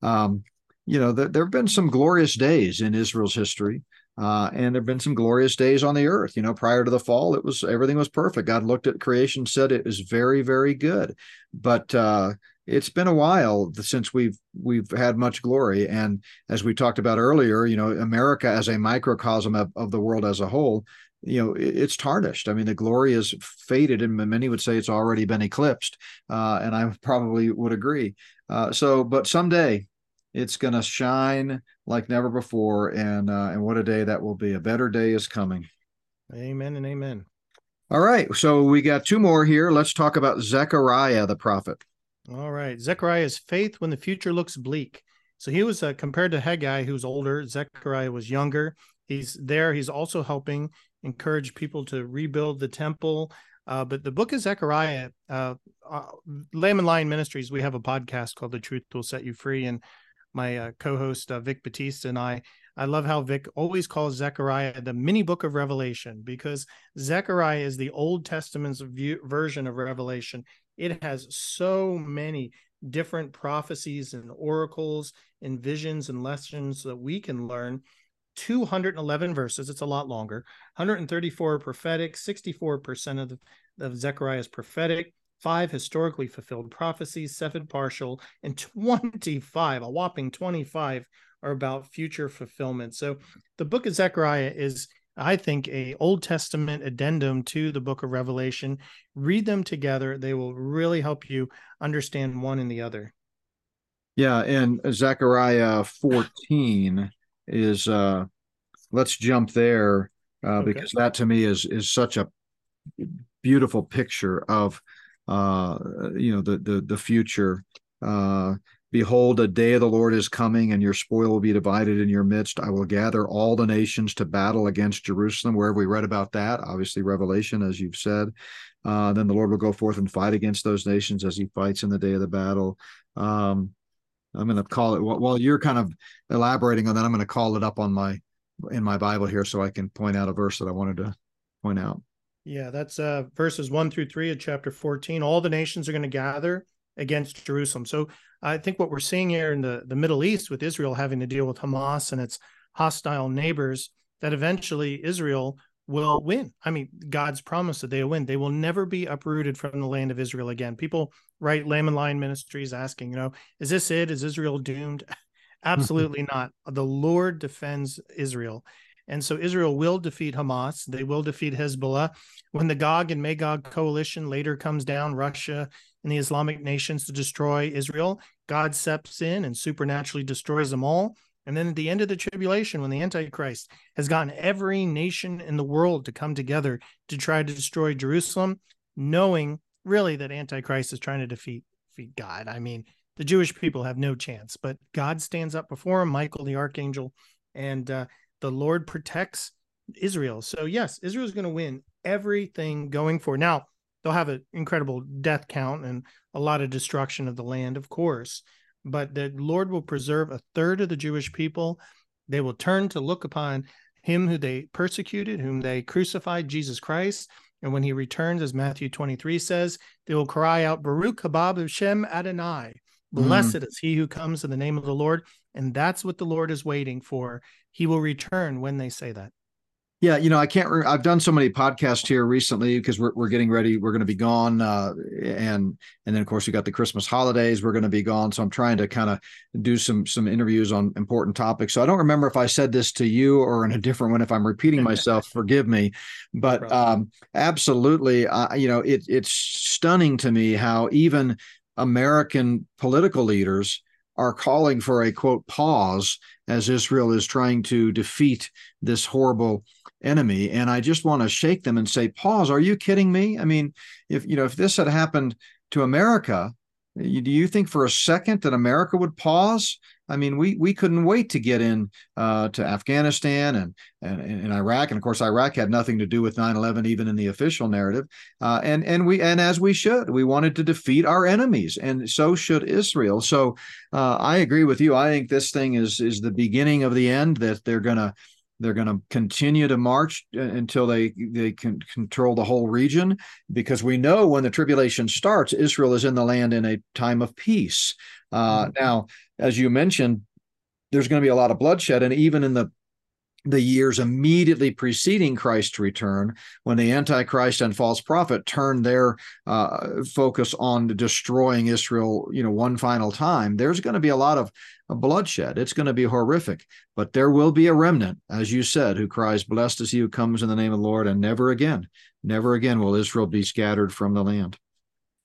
Um, 0.03 0.45
you 0.87 1.01
know, 1.01 1.13
there, 1.13 1.29
there 1.29 1.45
have 1.45 1.53
been 1.53 1.69
some 1.69 1.89
glorious 1.89 2.35
days 2.35 2.81
in 2.81 2.95
Israel's 2.95 3.35
history. 3.35 3.83
Uh, 4.19 4.51
and 4.53 4.75
there've 4.75 4.85
been 4.85 5.01
some 5.01 5.15
glorious 5.15 5.57
days 5.57 5.83
on 5.83 5.95
the 5.95 6.07
earth. 6.07 6.37
You 6.37 6.43
know, 6.43 6.53
prior 6.53 6.85
to 6.85 6.91
the 6.91 7.01
fall, 7.01 7.35
it 7.35 7.43
was 7.43 7.65
everything 7.65 7.97
was 7.97 8.11
perfect. 8.11 8.47
God 8.47 8.63
looked 8.63 8.87
at 8.87 9.01
creation, 9.01 9.47
said 9.47 9.73
it 9.73 9.87
was 9.87 10.01
very, 10.01 10.43
very 10.43 10.75
good. 10.75 11.17
But 11.55 11.95
uh, 11.95 12.33
it's 12.67 12.89
been 12.89 13.09
a 13.09 13.15
while 13.15 13.73
since 13.75 14.15
we've 14.15 14.39
we've 14.61 14.91
had 14.91 15.17
much 15.17 15.43
glory. 15.43 15.89
And 15.89 16.23
as 16.49 16.63
we 16.63 16.75
talked 16.75 16.99
about 16.99 17.19
earlier 17.19 17.67
you 17.67 17.77
know 17.77 17.91
america 17.91 18.49
as 18.49 18.69
a 18.69 18.79
microcosm 18.79 19.55
of, 19.55 19.73
of 19.77 19.91
the 19.91 20.01
world 20.01 20.25
as 20.25 20.41
a 20.41 20.49
whole 20.49 20.85
you 21.23 21.43
know 21.43 21.55
it, 21.55 21.77
it's 21.77 21.97
tarnished. 21.97 22.49
I 22.49 22.55
mean 22.55 22.67
the 22.67 22.75
glory 22.75 23.13
is 23.15 23.35
faded 23.41 24.03
and 24.03 24.17
many 24.17 24.49
would 24.49 24.61
say 24.61 24.77
it's 24.77 24.89
already 24.89 25.25
been 25.25 25.43
eclipsed 25.43 25.99
uh, 26.31 26.61
and 26.63 26.75
i 26.75 26.93
probably 27.03 27.51
would 27.51 27.73
agree. 27.73 28.15
Uh, 28.49 28.73
so 28.73 29.05
but 29.05 29.27
someday 29.27 29.87
it's 30.35 30.57
going 30.57 30.73
to 30.73 30.83
shine 30.83 31.61
like 31.87 32.09
never 32.09 32.31
before 32.31 32.89
and 32.89 33.29
uh, 33.29 33.51
and 33.53 33.63
what 33.63 33.77
a 33.77 33.83
day 33.83 34.03
that 34.05 34.23
will 34.23 34.35
be. 34.35 34.55
A 34.55 34.61
better 34.61 34.89
day 34.89 35.11
is 35.11 35.27
coming. 35.27 35.69
Amen 36.35 36.77
and 36.77 36.87
amen. 36.87 37.27
All 37.91 38.01
right 38.01 38.33
so 38.35 38.63
we 38.63 38.83
got 38.83 39.05
two 39.05 39.19
more 39.19 39.45
here. 39.45 39.71
Let's 39.71 39.93
talk 39.93 40.17
about 40.17 40.41
zechariah 40.41 41.27
the 41.27 41.37
prophet 41.37 41.83
all 42.31 42.53
right. 42.53 42.81
Zechariah's 42.81 43.39
faith 43.39 43.77
when 43.81 43.91
the 43.91 43.97
future 43.97 44.33
looks 44.33 44.57
bleak. 44.57 45.03
So 45.39 45.51
he 45.51 45.65
was 45.65 45.83
uh, 45.83 45.95
compared 45.95 46.33
to 46.33 46.41
Haggai, 46.41 46.85
who's 46.85 47.05
older. 47.05 47.45
Zechariah 47.47 48.13
was 48.13 48.31
younger. 48.31 48.77
He's 49.07 49.37
there. 49.43 49.75
He's 49.75 49.89
also 49.89 50.23
helping 50.23 50.71
encourage 51.03 51.55
people 51.55 51.85
to 51.87 52.07
rebuild 52.07 52.61
the 52.61 52.69
temple. 52.69 53.33
Uh, 53.67 53.85
but 53.85 54.05
the 54.05 54.13
book 54.13 54.33
of 54.33 54.41
Zechariah, 54.41 55.11
uh, 55.29 55.55
uh, 55.89 56.07
Lamb 56.53 56.79
and 56.79 56.87
Lion 56.87 57.09
Ministries, 57.09 57.51
we 57.51 57.63
have 57.63 57.75
a 57.75 57.81
podcast 57.81 58.35
called 58.37 58.53
The 58.53 58.61
Truth 58.61 58.85
Will 58.95 59.03
Set 59.03 59.25
You 59.25 59.35
Free. 59.35 59.65
And 59.65 59.83
my 60.35 60.59
uh, 60.59 60.71
co 60.79 60.97
host, 60.97 61.31
uh, 61.31 61.41
Vic 61.41 61.63
Batista, 61.63 62.09
and 62.09 62.19
I, 62.19 62.43
I 62.77 62.87
love 62.87 63.05
how 63.05 63.23
Vic 63.23 63.47
always 63.55 63.87
calls 63.87 64.17
Zechariah 64.17 64.81
the 64.81 64.95
mini 64.95 65.23
book 65.23 65.45
of 65.45 65.55
Revelation 65.55 66.23
because 66.25 66.67
Zechariah 66.99 67.61
is 67.61 67.77
the 67.77 67.91
Old 67.91 68.25
Testament's 68.25 68.81
view, 68.81 69.19
version 69.25 69.67
of 69.67 69.77
Revelation. 69.77 70.45
It 70.83 71.01
has 71.01 71.29
so 71.31 71.97
many 71.97 72.51
different 72.91 73.33
prophecies 73.33 74.15
and 74.15 74.33
oracles 74.37 75.13
and 75.41 75.63
visions 75.63 76.09
and 76.09 76.25
lessons 76.25 76.83
that 76.83 76.97
we 76.97 77.21
can 77.21 77.47
learn. 77.47 77.83
211 78.35 79.33
verses. 79.33 79.71
It's 79.71 79.83
a 79.83 79.87
lot 79.87 80.09
longer. 80.09 80.45
134 80.75 81.61
prophetic, 81.61 82.17
64% 82.17 83.23
of, 83.23 83.29
the, 83.29 83.39
of 83.79 83.97
Zechariah 83.97 84.41
is 84.41 84.49
prophetic, 84.49 85.15
five 85.39 85.71
historically 85.71 86.27
fulfilled 86.27 86.73
prophecies, 86.73 87.37
seven 87.37 87.69
partial, 87.69 88.21
and 88.43 88.59
25, 88.59 89.83
a 89.83 89.89
whopping 89.89 90.33
25 90.33 91.05
are 91.45 91.51
about 91.53 91.93
future 91.93 92.29
fulfillment. 92.29 92.97
So 92.97 93.19
the 93.57 93.65
book 93.65 93.87
of 93.87 93.95
Zechariah 93.95 94.53
is 94.53 94.89
I 95.17 95.37
think, 95.37 95.69
a 95.69 95.95
Old 96.01 96.23
Testament 96.23 96.83
addendum 96.83 97.43
to 97.45 97.71
the 97.73 97.81
book 97.81 98.03
of 98.03 98.11
Revelation. 98.11 98.79
Read 99.15 99.45
them 99.47 99.63
together. 99.63 100.17
They 100.19 100.35
will 100.35 100.55
really 100.55 101.01
help 101.01 101.29
you 101.29 101.49
understand 101.81 102.43
one 102.43 102.59
and 102.59 102.71
the 102.71 102.81
other. 102.81 103.13
Yeah, 104.17 104.41
and 104.41 104.81
Zechariah 104.91 105.85
14 105.85 107.11
is 107.49 107.89
uh 107.89 108.25
let's 108.93 109.17
jump 109.17 109.51
there 109.53 110.11
uh 110.47 110.59
okay. 110.59 110.73
because 110.73 110.93
that 110.93 111.15
to 111.15 111.27
me 111.27 111.43
is 111.45 111.65
is 111.65 111.91
such 111.91 112.17
a 112.17 112.29
beautiful 113.43 113.83
picture 113.83 114.45
of 114.49 114.81
uh 115.27 115.77
you 116.17 116.35
know 116.35 116.41
the 116.41 116.59
the 116.59 116.81
the 116.83 116.97
future 116.97 117.65
uh 118.01 118.55
Behold, 118.93 119.41
a 119.41 119.49
day 119.49 119.73
of 119.73 119.81
the 119.81 119.89
Lord 119.89 120.13
is 120.13 120.29
coming, 120.29 120.73
and 120.73 120.83
your 120.83 120.93
spoil 120.93 121.31
will 121.31 121.41
be 121.41 121.55
divided 121.55 121.99
in 121.99 122.11
your 122.11 122.25
midst. 122.25 122.61
I 122.61 122.69
will 122.69 122.85
gather 122.85 123.27
all 123.27 123.57
the 123.57 123.67
nations 123.67 124.15
to 124.17 124.27
battle 124.27 124.67
against 124.67 125.05
Jerusalem. 125.05 125.55
Where 125.55 125.69
have 125.69 125.77
we 125.77 125.87
read 125.87 126.05
about 126.05 126.33
that? 126.33 126.61
Obviously, 126.61 127.01
Revelation, 127.01 127.63
as 127.63 127.81
you've 127.81 127.97
said. 127.97 128.29
Uh, 128.85 129.15
then 129.15 129.29
the 129.29 129.35
Lord 129.35 129.51
will 129.51 129.57
go 129.57 129.73
forth 129.73 129.97
and 129.97 130.11
fight 130.11 130.35
against 130.35 130.63
those 130.63 130.87
nations 130.87 131.25
as 131.25 131.39
he 131.39 131.51
fights 131.55 131.83
in 131.83 131.89
the 131.89 131.99
day 131.99 132.13
of 132.13 132.21
the 132.21 132.29
battle. 132.29 132.79
Um, 133.17 133.71
I'm 134.35 134.47
going 134.47 134.57
to 134.57 134.63
call 134.63 134.95
it 134.95 135.03
while 135.03 135.39
you're 135.39 135.59
kind 135.59 135.79
of 135.79 135.93
elaborating 136.31 136.87
on 136.87 136.95
that. 136.95 137.05
I'm 137.05 137.13
going 137.13 137.21
to 137.21 137.27
call 137.27 137.57
it 137.57 137.65
up 137.65 137.79
on 137.79 137.93
my 137.93 138.21
in 138.71 138.85
my 138.85 138.99
Bible 138.99 139.27
here 139.27 139.45
so 139.45 139.63
I 139.63 139.71
can 139.71 139.89
point 139.89 140.17
out 140.17 140.29
a 140.29 140.33
verse 140.33 140.59
that 140.59 140.69
I 140.69 140.73
wanted 140.73 140.99
to 140.99 141.15
point 141.63 141.79
out. 141.79 142.03
Yeah, 142.45 142.71
that's 142.71 142.99
uh, 142.99 143.25
verses 143.35 143.71
one 143.71 143.91
through 143.91 144.09
three 144.09 144.31
of 144.31 144.39
chapter 144.39 144.71
14. 144.71 145.23
All 145.23 145.41
the 145.41 145.49
nations 145.49 145.89
are 145.89 145.93
going 145.93 146.03
to 146.03 146.09
gather 146.09 146.67
against 146.97 147.45
Jerusalem. 147.45 147.87
So 147.87 148.09
I 148.43 148.59
think 148.59 148.79
what 148.79 148.91
we're 148.91 149.01
seeing 149.01 149.31
here 149.31 149.53
in 149.53 149.61
the, 149.61 149.83
the 149.87 149.97
Middle 149.97 150.25
East 150.25 150.51
with 150.51 150.63
Israel 150.63 150.95
having 150.95 151.21
to 151.21 151.27
deal 151.27 151.47
with 151.47 151.59
Hamas 151.59 152.13
and 152.13 152.21
its 152.21 152.39
hostile 152.73 153.29
neighbors, 153.29 153.91
that 154.21 154.33
eventually 154.33 155.05
Israel 155.05 155.59
will 155.87 156.23
win. 156.23 156.53
I 156.65 156.71
mean, 156.71 156.89
God's 157.09 157.41
promise 157.41 157.81
that 157.81 157.91
they 157.91 158.03
will 158.03 158.11
win. 158.11 158.27
They 158.27 158.37
will 158.37 158.51
never 158.51 158.87
be 158.87 159.07
uprooted 159.07 159.59
from 159.59 159.81
the 159.81 159.87
land 159.87 160.11
of 160.11 160.19
Israel 160.19 160.49
again. 160.49 160.77
People 160.77 161.13
write 161.41 161.67
Lamb 161.67 161.89
and 161.89 161.97
Lion 161.97 162.21
Ministries 162.21 162.73
asking, 162.73 163.11
you 163.11 163.17
know, 163.17 163.33
is 163.61 163.71
this 163.71 163.91
it? 163.91 164.11
Is 164.11 164.25
Israel 164.25 164.59
doomed? 164.59 165.05
Absolutely 165.65 166.27
not. 166.33 166.51
The 166.67 166.85
Lord 166.85 167.39
defends 167.39 168.01
Israel. 168.17 168.65
And 169.09 169.23
so 169.23 169.37
Israel 169.37 169.77
will 169.77 169.99
defeat 169.99 170.35
Hamas. 170.35 170.85
They 170.87 171.03
will 171.03 171.23
defeat 171.23 171.55
Hezbollah. 171.55 172.11
When 172.53 172.69
the 172.69 172.75
Gog 172.75 173.11
and 173.11 173.21
Magog 173.21 173.65
coalition 173.65 174.31
later 174.31 174.57
comes 174.57 174.85
down, 174.85 175.15
Russia 175.15 175.69
and 176.03 176.13
the 176.13 176.19
Islamic 176.19 176.61
nations 176.61 177.05
to 177.05 177.13
destroy 177.13 177.71
Israel, 177.73 178.21
God 178.49 178.75
steps 178.75 179.23
in 179.23 179.45
and 179.45 179.57
supernaturally 179.57 180.25
destroys 180.25 180.71
them 180.71 180.85
all. 180.85 181.17
And 181.47 181.57
then 181.57 181.69
at 181.69 181.77
the 181.77 181.91
end 181.91 182.01
of 182.01 182.09
the 182.09 182.17
tribulation, 182.17 182.81
when 182.81 182.91
the 182.91 183.03
Antichrist 183.03 183.71
has 183.97 184.09
gotten 184.09 184.33
every 184.37 184.87
nation 184.87 185.41
in 185.41 185.57
the 185.57 185.65
world 185.65 186.05
to 186.05 186.13
come 186.13 186.35
together 186.35 186.81
to 187.09 187.19
try 187.19 187.43
to 187.43 187.55
destroy 187.55 187.95
Jerusalem, 187.95 188.61
knowing 188.97 189.59
really 189.85 190.17
that 190.17 190.31
Antichrist 190.31 190.93
is 190.93 191.01
trying 191.01 191.21
to 191.21 191.27
defeat, 191.27 191.65
defeat 191.97 192.15
God. 192.15 192.47
I 192.47 192.61
mean, 192.61 192.85
the 193.17 193.25
Jewish 193.25 193.55
people 193.55 193.85
have 193.85 193.99
no 193.99 194.15
chance, 194.15 194.57
but 194.57 194.77
God 194.95 195.21
stands 195.21 195.55
up 195.55 195.69
before 195.69 196.03
him, 196.03 196.09
Michael 196.09 196.45
the 196.45 196.57
archangel, 196.57 197.13
and 197.55 197.91
uh, 197.91 198.07
the 198.41 198.51
Lord 198.51 198.87
protects 198.87 199.53
Israel. 200.01 200.43
So, 200.43 200.65
yes, 200.65 200.99
Israel 201.03 201.25
is 201.27 201.33
going 201.33 201.45
to 201.45 201.51
win 201.51 201.83
everything 202.05 202.91
going 202.91 203.19
forward. 203.19 203.41
Now, 203.41 203.67
they'll 204.03 204.13
have 204.13 204.29
an 204.29 204.45
incredible 204.53 205.01
death 205.01 205.47
count 205.49 205.85
and 205.85 206.05
a 206.35 206.41
lot 206.41 206.61
of 206.61 206.71
destruction 206.71 207.29
of 207.29 207.37
the 207.37 207.45
land, 207.45 207.77
of 207.77 207.89
course, 207.89 208.43
but 208.85 209.15
the 209.15 209.33
Lord 209.35 209.71
will 209.71 209.83
preserve 209.83 210.31
a 210.31 210.41
third 210.55 210.81
of 210.81 210.89
the 210.89 210.97
Jewish 210.97 211.33
people. 211.33 211.79
They 212.29 212.41
will 212.41 212.55
turn 212.55 212.89
to 212.91 213.01
look 213.01 213.25
upon 213.25 213.65
him 214.03 214.29
who 214.29 214.39
they 214.39 214.63
persecuted, 214.73 215.41
whom 215.41 215.61
they 215.61 215.83
crucified, 215.83 216.49
Jesus 216.49 216.81
Christ. 216.81 217.31
And 217.63 217.73
when 217.73 217.85
he 217.85 217.93
returns, 217.93 218.43
as 218.43 218.53
Matthew 218.53 218.89
23 218.89 219.39
says, 219.39 219.79
they 220.07 220.15
will 220.15 220.27
cry 220.27 220.65
out, 220.65 220.83
Baruch 220.83 221.23
haba 221.23 221.69
Shem 221.69 222.05
Adonai. 222.05 222.75
Mm-hmm. 223.15 223.29
Blessed 223.29 223.57
mm. 223.57 223.67
is 223.69 223.79
he 223.79 223.95
who 223.95 224.09
comes 224.09 224.43
in 224.43 224.51
the 224.51 224.57
name 224.57 224.77
of 224.77 224.85
the 224.85 224.95
Lord. 224.95 225.23
And 225.55 225.73
that's 225.73 226.05
what 226.05 226.19
the 226.19 226.25
Lord 226.25 226.51
is 226.51 226.65
waiting 226.65 227.01
for. 227.01 227.43
He 227.71 227.87
will 227.87 228.01
return 228.01 228.61
when 228.61 228.79
they 228.79 228.89
say 228.89 229.13
that. 229.13 229.31
Yeah, 230.03 230.17
you 230.17 230.31
know, 230.31 230.39
I 230.39 230.49
can't. 230.49 230.69
Re- 230.69 230.85
I've 230.85 231.05
done 231.05 231.21
so 231.21 231.31
many 231.31 231.49
podcasts 231.49 232.09
here 232.09 232.27
recently 232.27 232.77
because 232.77 232.99
we're 232.99 233.13
we're 233.15 233.29
getting 233.29 233.49
ready. 233.49 233.77
We're 233.77 233.93
going 233.93 234.01
to 234.01 234.05
be 234.05 234.17
gone, 234.17 234.61
uh, 234.61 234.95
and 235.23 235.79
and 236.07 236.17
then 236.17 236.17
of 236.17 236.27
course 236.27 236.45
we 236.45 236.53
got 236.53 236.65
the 236.65 236.73
Christmas 236.73 237.07
holidays. 237.07 237.63
We're 237.63 237.71
going 237.71 237.85
to 237.85 237.89
be 237.89 238.03
gone, 238.03 238.33
so 238.33 238.43
I'm 238.43 238.51
trying 238.51 238.79
to 238.79 238.89
kind 238.89 239.11
of 239.11 239.21
do 239.63 239.77
some 239.77 240.05
some 240.05 240.27
interviews 240.27 240.73
on 240.73 240.93
important 240.97 241.37
topics. 241.37 241.73
So 241.73 241.85
I 241.85 241.87
don't 241.87 241.99
remember 241.99 242.27
if 242.27 242.37
I 242.37 242.47
said 242.47 242.73
this 242.73 242.91
to 242.95 243.07
you 243.07 243.43
or 243.43 243.65
in 243.65 243.71
a 243.71 243.79
different 243.79 244.11
one. 244.11 244.23
If 244.23 244.33
I'm 244.33 244.45
repeating 244.45 244.83
myself, 244.93 245.29
forgive 245.29 245.69
me. 245.69 245.93
But 246.35 246.71
um, 246.73 247.13
absolutely, 247.33 248.27
uh, 248.27 248.57
you 248.57 248.67
know, 248.67 248.81
it, 248.81 249.05
it's 249.07 249.31
stunning 249.31 250.17
to 250.17 250.33
me 250.33 250.55
how 250.55 250.89
even 250.91 251.37
American 251.77 252.67
political 252.77 253.23
leaders 253.23 253.81
are 254.17 254.33
calling 254.33 254.81
for 254.81 255.03
a 255.03 255.13
quote 255.13 255.47
pause 255.47 256.19
as 256.49 256.69
Israel 256.69 257.13
is 257.13 257.27
trying 257.27 257.63
to 257.63 257.93
defeat 257.93 258.51
this 258.83 259.07
horrible 259.07 259.65
enemy 260.05 260.51
and 260.51 260.71
i 260.71 260.81
just 260.81 261.05
want 261.05 261.23
to 261.23 261.29
shake 261.29 261.63
them 261.63 261.79
and 261.79 261.89
say 261.89 262.09
pause 262.09 262.51
are 262.51 262.61
you 262.61 262.77
kidding 262.77 263.11
me? 263.11 263.39
I 263.39 263.45
mean 263.45 263.75
if 264.09 264.27
you 264.27 264.37
know 264.37 264.45
if 264.45 264.57
this 264.57 264.77
had 264.77 264.89
happened 264.89 265.37
to 265.71 265.83
america 265.83 266.53
do 266.97 267.31
you 267.31 267.49
think 267.49 267.69
for 267.69 267.85
a 267.85 267.91
second 267.91 268.43
that 268.43 268.53
america 268.53 268.97
would 268.97 269.17
pause? 269.17 269.79
I 270.09 270.17
mean 270.17 270.37
we 270.37 270.57
we 270.57 270.75
couldn't 270.75 271.07
wait 271.07 271.31
to 271.31 271.41
get 271.41 271.63
in 271.63 271.91
uh, 272.19 272.51
to 272.51 272.67
afghanistan 272.67 273.57
and, 273.57 273.75
and 274.03 274.21
and 274.21 274.53
iraq 274.53 274.91
and 274.91 274.99
of 274.99 275.03
course 275.03 275.23
iraq 275.23 275.57
had 275.57 275.71
nothing 275.71 275.99
to 276.01 276.07
do 276.07 276.21
with 276.21 276.37
9-11 276.37 276.87
even 276.87 277.09
in 277.09 277.17
the 277.17 277.29
official 277.29 277.67
narrative 277.69 278.05
uh, 278.43 278.61
and 278.63 278.85
and 278.85 279.07
we 279.07 279.23
and 279.23 279.41
as 279.41 279.59
we 279.59 279.73
should 279.73 280.11
we 280.11 280.23
wanted 280.23 280.55
to 280.57 280.63
defeat 280.63 281.07
our 281.07 281.25
enemies 281.25 281.79
and 281.79 282.11
so 282.11 282.35
should 282.35 282.65
israel. 282.65 283.23
So 283.23 283.57
uh, 283.95 284.17
i 284.17 284.39
agree 284.39 284.65
with 284.65 284.83
you. 284.83 284.95
I 284.95 285.09
think 285.09 285.31
this 285.31 285.51
thing 285.51 285.75
is 285.75 285.99
is 286.01 286.21
the 286.21 286.31
beginning 286.31 286.83
of 286.83 286.95
the 286.95 287.09
end 287.09 287.39
that 287.39 287.65
they're 287.65 287.81
going 287.81 287.97
to 287.97 288.13
they're 288.63 288.73
going 288.73 288.87
to 288.87 289.03
continue 289.11 289.69
to 289.69 289.77
march 289.77 290.27
uh, 290.37 290.41
until 290.41 290.87
they 290.87 291.13
they 291.17 291.53
can 291.53 291.81
control 291.93 292.35
the 292.35 292.45
whole 292.45 292.69
region, 292.69 293.19
because 293.53 293.83
we 293.83 293.97
know 293.97 294.29
when 294.29 294.43
the 294.43 294.51
tribulation 294.51 295.09
starts, 295.09 295.53
Israel 295.53 295.95
is 295.95 296.05
in 296.05 296.15
the 296.15 296.25
land 296.25 296.55
in 296.55 296.65
a 296.65 296.81
time 296.95 297.23
of 297.23 297.35
peace. 297.37 297.95
Uh, 298.31 298.65
mm-hmm. 298.67 298.71
Now, 298.81 299.07
as 299.39 299.59
you 299.59 299.69
mentioned, 299.69 300.23
there's 300.91 301.09
going 301.09 301.21
to 301.21 301.27
be 301.27 301.31
a 301.31 301.35
lot 301.35 301.51
of 301.51 301.59
bloodshed, 301.59 302.03
and 302.03 302.15
even 302.15 302.45
in 302.45 302.55
the 302.55 302.71
the 303.45 303.61
years 303.61 303.99
immediately 303.99 304.71
preceding 304.71 305.35
Christ's 305.35 305.79
return, 305.79 306.35
when 306.65 306.77
the 306.77 306.93
Antichrist 306.93 307.61
and 307.61 307.75
false 307.75 308.01
prophet 308.01 308.47
turned 308.47 308.85
their 308.85 309.17
uh, 309.47 310.05
focus 310.15 310.55
on 310.59 310.87
destroying 310.89 311.67
Israel, 311.67 312.29
you 312.33 312.43
know, 312.43 312.51
one 312.51 312.77
final 312.77 313.11
time, 313.11 313.57
there's 313.57 313.81
going 313.81 313.95
to 313.95 314.01
be 314.01 314.11
a 314.11 314.17
lot 314.17 314.39
of 314.39 314.53
bloodshed. 314.89 315.59
It's 315.59 315.73
going 315.73 315.87
to 315.87 315.93
be 315.93 316.05
horrific, 316.05 316.67
but 316.97 317.13
there 317.13 317.31
will 317.31 317.53
be 317.53 317.67
a 317.67 317.75
remnant, 317.75 318.19
as 318.31 318.53
you 318.53 318.63
said, 318.63 318.97
who 318.97 319.09
cries, 319.09 319.45
Blessed 319.45 319.81
is 319.81 319.91
he 319.91 319.99
who 319.99 320.09
comes 320.09 320.43
in 320.43 320.49
the 320.49 320.57
name 320.57 320.73
of 320.73 320.79
the 320.79 320.87
Lord, 320.87 321.07
and 321.07 321.21
never 321.21 321.51
again, 321.51 321.89
never 322.23 322.55
again 322.55 322.79
will 322.79 322.95
Israel 322.95 323.27
be 323.27 323.43
scattered 323.43 323.93
from 323.93 324.15
the 324.15 324.25
land. 324.25 324.59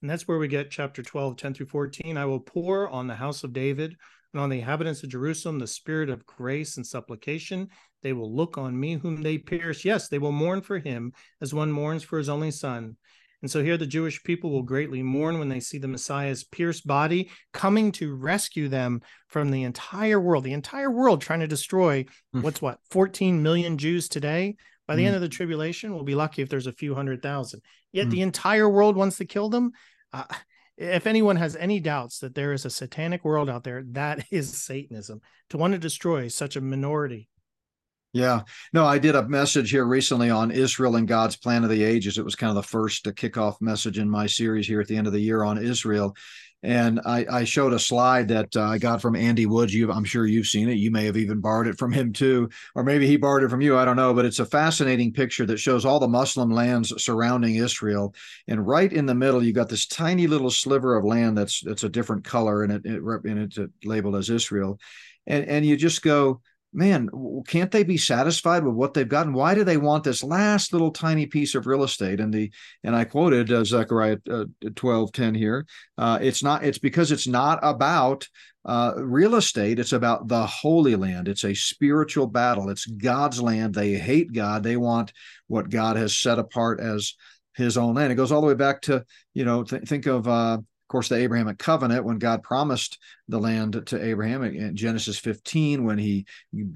And 0.02 0.10
that's 0.10 0.28
where 0.28 0.38
we 0.38 0.48
get 0.48 0.70
chapter 0.70 1.02
12, 1.02 1.38
10 1.38 1.54
through 1.54 1.66
14. 1.68 2.18
I 2.18 2.26
will 2.26 2.40
pour 2.40 2.90
on 2.90 3.08
the 3.08 3.16
house 3.16 3.44
of 3.44 3.54
David 3.54 3.96
and 4.34 4.42
on 4.42 4.50
the 4.50 4.60
inhabitants 4.60 5.04
of 5.04 5.10
Jerusalem 5.10 5.58
the 5.58 5.68
spirit 5.68 6.10
of 6.10 6.26
grace 6.26 6.78
and 6.78 6.86
supplication. 6.86 7.70
They 8.04 8.14
will 8.14 8.34
look 8.34 8.58
on 8.58 8.80
me 8.80 8.96
whom 8.96 9.22
they 9.22 9.38
pierced. 9.38 9.86
Yes, 9.86 10.08
they 10.08 10.20
will 10.20 10.32
mourn 10.32 10.62
for 10.62 10.80
him 10.80 11.14
as 11.42 11.54
one 11.54 11.72
mourns 11.72 12.04
for 12.04 12.18
his 12.18 12.30
only 12.30 12.52
son. 12.52 12.98
And 13.42 13.52
so 13.52 13.64
here 13.64 13.78
the 13.78 13.86
Jewish 13.86 14.24
people 14.24 14.52
will 14.52 14.64
greatly 14.64 15.04
mourn 15.04 15.38
when 15.38 15.50
they 15.50 15.60
see 15.60 15.78
the 15.78 15.88
Messiah's 15.88 16.44
pierced 16.44 16.88
body 16.88 17.30
coming 17.54 17.92
to 17.94 18.16
rescue 18.16 18.68
them 18.68 19.02
from 19.28 19.52
the 19.52 19.64
entire 19.64 20.20
world, 20.20 20.44
the 20.44 20.54
entire 20.54 20.90
world 20.90 21.22
trying 21.22 21.42
to 21.42 21.48
destroy 21.48 22.06
mm. 22.36 22.42
what's 22.42 22.62
what, 22.62 22.80
14 22.90 23.42
million 23.44 23.78
Jews 23.78 24.10
today. 24.10 24.56
By 24.88 24.96
the 24.96 25.04
mm. 25.04 25.08
end 25.08 25.16
of 25.16 25.22
the 25.22 25.30
tribulation, 25.30 25.94
we'll 25.94 26.04
be 26.04 26.16
lucky 26.16 26.42
if 26.42 26.50
there's 26.50 26.68
a 26.68 26.72
few 26.72 26.96
hundred 26.96 27.22
thousand. 27.22 27.62
Yet 27.92 28.08
mm. 28.08 28.12
the 28.12 28.22
entire 28.22 28.70
world 28.70 28.96
wants 28.96 29.18
to 29.18 29.26
kill 29.26 29.50
them. 29.50 29.72
Uh, 30.12 30.24
if 30.78 31.06
anyone 31.06 31.36
has 31.36 31.56
any 31.56 31.80
doubts 31.80 32.20
that 32.20 32.36
there 32.36 32.54
is 32.54 32.66
a 32.66 32.70
satanic 32.70 33.26
world 33.26 33.50
out 33.50 33.64
there, 33.64 33.84
that 33.92 34.26
is 34.32 34.58
Satanism. 34.58 35.22
To 35.50 35.58
want 35.58 35.74
to 35.74 35.80
destroy 35.80 36.28
such 36.28 36.56
a 36.56 36.62
minority. 36.62 37.28
Yeah. 38.18 38.42
No, 38.74 38.84
I 38.84 38.98
did 38.98 39.14
a 39.14 39.28
message 39.30 39.70
here 39.70 39.86
recently 39.86 40.32
on 40.32 40.50
Israel 40.50 40.96
and 40.96 41.08
God's 41.08 41.36
plan 41.36 41.64
of 41.64 41.70
the 41.70 41.84
ages. 41.84 42.18
It 42.18 42.26
was 42.26 42.34
kind 42.34 42.50
of 42.50 42.56
the 42.56 42.64
first 42.64 43.04
to 43.04 43.14
kick 43.14 43.38
off 43.38 43.62
message 43.62 44.00
in 44.00 44.10
my 44.10 44.26
series 44.26 44.66
here 44.66 44.82
at 44.82 44.88
the 44.88 44.98
end 44.98 45.06
of 45.06 45.14
the 45.14 45.20
year 45.20 45.44
on 45.44 45.60
Israel. 45.60 46.16
And 46.64 47.00
I, 47.06 47.28
I 47.32 47.44
showed 47.44 47.74
a 47.74 47.80
slide 47.80 48.30
that 48.30 48.56
uh, 48.56 48.64
I 48.64 48.80
got 48.80 49.04
from 49.04 49.16
Andy 49.16 49.46
Woods. 49.46 49.72
You, 49.72 49.92
I'm 49.92 50.04
sure 50.04 50.26
you've 50.26 50.48
seen 50.48 50.68
it. 50.68 50.80
You 50.80 50.90
may 50.90 51.06
have 51.06 51.16
even 51.16 51.42
borrowed 51.42 51.68
it 51.68 51.78
from 51.78 51.92
him 51.92 52.12
too, 52.12 52.50
or 52.74 52.84
maybe 52.84 53.06
he 53.06 53.18
borrowed 53.18 53.44
it 53.44 53.50
from 53.50 53.62
you. 53.62 53.78
I 53.78 53.86
don't 53.86 53.96
know, 53.96 54.16
but 54.16 54.26
it's 54.26 54.40
a 54.40 54.46
fascinating 54.48 55.14
picture 55.14 55.46
that 55.46 55.60
shows 55.60 55.86
all 55.86 56.00
the 56.00 56.08
Muslim 56.08 56.50
lands 56.50 56.92
surrounding 56.98 57.58
Israel, 57.58 58.16
and 58.48 58.66
right 58.66 58.92
in 58.92 59.06
the 59.06 59.14
middle, 59.14 59.44
you 59.44 59.54
got 59.54 59.70
this 59.70 59.86
tiny 59.86 60.26
little 60.26 60.50
sliver 60.50 60.96
of 60.98 61.06
land 61.06 61.38
that's 61.38 61.62
that's 61.62 61.84
a 61.84 61.90
different 61.90 62.24
color, 62.24 62.64
and 62.64 62.74
it, 62.74 62.82
it 62.86 63.04
and 63.04 63.38
it's 63.38 63.60
labeled 63.86 64.16
as 64.16 64.32
Israel, 64.32 64.80
and 65.28 65.46
and 65.46 65.64
you 65.64 65.78
just 65.78 66.02
go, 66.02 66.42
man, 66.74 67.10
can't 67.48 67.72
they 67.72 67.84
be 67.84 67.98
satisfied 67.98 68.64
with 68.64 68.76
what 68.76 68.94
they've 68.94 69.08
gotten? 69.08 69.34
Why 69.34 69.56
do 69.56 69.64
they 69.64 69.78
want 69.78 70.04
this 70.04 70.24
last 70.24 70.74
little 70.74 70.92
tiny 70.92 71.26
piece 71.26 71.56
of 71.56 71.68
real 71.68 71.84
estate? 71.84 72.20
And 72.20 72.34
the 72.34 72.52
and 72.84 72.96
I 72.96 73.04
quoted 73.06 73.52
uh, 73.52 73.64
Zechariah 73.64 74.18
uh, 74.30 74.46
twelve 74.76 75.12
ten 75.12 75.34
here. 75.34 75.66
Uh, 75.98 76.20
it's 76.22 76.44
not. 76.44 76.64
It's 76.64 76.78
because 76.80 77.12
it's 77.12 77.28
not 77.28 77.60
about 77.62 78.28
uh, 78.66 78.94
real 78.98 79.36
estate. 79.36 79.80
It's 79.80 79.94
about 79.94 80.28
the 80.28 80.46
Holy 80.46 80.96
Land. 80.96 81.28
It's 81.28 81.46
a 81.46 81.54
spiritual 81.54 82.28
battle. 82.28 82.70
It's 82.70 82.86
God's 82.86 83.42
land. 83.42 83.74
They 83.74 83.94
hate 83.94 84.34
God. 84.34 84.64
They 84.64 84.78
want 84.78 85.14
what 85.48 85.70
God 85.70 85.96
has 85.96 86.18
set 86.18 86.38
apart 86.38 86.80
as 86.80 87.14
His 87.56 87.78
own 87.78 87.96
land. 87.96 88.12
It 88.12 88.16
goes 88.16 88.32
all 88.32 88.42
the 88.42 88.48
way 88.48 88.56
back 88.56 88.82
to 88.84 89.06
you 89.34 89.46
know 89.46 89.64
th- 89.64 89.84
think 89.84 90.06
of 90.06 90.28
uh, 90.28 90.60
of 90.88 90.90
course, 90.90 91.10
the 91.10 91.18
Abrahamic 91.18 91.58
covenant, 91.58 92.06
when 92.06 92.18
God 92.18 92.44
promised 92.44 92.98
the 93.28 93.40
land 93.40 93.84
to 93.88 94.02
Abraham 94.02 94.42
in 94.44 94.74
Genesis 94.74 95.20
15, 95.20 95.84
when 95.84 95.98
he 95.98 96.26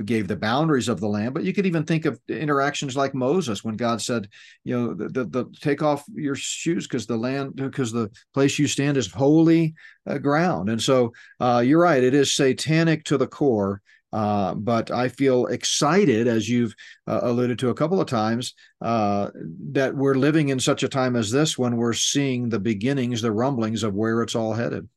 gave 0.03 0.27
the 0.27 0.35
boundaries 0.35 0.89
of 0.89 0.99
the 0.99 1.07
land. 1.07 1.33
But 1.33 1.45
you 1.45 1.53
could 1.53 1.65
even 1.65 1.85
think 1.85 2.03
of 2.03 2.19
interactions 2.27 2.97
like 2.97 3.13
Moses, 3.13 3.63
when 3.63 3.77
God 3.77 4.01
said, 4.01 4.27
you 4.65 4.77
know, 4.77 4.93
the, 4.93 5.07
the, 5.07 5.23
the 5.23 5.45
take 5.61 5.81
off 5.81 6.03
your 6.13 6.35
shoes 6.35 6.89
because 6.89 7.05
the 7.05 7.15
land, 7.15 7.55
because 7.55 7.93
the 7.93 8.11
place 8.33 8.59
you 8.59 8.67
stand 8.67 8.97
is 8.97 9.09
holy 9.09 9.75
uh, 10.05 10.17
ground. 10.17 10.69
And 10.69 10.81
so 10.81 11.13
uh, 11.39 11.63
you're 11.65 11.79
right, 11.79 12.03
it 12.03 12.13
is 12.13 12.35
satanic 12.35 13.05
to 13.05 13.17
the 13.17 13.27
core. 13.27 13.81
Uh, 14.13 14.53
but 14.55 14.91
I 14.91 15.07
feel 15.07 15.45
excited, 15.47 16.27
as 16.27 16.49
you've 16.49 16.75
uh, 17.07 17.21
alluded 17.23 17.59
to 17.59 17.69
a 17.69 17.73
couple 17.73 18.01
of 18.01 18.07
times, 18.07 18.53
uh, 18.81 19.29
that 19.71 19.95
we're 19.95 20.15
living 20.15 20.49
in 20.49 20.59
such 20.59 20.83
a 20.83 20.89
time 20.89 21.15
as 21.15 21.31
this 21.31 21.57
when 21.57 21.77
we're 21.77 21.93
seeing 21.93 22.49
the 22.49 22.59
beginnings, 22.59 23.21
the 23.21 23.31
rumblings 23.31 23.83
of 23.83 23.93
where 23.93 24.21
it's 24.21 24.35
all 24.35 24.53
headed. 24.53 24.87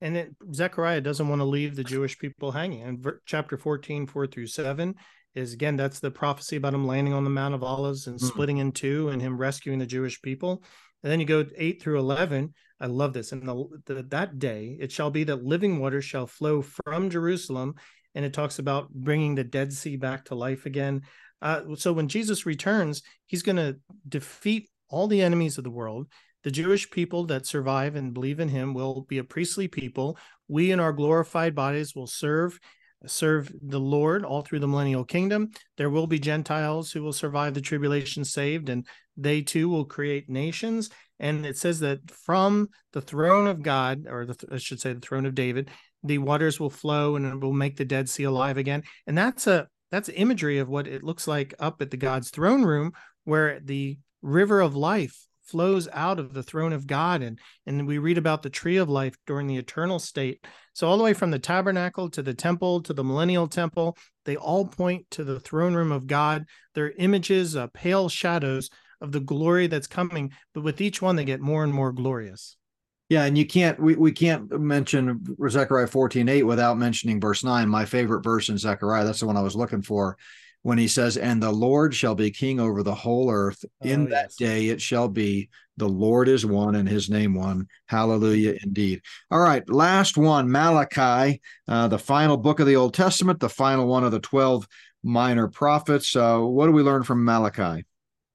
And 0.00 0.16
it, 0.16 0.34
Zechariah 0.52 1.00
doesn't 1.00 1.28
want 1.28 1.40
to 1.40 1.44
leave 1.44 1.76
the 1.76 1.84
Jewish 1.84 2.18
people 2.18 2.50
hanging. 2.50 2.82
And 2.82 3.06
chapter 3.24 3.56
14, 3.56 4.06
4 4.06 4.26
through 4.26 4.48
7 4.48 4.94
is 5.34 5.52
again, 5.52 5.76
that's 5.76 6.00
the 6.00 6.10
prophecy 6.10 6.56
about 6.56 6.74
him 6.74 6.86
landing 6.86 7.14
on 7.14 7.24
the 7.24 7.30
Mount 7.30 7.54
of 7.54 7.62
Olives 7.62 8.06
and 8.06 8.16
mm-hmm. 8.16 8.26
splitting 8.26 8.58
in 8.58 8.72
two 8.72 9.08
and 9.08 9.22
him 9.22 9.38
rescuing 9.38 9.78
the 9.78 9.86
Jewish 9.86 10.20
people. 10.20 10.62
And 11.02 11.10
then 11.10 11.20
you 11.20 11.26
go 11.26 11.46
8 11.56 11.80
through 11.80 11.98
11. 11.98 12.52
I 12.80 12.86
love 12.86 13.12
this. 13.12 13.32
And 13.32 13.46
the, 13.46 13.68
the, 13.86 14.02
that 14.10 14.38
day 14.38 14.76
it 14.80 14.92
shall 14.92 15.10
be 15.10 15.24
that 15.24 15.44
living 15.44 15.78
water 15.78 16.02
shall 16.02 16.26
flow 16.26 16.62
from 16.62 17.08
Jerusalem 17.08 17.76
and 18.14 18.24
it 18.24 18.32
talks 18.32 18.58
about 18.58 18.90
bringing 18.90 19.34
the 19.34 19.44
Dead 19.44 19.72
Sea 19.72 19.96
back 19.96 20.26
to 20.26 20.34
life 20.34 20.66
again. 20.66 21.02
Uh, 21.40 21.74
so 21.76 21.92
when 21.92 22.08
Jesus 22.08 22.46
returns, 22.46 23.02
he's 23.26 23.42
going 23.42 23.56
to 23.56 23.76
defeat 24.08 24.68
all 24.88 25.08
the 25.08 25.22
enemies 25.22 25.58
of 25.58 25.64
the 25.64 25.70
world. 25.70 26.06
The 26.44 26.50
Jewish 26.50 26.90
people 26.90 27.24
that 27.26 27.46
survive 27.46 27.96
and 27.96 28.14
believe 28.14 28.40
in 28.40 28.48
him 28.48 28.74
will 28.74 29.02
be 29.02 29.18
a 29.18 29.24
priestly 29.24 29.68
people. 29.68 30.18
We 30.48 30.72
in 30.72 30.80
our 30.80 30.92
glorified 30.92 31.54
bodies 31.54 31.94
will 31.94 32.06
serve 32.06 32.58
serve 33.06 33.52
the 33.60 33.80
Lord 33.80 34.24
all 34.24 34.42
through 34.42 34.60
the 34.60 34.68
millennial 34.68 35.04
kingdom. 35.04 35.50
There 35.76 35.90
will 35.90 36.06
be 36.06 36.20
Gentiles 36.20 36.92
who 36.92 37.02
will 37.02 37.12
survive 37.12 37.54
the 37.54 37.60
tribulation 37.60 38.24
saved, 38.24 38.68
and 38.68 38.86
they 39.16 39.42
too 39.42 39.68
will 39.68 39.84
create 39.84 40.28
nations. 40.28 40.90
And 41.18 41.44
it 41.44 41.56
says 41.56 41.80
that 41.80 42.10
from 42.10 42.68
the 42.92 43.00
throne 43.00 43.46
of 43.46 43.62
God, 43.62 44.06
or 44.08 44.26
the, 44.26 44.36
I 44.52 44.58
should 44.58 44.80
say 44.80 44.92
the 44.92 45.00
throne 45.00 45.26
of 45.26 45.34
David, 45.34 45.70
the 46.02 46.18
waters 46.18 46.58
will 46.58 46.70
flow 46.70 47.16
and 47.16 47.26
it 47.26 47.40
will 47.40 47.52
make 47.52 47.76
the 47.76 47.84
Dead 47.84 48.08
Sea 48.08 48.24
alive 48.24 48.56
again. 48.56 48.82
And 49.06 49.16
that's 49.16 49.46
a 49.46 49.68
that's 49.90 50.08
imagery 50.08 50.58
of 50.58 50.68
what 50.68 50.86
it 50.86 51.02
looks 51.02 51.28
like 51.28 51.54
up 51.58 51.82
at 51.82 51.90
the 51.90 51.98
God's 51.98 52.30
throne 52.30 52.62
room, 52.62 52.92
where 53.24 53.60
the 53.60 53.98
river 54.22 54.60
of 54.60 54.74
life 54.74 55.26
flows 55.42 55.86
out 55.92 56.18
of 56.18 56.32
the 56.32 56.42
throne 56.42 56.72
of 56.72 56.86
God. 56.86 57.20
And, 57.20 57.38
and 57.66 57.86
we 57.86 57.98
read 57.98 58.16
about 58.16 58.42
the 58.42 58.48
tree 58.50 58.78
of 58.78 58.88
life 58.88 59.14
during 59.26 59.46
the 59.46 59.58
eternal 59.58 59.98
state. 59.98 60.46
So, 60.72 60.88
all 60.88 60.96
the 60.96 61.04
way 61.04 61.12
from 61.12 61.30
the 61.30 61.38
tabernacle 61.38 62.08
to 62.10 62.22
the 62.22 62.32
temple 62.32 62.82
to 62.82 62.94
the 62.94 63.04
millennial 63.04 63.46
temple, 63.46 63.96
they 64.24 64.36
all 64.36 64.66
point 64.66 65.10
to 65.10 65.24
the 65.24 65.40
throne 65.40 65.74
room 65.74 65.92
of 65.92 66.06
God. 66.06 66.46
They're 66.74 66.92
images, 66.92 67.54
uh, 67.54 67.66
pale 67.74 68.08
shadows 68.08 68.70
of 69.02 69.12
the 69.12 69.20
glory 69.20 69.66
that's 69.66 69.86
coming. 69.86 70.32
But 70.54 70.62
with 70.62 70.80
each 70.80 71.02
one, 71.02 71.16
they 71.16 71.24
get 71.26 71.40
more 71.40 71.64
and 71.64 71.74
more 71.74 71.92
glorious. 71.92 72.56
Yeah, 73.12 73.24
and 73.24 73.36
you 73.36 73.44
can't 73.44 73.78
we, 73.78 73.94
we 73.94 74.10
can't 74.10 74.50
mention 74.58 75.22
Zechariah 75.50 75.86
14, 75.86 76.30
8 76.30 76.44
without 76.44 76.78
mentioning 76.78 77.20
verse 77.20 77.44
9, 77.44 77.68
my 77.68 77.84
favorite 77.84 78.24
verse 78.24 78.48
in 78.48 78.56
Zechariah. 78.56 79.04
That's 79.04 79.20
the 79.20 79.26
one 79.26 79.36
I 79.36 79.42
was 79.42 79.54
looking 79.54 79.82
for 79.82 80.16
when 80.62 80.78
he 80.78 80.88
says, 80.88 81.18
And 81.18 81.42
the 81.42 81.52
Lord 81.52 81.94
shall 81.94 82.14
be 82.14 82.30
king 82.30 82.58
over 82.58 82.82
the 82.82 82.94
whole 82.94 83.30
earth. 83.30 83.66
In 83.82 84.06
oh, 84.06 84.10
that 84.12 84.30
yes. 84.30 84.36
day 84.36 84.68
it 84.68 84.80
shall 84.80 85.10
be, 85.10 85.50
the 85.76 85.90
Lord 85.90 86.26
is 86.26 86.46
one 86.46 86.74
and 86.74 86.88
his 86.88 87.10
name 87.10 87.34
one. 87.34 87.68
Hallelujah 87.84 88.56
indeed. 88.62 89.02
All 89.30 89.40
right, 89.40 89.68
last 89.68 90.16
one, 90.16 90.50
Malachi, 90.50 91.42
uh, 91.68 91.88
the 91.88 91.98
final 91.98 92.38
book 92.38 92.60
of 92.60 92.66
the 92.66 92.76
Old 92.76 92.94
Testament, 92.94 93.40
the 93.40 93.50
final 93.50 93.86
one 93.86 94.04
of 94.04 94.12
the 94.12 94.20
12 94.20 94.66
minor 95.02 95.48
prophets. 95.48 96.16
Uh, 96.16 96.38
what 96.38 96.64
do 96.64 96.72
we 96.72 96.82
learn 96.82 97.02
from 97.02 97.26
Malachi? 97.26 97.84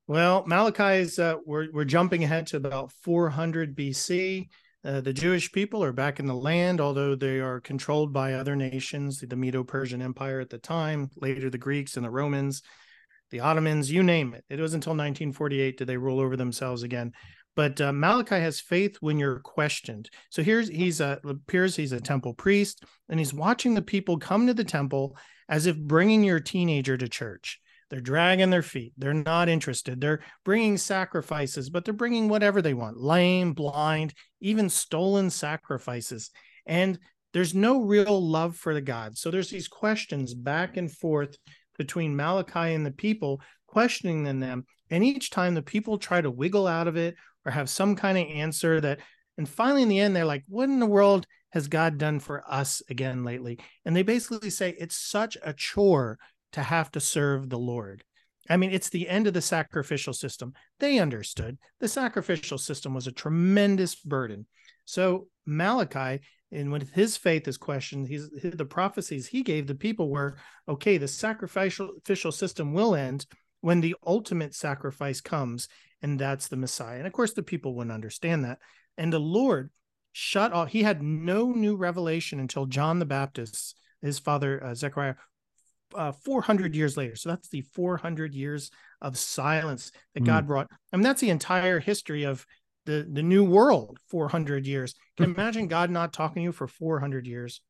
Well, 0.06 0.44
Malachi 0.46 1.02
is, 1.02 1.18
uh, 1.18 1.38
we're, 1.48 1.72
we're 1.72 1.84
jumping 1.84 2.24
ahead 2.24 2.46
to 2.48 2.58
about 2.58 2.92
400 3.02 3.76
BC. 3.76 4.50
Uh, 4.88 5.02
the 5.02 5.12
Jewish 5.12 5.52
people 5.52 5.84
are 5.84 5.92
back 5.92 6.18
in 6.18 6.28
the 6.28 6.34
land, 6.34 6.80
although 6.80 7.14
they 7.14 7.42
are 7.42 7.60
controlled 7.60 8.14
by 8.14 8.36
other 8.36 8.56
nations, 8.56 9.20
the 9.20 9.36
Medo 9.36 9.62
Persian 9.62 10.02
Empire 10.02 10.40
at 10.40 10.50
the 10.50 10.58
time, 10.58 11.10
later 11.18 11.50
the 11.50 11.58
Greeks 11.58 11.98
and 11.98 12.06
the 12.06 12.10
Romans, 12.10 12.62
the 13.30 13.42
Ottomans, 13.42 13.92
you 13.92 14.02
name 14.02 14.34
it. 14.34 14.46
It 14.50 14.62
was 14.62 14.74
until 14.74 14.92
1948 14.92 15.78
did 15.78 15.88
they 15.88 15.98
rule 15.98 16.22
over 16.22 16.38
themselves 16.38 16.84
again. 16.84 17.12
But 17.54 17.82
uh, 17.82 17.92
Malachi 17.92 18.40
has 18.40 18.62
faith 18.62 18.96
when 19.02 19.20
you're 19.20 19.40
questioned. 19.40 20.10
So 20.30 20.42
here's 20.42 20.70
he's 20.70 21.02
a 21.02 21.20
appears 21.28 21.76
he's 21.76 21.92
a 21.92 22.00
temple 22.00 22.34
priest, 22.34 22.86
and 23.10 23.20
he's 23.20 23.34
watching 23.34 23.74
the 23.74 23.82
people 23.82 24.18
come 24.18 24.48
to 24.48 24.54
the 24.54 24.64
temple 24.64 25.18
as 25.50 25.66
if 25.66 25.78
bringing 25.78 26.24
your 26.24 26.40
teenager 26.40 26.96
to 26.96 27.10
church. 27.10 27.60
They're 27.90 28.02
dragging 28.02 28.50
their 28.50 28.62
feet. 28.62 28.94
They're 28.98 29.14
not 29.14 29.50
interested. 29.50 30.02
They're 30.02 30.22
bringing 30.44 30.78
sacrifices, 30.78 31.70
but 31.70 31.86
they're 31.86 31.94
bringing 31.94 32.28
whatever 32.28 32.62
they 32.62 32.74
want 32.74 32.98
lame, 32.98 33.54
blind, 33.54 34.14
even 34.42 34.70
stolen 34.70 35.30
sacrifices. 35.30 36.32
And 36.66 37.00
there's 37.34 37.54
no 37.54 37.82
real 37.82 38.22
love 38.22 38.56
for 38.56 38.74
the 38.74 38.82
God. 38.82 39.18
So 39.18 39.32
there's 39.32 39.50
these 39.50 39.68
questions 39.68 40.34
back 40.34 40.76
and 40.76 40.92
forth 40.92 41.38
between 41.78 42.16
Malachi 42.16 42.74
and 42.74 42.86
the 42.86 42.92
people, 42.92 43.42
questioning 43.68 44.40
them. 44.40 44.66
And 44.90 45.04
each 45.04 45.30
time 45.30 45.54
the 45.54 45.62
people 45.62 45.98
try 45.98 46.22
to 46.22 46.32
wiggle 46.32 46.68
out 46.68 46.88
of 46.88 46.98
it 46.98 47.16
or 47.46 47.52
have 47.52 47.70
some 47.70 47.96
kind 47.96 48.18
of 48.18 48.28
answer 48.28 48.82
that, 48.82 49.00
and 49.38 49.48
finally 49.48 49.84
in 49.84 49.90
the 49.90 50.00
end, 50.00 50.16
they're 50.16 50.26
like, 50.26 50.44
what 50.48 50.70
in 50.70 50.80
the 50.80 50.86
world 50.86 51.28
has 51.52 51.68
God 51.68 51.98
done 51.98 52.20
for 52.20 52.44
us 52.50 52.82
again 52.90 53.24
lately? 53.24 53.60
And 53.86 53.96
they 53.96 54.04
basically 54.04 54.50
say, 54.50 54.76
it's 54.78 54.98
such 54.98 55.38
a 55.44 55.54
chore 55.54 56.18
to 56.58 56.64
have 56.64 56.92
to 56.92 57.00
serve 57.00 57.50
the 57.50 57.60
Lord. 57.60 58.04
I 58.50 58.58
mean, 58.58 58.72
it's 58.72 58.90
the 58.90 59.08
end 59.08 59.28
of 59.28 59.34
the 59.36 59.42
sacrificial 59.42 60.14
system. 60.14 60.54
They 60.80 60.98
understood 60.98 61.58
the 61.80 61.88
sacrificial 61.88 62.58
system 62.58 62.94
was 62.96 63.06
a 63.06 63.12
tremendous 63.12 63.94
burden. 63.96 64.48
So 64.86 65.28
Malachi, 65.46 66.24
and 66.52 66.72
when 66.72 66.82
his 66.82 67.16
faith 67.16 67.48
is 67.48 67.58
questioned, 67.58 68.08
he's 68.08 68.30
the 68.30 68.66
prophecies 68.66 69.28
he 69.28 69.44
gave 69.44 69.68
the 69.68 69.76
people 69.76 70.10
were 70.10 70.38
okay. 70.68 70.98
The 70.98 71.08
sacrificial 71.08 72.32
system 72.32 72.74
will 72.74 72.96
end 72.96 73.28
when 73.62 73.82
the 73.82 73.96
ultimate 74.06 74.56
sacrifice 74.56 75.22
comes, 75.22 75.68
and 76.02 76.18
that's 76.18 76.48
the 76.48 76.58
Messiah. 76.58 76.98
And 76.98 77.06
of 77.06 77.14
course, 77.14 77.34
the 77.34 77.44
people 77.44 77.76
wouldn't 77.76 77.94
understand 77.94 78.46
that. 78.46 78.58
And 78.98 79.14
the 79.14 79.20
Lord 79.20 79.70
shut 80.14 80.54
off. 80.54 80.70
He 80.70 80.82
had 80.82 81.04
no 81.04 81.52
new 81.52 81.76
revelation 81.76 82.40
until 82.40 82.66
John 82.66 82.98
the 82.98 83.06
Baptist, 83.06 83.76
his 84.02 84.18
father 84.18 84.64
uh, 84.64 84.74
Zechariah, 84.74 85.16
uh, 85.96 86.12
400 86.12 86.76
years 86.76 86.98
later. 86.98 87.16
So 87.16 87.30
that's 87.30 87.50
the 87.50 87.62
400 87.74 88.34
years 88.34 88.72
of 89.02 89.18
silence 89.18 89.92
that 90.14 90.24
mm. 90.24 90.28
God 90.28 90.48
brought. 90.48 90.68
I 90.92 90.98
mean, 90.98 91.04
that's 91.04 91.22
the 91.22 91.30
entire 91.30 91.80
history 91.80 92.24
of 92.24 92.46
the, 92.86 93.08
the 93.12 93.24
new 93.24 93.44
world, 93.44 94.00
400 94.10 94.66
years. 94.66 94.96
Can 95.18 95.32
imagine 95.32 95.68
God 95.68 95.90
not 95.90 96.14
talking 96.14 96.42
to 96.42 96.46
you 96.46 96.52
for 96.52 96.68
400 96.68 97.28
years? 97.28 97.62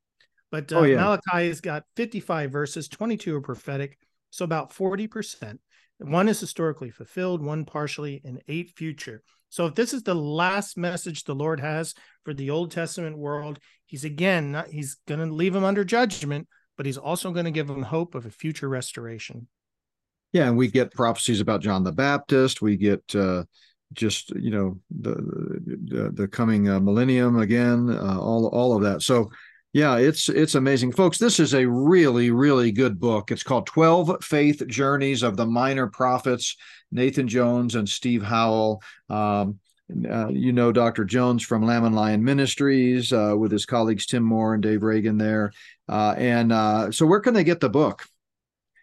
But 0.51 0.71
uh, 0.71 0.77
oh, 0.77 0.83
yeah. 0.83 0.97
Malachi 0.97 1.47
has 1.47 1.61
got 1.61 1.83
55 1.95 2.51
verses, 2.51 2.87
22 2.87 3.35
are 3.35 3.41
prophetic. 3.41 3.97
So 4.29 4.45
about 4.45 4.73
40%. 4.73 5.57
One 5.99 6.29
is 6.29 6.39
historically 6.39 6.91
fulfilled, 6.91 7.41
one 7.41 7.65
partially, 7.65 8.21
and 8.23 8.41
eight 8.47 8.71
future. 8.75 9.23
So 9.49 9.65
if 9.65 9.75
this 9.75 9.93
is 9.93 10.03
the 10.03 10.13
last 10.13 10.77
message 10.77 11.23
the 11.23 11.33
Lord 11.35 11.59
has 11.59 11.95
for 12.23 12.33
the 12.33 12.49
Old 12.49 12.71
Testament 12.71 13.17
world, 13.17 13.59
he's 13.85 14.03
again 14.03 14.51
not, 14.51 14.67
he's 14.67 14.97
going 15.07 15.19
to 15.19 15.33
leave 15.33 15.53
them 15.53 15.63
under 15.63 15.83
judgment, 15.83 16.47
but 16.77 16.85
he's 16.85 16.97
also 16.97 17.31
going 17.31 17.45
to 17.45 17.51
give 17.51 17.67
them 17.67 17.81
hope 17.81 18.15
of 18.15 18.25
a 18.25 18.31
future 18.31 18.69
restoration. 18.69 19.47
Yeah, 20.31 20.47
and 20.47 20.57
we 20.57 20.69
get 20.69 20.93
prophecies 20.93 21.41
about 21.41 21.61
John 21.61 21.83
the 21.83 21.91
Baptist. 21.91 22.61
We 22.61 22.77
get 22.77 23.03
uh, 23.15 23.43
just 23.93 24.29
you 24.31 24.51
know 24.51 24.79
the 24.99 25.15
the, 25.85 26.11
the 26.13 26.27
coming 26.27 26.69
uh, 26.69 26.79
millennium 26.79 27.39
again, 27.39 27.89
uh, 27.89 28.19
all 28.19 28.47
all 28.47 28.75
of 28.75 28.83
that. 28.83 29.01
So 29.01 29.31
yeah, 29.73 29.97
it's 29.97 30.29
it's 30.29 30.55
amazing, 30.55 30.91
folks. 30.91 31.17
This 31.17 31.39
is 31.39 31.53
a 31.53 31.67
really 31.67 32.31
really 32.31 32.71
good 32.71 32.99
book. 32.99 33.31
It's 33.31 33.43
called 33.43 33.67
Twelve 33.67 34.23
Faith 34.23 34.65
Journeys 34.67 35.23
of 35.23 35.37
the 35.37 35.45
Minor 35.45 35.87
Prophets. 35.87 36.55
Nathan 36.91 37.27
Jones 37.27 37.75
and 37.75 37.87
Steve 37.87 38.23
Howell. 38.23 38.81
Um, 39.09 39.59
uh, 40.09 40.27
you 40.29 40.51
know 40.51 40.71
Dr. 40.71 41.05
Jones 41.05 41.43
from 41.43 41.65
Lamb 41.65 41.85
and 41.85 41.95
Lion 41.95 42.23
Ministries 42.23 43.13
uh, 43.13 43.35
with 43.37 43.51
his 43.51 43.65
colleagues 43.65 44.05
Tim 44.05 44.23
Moore 44.23 44.53
and 44.53 44.63
Dave 44.63 44.83
Reagan 44.83 45.17
there. 45.17 45.51
Uh, 45.87 46.13
and 46.17 46.51
uh, 46.51 46.91
so, 46.91 47.05
where 47.05 47.19
can 47.19 47.33
they 47.33 47.43
get 47.43 47.59
the 47.59 47.69
book? 47.69 48.05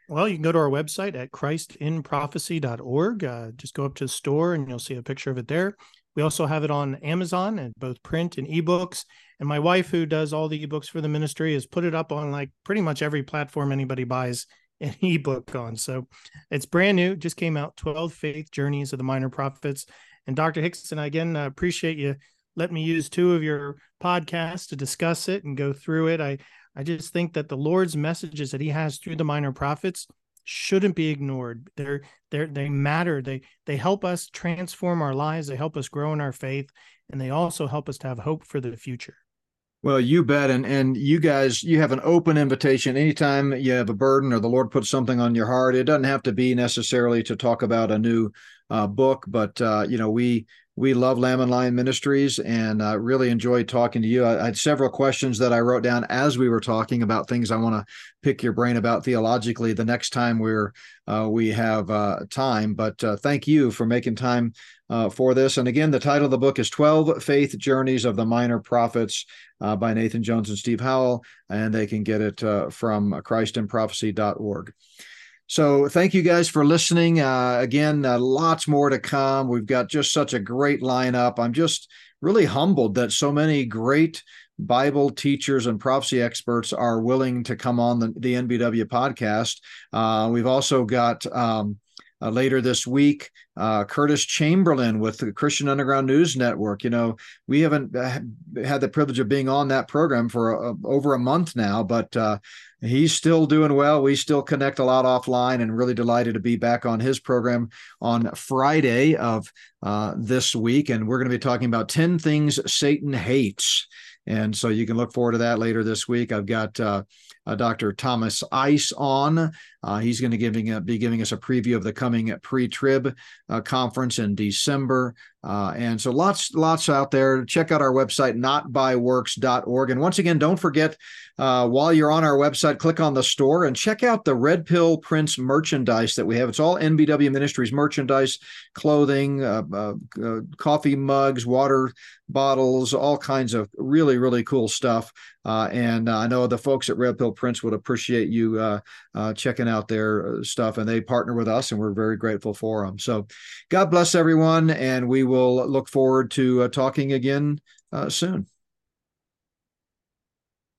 Well, 0.08 0.28
you 0.28 0.34
can 0.34 0.42
go 0.42 0.52
to 0.52 0.58
our 0.58 0.70
website 0.70 1.14
at 1.14 1.30
christinprophecy.org. 1.30 3.24
Uh, 3.24 3.50
just 3.56 3.74
go 3.74 3.86
up 3.86 3.94
to 3.96 4.04
the 4.04 4.08
store 4.08 4.54
and 4.54 4.68
you'll 4.68 4.78
see 4.78 4.94
a 4.96 5.02
picture 5.02 5.30
of 5.30 5.38
it 5.38 5.48
there. 5.48 5.76
We 6.14 6.22
also 6.22 6.46
have 6.46 6.62
it 6.62 6.70
on 6.70 6.96
Amazon 6.96 7.58
and 7.58 7.72
both 7.78 8.02
print 8.02 8.38
and 8.38 8.46
ebooks. 8.46 9.04
And 9.40 9.48
my 9.48 9.58
wife, 9.58 9.90
who 9.90 10.06
does 10.06 10.32
all 10.32 10.48
the 10.48 10.66
ebooks 10.66 10.88
for 10.88 11.00
the 11.00 11.08
ministry, 11.08 11.54
has 11.54 11.66
put 11.66 11.84
it 11.84 11.94
up 11.94 12.12
on 12.12 12.30
like 12.30 12.50
pretty 12.64 12.82
much 12.82 13.02
every 13.02 13.22
platform 13.22 13.72
anybody 13.72 14.04
buys 14.04 14.46
an 14.80 14.94
ebook 15.00 15.54
on. 15.54 15.76
So 15.76 16.06
it's 16.50 16.66
brand 16.66 16.96
new, 16.96 17.16
just 17.16 17.36
came 17.36 17.56
out 17.56 17.76
12 17.76 18.12
Faith 18.12 18.50
Journeys 18.50 18.92
of 18.92 18.98
the 18.98 19.04
Minor 19.04 19.30
Prophets. 19.30 19.86
And 20.26 20.36
Dr. 20.36 20.62
Hixson, 20.62 20.92
again, 20.92 20.98
I 20.98 21.06
again 21.06 21.36
uh, 21.36 21.46
appreciate 21.46 21.98
you 21.98 22.16
letting 22.56 22.74
me 22.74 22.82
use 22.82 23.08
two 23.08 23.34
of 23.34 23.42
your 23.42 23.76
podcasts 24.02 24.68
to 24.68 24.76
discuss 24.76 25.28
it 25.28 25.44
and 25.44 25.56
go 25.56 25.72
through 25.72 26.08
it. 26.08 26.20
I 26.20 26.38
I 26.76 26.82
just 26.82 27.12
think 27.12 27.34
that 27.34 27.48
the 27.48 27.56
Lord's 27.56 27.96
messages 27.96 28.50
that 28.50 28.60
He 28.60 28.68
has 28.68 28.98
through 28.98 29.16
the 29.16 29.24
minor 29.24 29.52
prophets 29.52 30.06
shouldn't 30.44 30.96
be 30.96 31.08
ignored. 31.08 31.68
They're 31.76 32.02
they 32.30 32.46
they 32.46 32.68
matter. 32.68 33.22
They 33.22 33.42
they 33.66 33.76
help 33.76 34.04
us 34.04 34.28
transform 34.28 35.02
our 35.02 35.14
lives. 35.14 35.46
They 35.46 35.56
help 35.56 35.76
us 35.76 35.88
grow 35.88 36.12
in 36.12 36.20
our 36.20 36.32
faith, 36.32 36.70
and 37.10 37.20
they 37.20 37.30
also 37.30 37.66
help 37.66 37.88
us 37.88 37.98
to 37.98 38.08
have 38.08 38.18
hope 38.18 38.44
for 38.44 38.60
the 38.60 38.76
future. 38.76 39.16
Well, 39.84 40.00
you 40.00 40.24
bet. 40.24 40.48
And 40.50 40.64
and 40.64 40.96
you 40.96 41.20
guys, 41.20 41.62
you 41.62 41.78
have 41.78 41.92
an 41.92 42.00
open 42.02 42.38
invitation. 42.38 42.96
Anytime 42.96 43.52
you 43.52 43.72
have 43.72 43.90
a 43.90 43.94
burden 43.94 44.32
or 44.32 44.40
the 44.40 44.48
Lord 44.48 44.70
puts 44.70 44.88
something 44.88 45.20
on 45.20 45.34
your 45.34 45.46
heart, 45.46 45.74
it 45.74 45.84
doesn't 45.84 46.04
have 46.04 46.22
to 46.22 46.32
be 46.32 46.54
necessarily 46.54 47.22
to 47.24 47.36
talk 47.36 47.62
about 47.62 47.90
a 47.90 47.98
new 47.98 48.30
uh, 48.70 48.86
book, 48.86 49.26
but 49.28 49.60
uh, 49.60 49.84
you 49.86 49.98
know, 49.98 50.08
we 50.08 50.46
we 50.76 50.92
love 50.92 51.18
Lamb 51.18 51.40
and 51.40 51.50
Lion 51.50 51.74
Ministries 51.74 52.40
and 52.40 52.82
uh, 52.82 52.98
really 52.98 53.30
enjoyed 53.30 53.68
talking 53.68 54.02
to 54.02 54.08
you. 54.08 54.24
I, 54.24 54.42
I, 54.42 54.44
had 54.46 54.58
several 54.58 54.90
questions 54.90 55.38
that 55.38 55.52
I 55.52 55.60
wrote 55.60 55.84
down 55.84 56.04
as 56.08 56.36
we 56.36 56.48
were 56.48 56.60
talking 56.60 57.02
about 57.02 57.28
things 57.28 57.50
I 57.50 57.56
want 57.56 57.76
to 57.76 57.92
pick 58.22 58.42
your 58.42 58.52
brain 58.52 58.76
about 58.76 59.04
theologically 59.04 59.72
the 59.72 59.84
next 59.84 60.10
time 60.10 60.40
we're 60.40 60.72
uh, 61.06 61.28
we 61.30 61.50
have 61.50 61.90
uh, 61.90 62.20
time. 62.28 62.74
But 62.74 63.02
uh, 63.04 63.16
thank 63.16 63.46
you 63.46 63.70
for 63.70 63.86
making 63.86 64.16
time 64.16 64.52
uh, 64.90 65.10
for 65.10 65.32
this. 65.32 65.58
And 65.58 65.68
again, 65.68 65.92
the 65.92 66.00
title 66.00 66.24
of 66.24 66.32
the 66.32 66.38
book 66.38 66.58
is 66.58 66.70
12 66.70 67.22
Faith 67.22 67.56
Journeys 67.56 68.04
of 68.04 68.16
the 68.16 68.26
Minor 68.26 68.58
Prophets 68.58 69.26
uh, 69.60 69.76
by 69.76 69.94
Nathan 69.94 70.24
Jones 70.24 70.48
and 70.48 70.58
Steve 70.58 70.80
Howell. 70.80 71.24
And 71.48 71.72
they 71.72 71.86
can 71.86 72.02
get 72.02 72.20
it 72.20 72.40
from 72.40 73.12
christinprophecy.org. 73.12 74.72
So 75.46 75.88
thank 75.88 76.14
you 76.14 76.22
guys 76.22 76.48
for 76.48 76.64
listening. 76.64 77.20
Uh, 77.20 77.58
again, 77.60 78.04
uh, 78.04 78.18
lots 78.18 78.66
more 78.66 78.88
to 78.88 78.98
come. 78.98 79.48
We've 79.48 79.66
got 79.66 79.90
just 79.90 80.12
such 80.12 80.32
a 80.32 80.38
great 80.38 80.80
lineup. 80.80 81.38
I'm 81.38 81.52
just 81.52 81.90
really 82.22 82.46
humbled 82.46 82.94
that 82.94 83.12
so 83.12 83.30
many 83.30 83.66
great 83.66 84.22
Bible 84.58 85.10
teachers 85.10 85.66
and 85.66 85.78
prophecy 85.78 86.22
experts 86.22 86.72
are 86.72 87.00
willing 87.00 87.44
to 87.44 87.56
come 87.56 87.78
on 87.78 87.98
the, 87.98 88.14
the 88.16 88.34
NBW 88.34 88.84
podcast. 88.84 89.60
Uh, 89.92 90.30
we've 90.30 90.46
also 90.46 90.84
got 90.84 91.26
um, 91.26 91.78
uh, 92.24 92.30
later 92.30 92.60
this 92.60 92.86
week. 92.86 93.30
Uh, 93.56 93.84
Curtis 93.84 94.24
Chamberlain 94.24 94.98
with 94.98 95.18
the 95.18 95.30
Christian 95.30 95.68
Underground 95.68 96.06
News 96.06 96.36
Network. 96.36 96.82
You 96.82 96.90
know, 96.90 97.16
we 97.46 97.60
haven't 97.60 97.94
uh, 97.94 98.20
had 98.64 98.80
the 98.80 98.88
privilege 98.88 99.18
of 99.18 99.28
being 99.28 99.48
on 99.48 99.68
that 99.68 99.88
program 99.88 100.28
for 100.28 100.52
a, 100.52 100.74
over 100.84 101.14
a 101.14 101.18
month 101.18 101.54
now, 101.54 101.82
but 101.82 102.16
uh, 102.16 102.38
he's 102.80 103.12
still 103.12 103.46
doing 103.46 103.74
well. 103.74 104.02
We 104.02 104.16
still 104.16 104.42
connect 104.42 104.78
a 104.78 104.84
lot 104.84 105.04
offline 105.04 105.60
and 105.60 105.76
really 105.76 105.94
delighted 105.94 106.34
to 106.34 106.40
be 106.40 106.56
back 106.56 106.86
on 106.86 106.98
his 106.98 107.20
program 107.20 107.68
on 108.00 108.30
Friday 108.34 109.16
of 109.16 109.52
uh, 109.82 110.14
this 110.16 110.54
week. 110.54 110.88
And 110.88 111.06
we're 111.06 111.18
going 111.18 111.30
to 111.30 111.36
be 111.36 111.38
talking 111.38 111.66
about 111.66 111.90
10 111.90 112.18
things 112.18 112.58
Satan 112.72 113.12
hates. 113.12 113.86
And 114.26 114.56
so 114.56 114.68
you 114.68 114.86
can 114.86 114.96
look 114.96 115.12
forward 115.12 115.32
to 115.32 115.38
that 115.38 115.58
later 115.58 115.84
this 115.84 116.08
week. 116.08 116.32
I've 116.32 116.46
got 116.46 116.80
uh, 116.80 117.02
uh, 117.46 117.54
Dr. 117.54 117.92
Thomas 117.92 118.42
Ice 118.50 118.92
on. 118.92 119.52
Uh, 119.84 119.98
he's 119.98 120.20
going 120.20 120.30
to 120.30 120.38
giving 120.38 120.70
a, 120.70 120.80
be 120.80 120.96
giving 120.96 121.20
us 121.20 121.32
a 121.32 121.36
preview 121.36 121.76
of 121.76 121.82
the 121.82 121.92
coming 121.92 122.34
pre-trib 122.42 123.14
uh, 123.50 123.60
conference 123.60 124.18
in 124.18 124.34
December. 124.34 125.14
Uh, 125.44 125.74
and 125.76 126.00
so 126.00 126.10
lots, 126.10 126.54
lots 126.54 126.88
out 126.88 127.10
there. 127.10 127.44
Check 127.44 127.70
out 127.70 127.82
our 127.82 127.92
website, 127.92 128.34
notbyworks.org. 128.34 129.90
And 129.90 130.00
once 130.00 130.18
again, 130.18 130.38
don't 130.38 130.56
forget 130.56 130.96
uh, 131.36 131.68
while 131.68 131.92
you're 131.92 132.10
on 132.10 132.24
our 132.24 132.38
website, 132.38 132.78
click 132.78 132.98
on 132.98 133.12
the 133.12 133.22
store 133.22 133.66
and 133.66 133.76
check 133.76 134.02
out 134.02 134.24
the 134.24 134.34
Red 134.34 134.64
Pill 134.64 134.96
Prints 134.96 135.36
merchandise 135.36 136.14
that 136.14 136.24
we 136.24 136.38
have. 136.38 136.48
It's 136.48 136.60
all 136.60 136.76
NBW 136.76 137.30
Ministries 137.30 137.72
merchandise, 137.72 138.38
clothing, 138.72 139.44
uh, 139.44 139.64
uh, 139.74 139.94
coffee 140.56 140.96
mugs, 140.96 141.44
water 141.44 141.92
bottles, 142.30 142.94
all 142.94 143.18
kinds 143.18 143.52
of 143.52 143.68
really, 143.76 144.16
really 144.16 144.44
cool 144.44 144.68
stuff. 144.68 145.12
And 145.44 146.08
I 146.08 146.26
know 146.26 146.46
the 146.46 146.56
folks 146.56 146.88
at 146.88 146.96
Red 146.96 147.18
Pill 147.18 147.32
Prints 147.32 147.62
would 147.62 147.74
appreciate 147.74 148.30
you 148.30 148.80
checking 149.34 149.68
out 149.74 149.88
their 149.88 150.36
uh, 150.36 150.42
stuff, 150.42 150.78
and 150.78 150.88
they 150.88 151.00
partner 151.00 151.34
with 151.34 151.48
us, 151.48 151.72
and 151.72 151.80
we're 151.80 151.92
very 151.92 152.16
grateful 152.16 152.54
for 152.54 152.86
them. 152.86 152.98
So, 152.98 153.26
God 153.68 153.90
bless 153.90 154.14
everyone, 154.14 154.70
and 154.70 155.08
we 155.08 155.24
will 155.24 155.68
look 155.68 155.88
forward 155.88 156.30
to 156.32 156.62
uh, 156.62 156.68
talking 156.68 157.12
again 157.12 157.60
uh, 157.92 158.08
soon. 158.08 158.46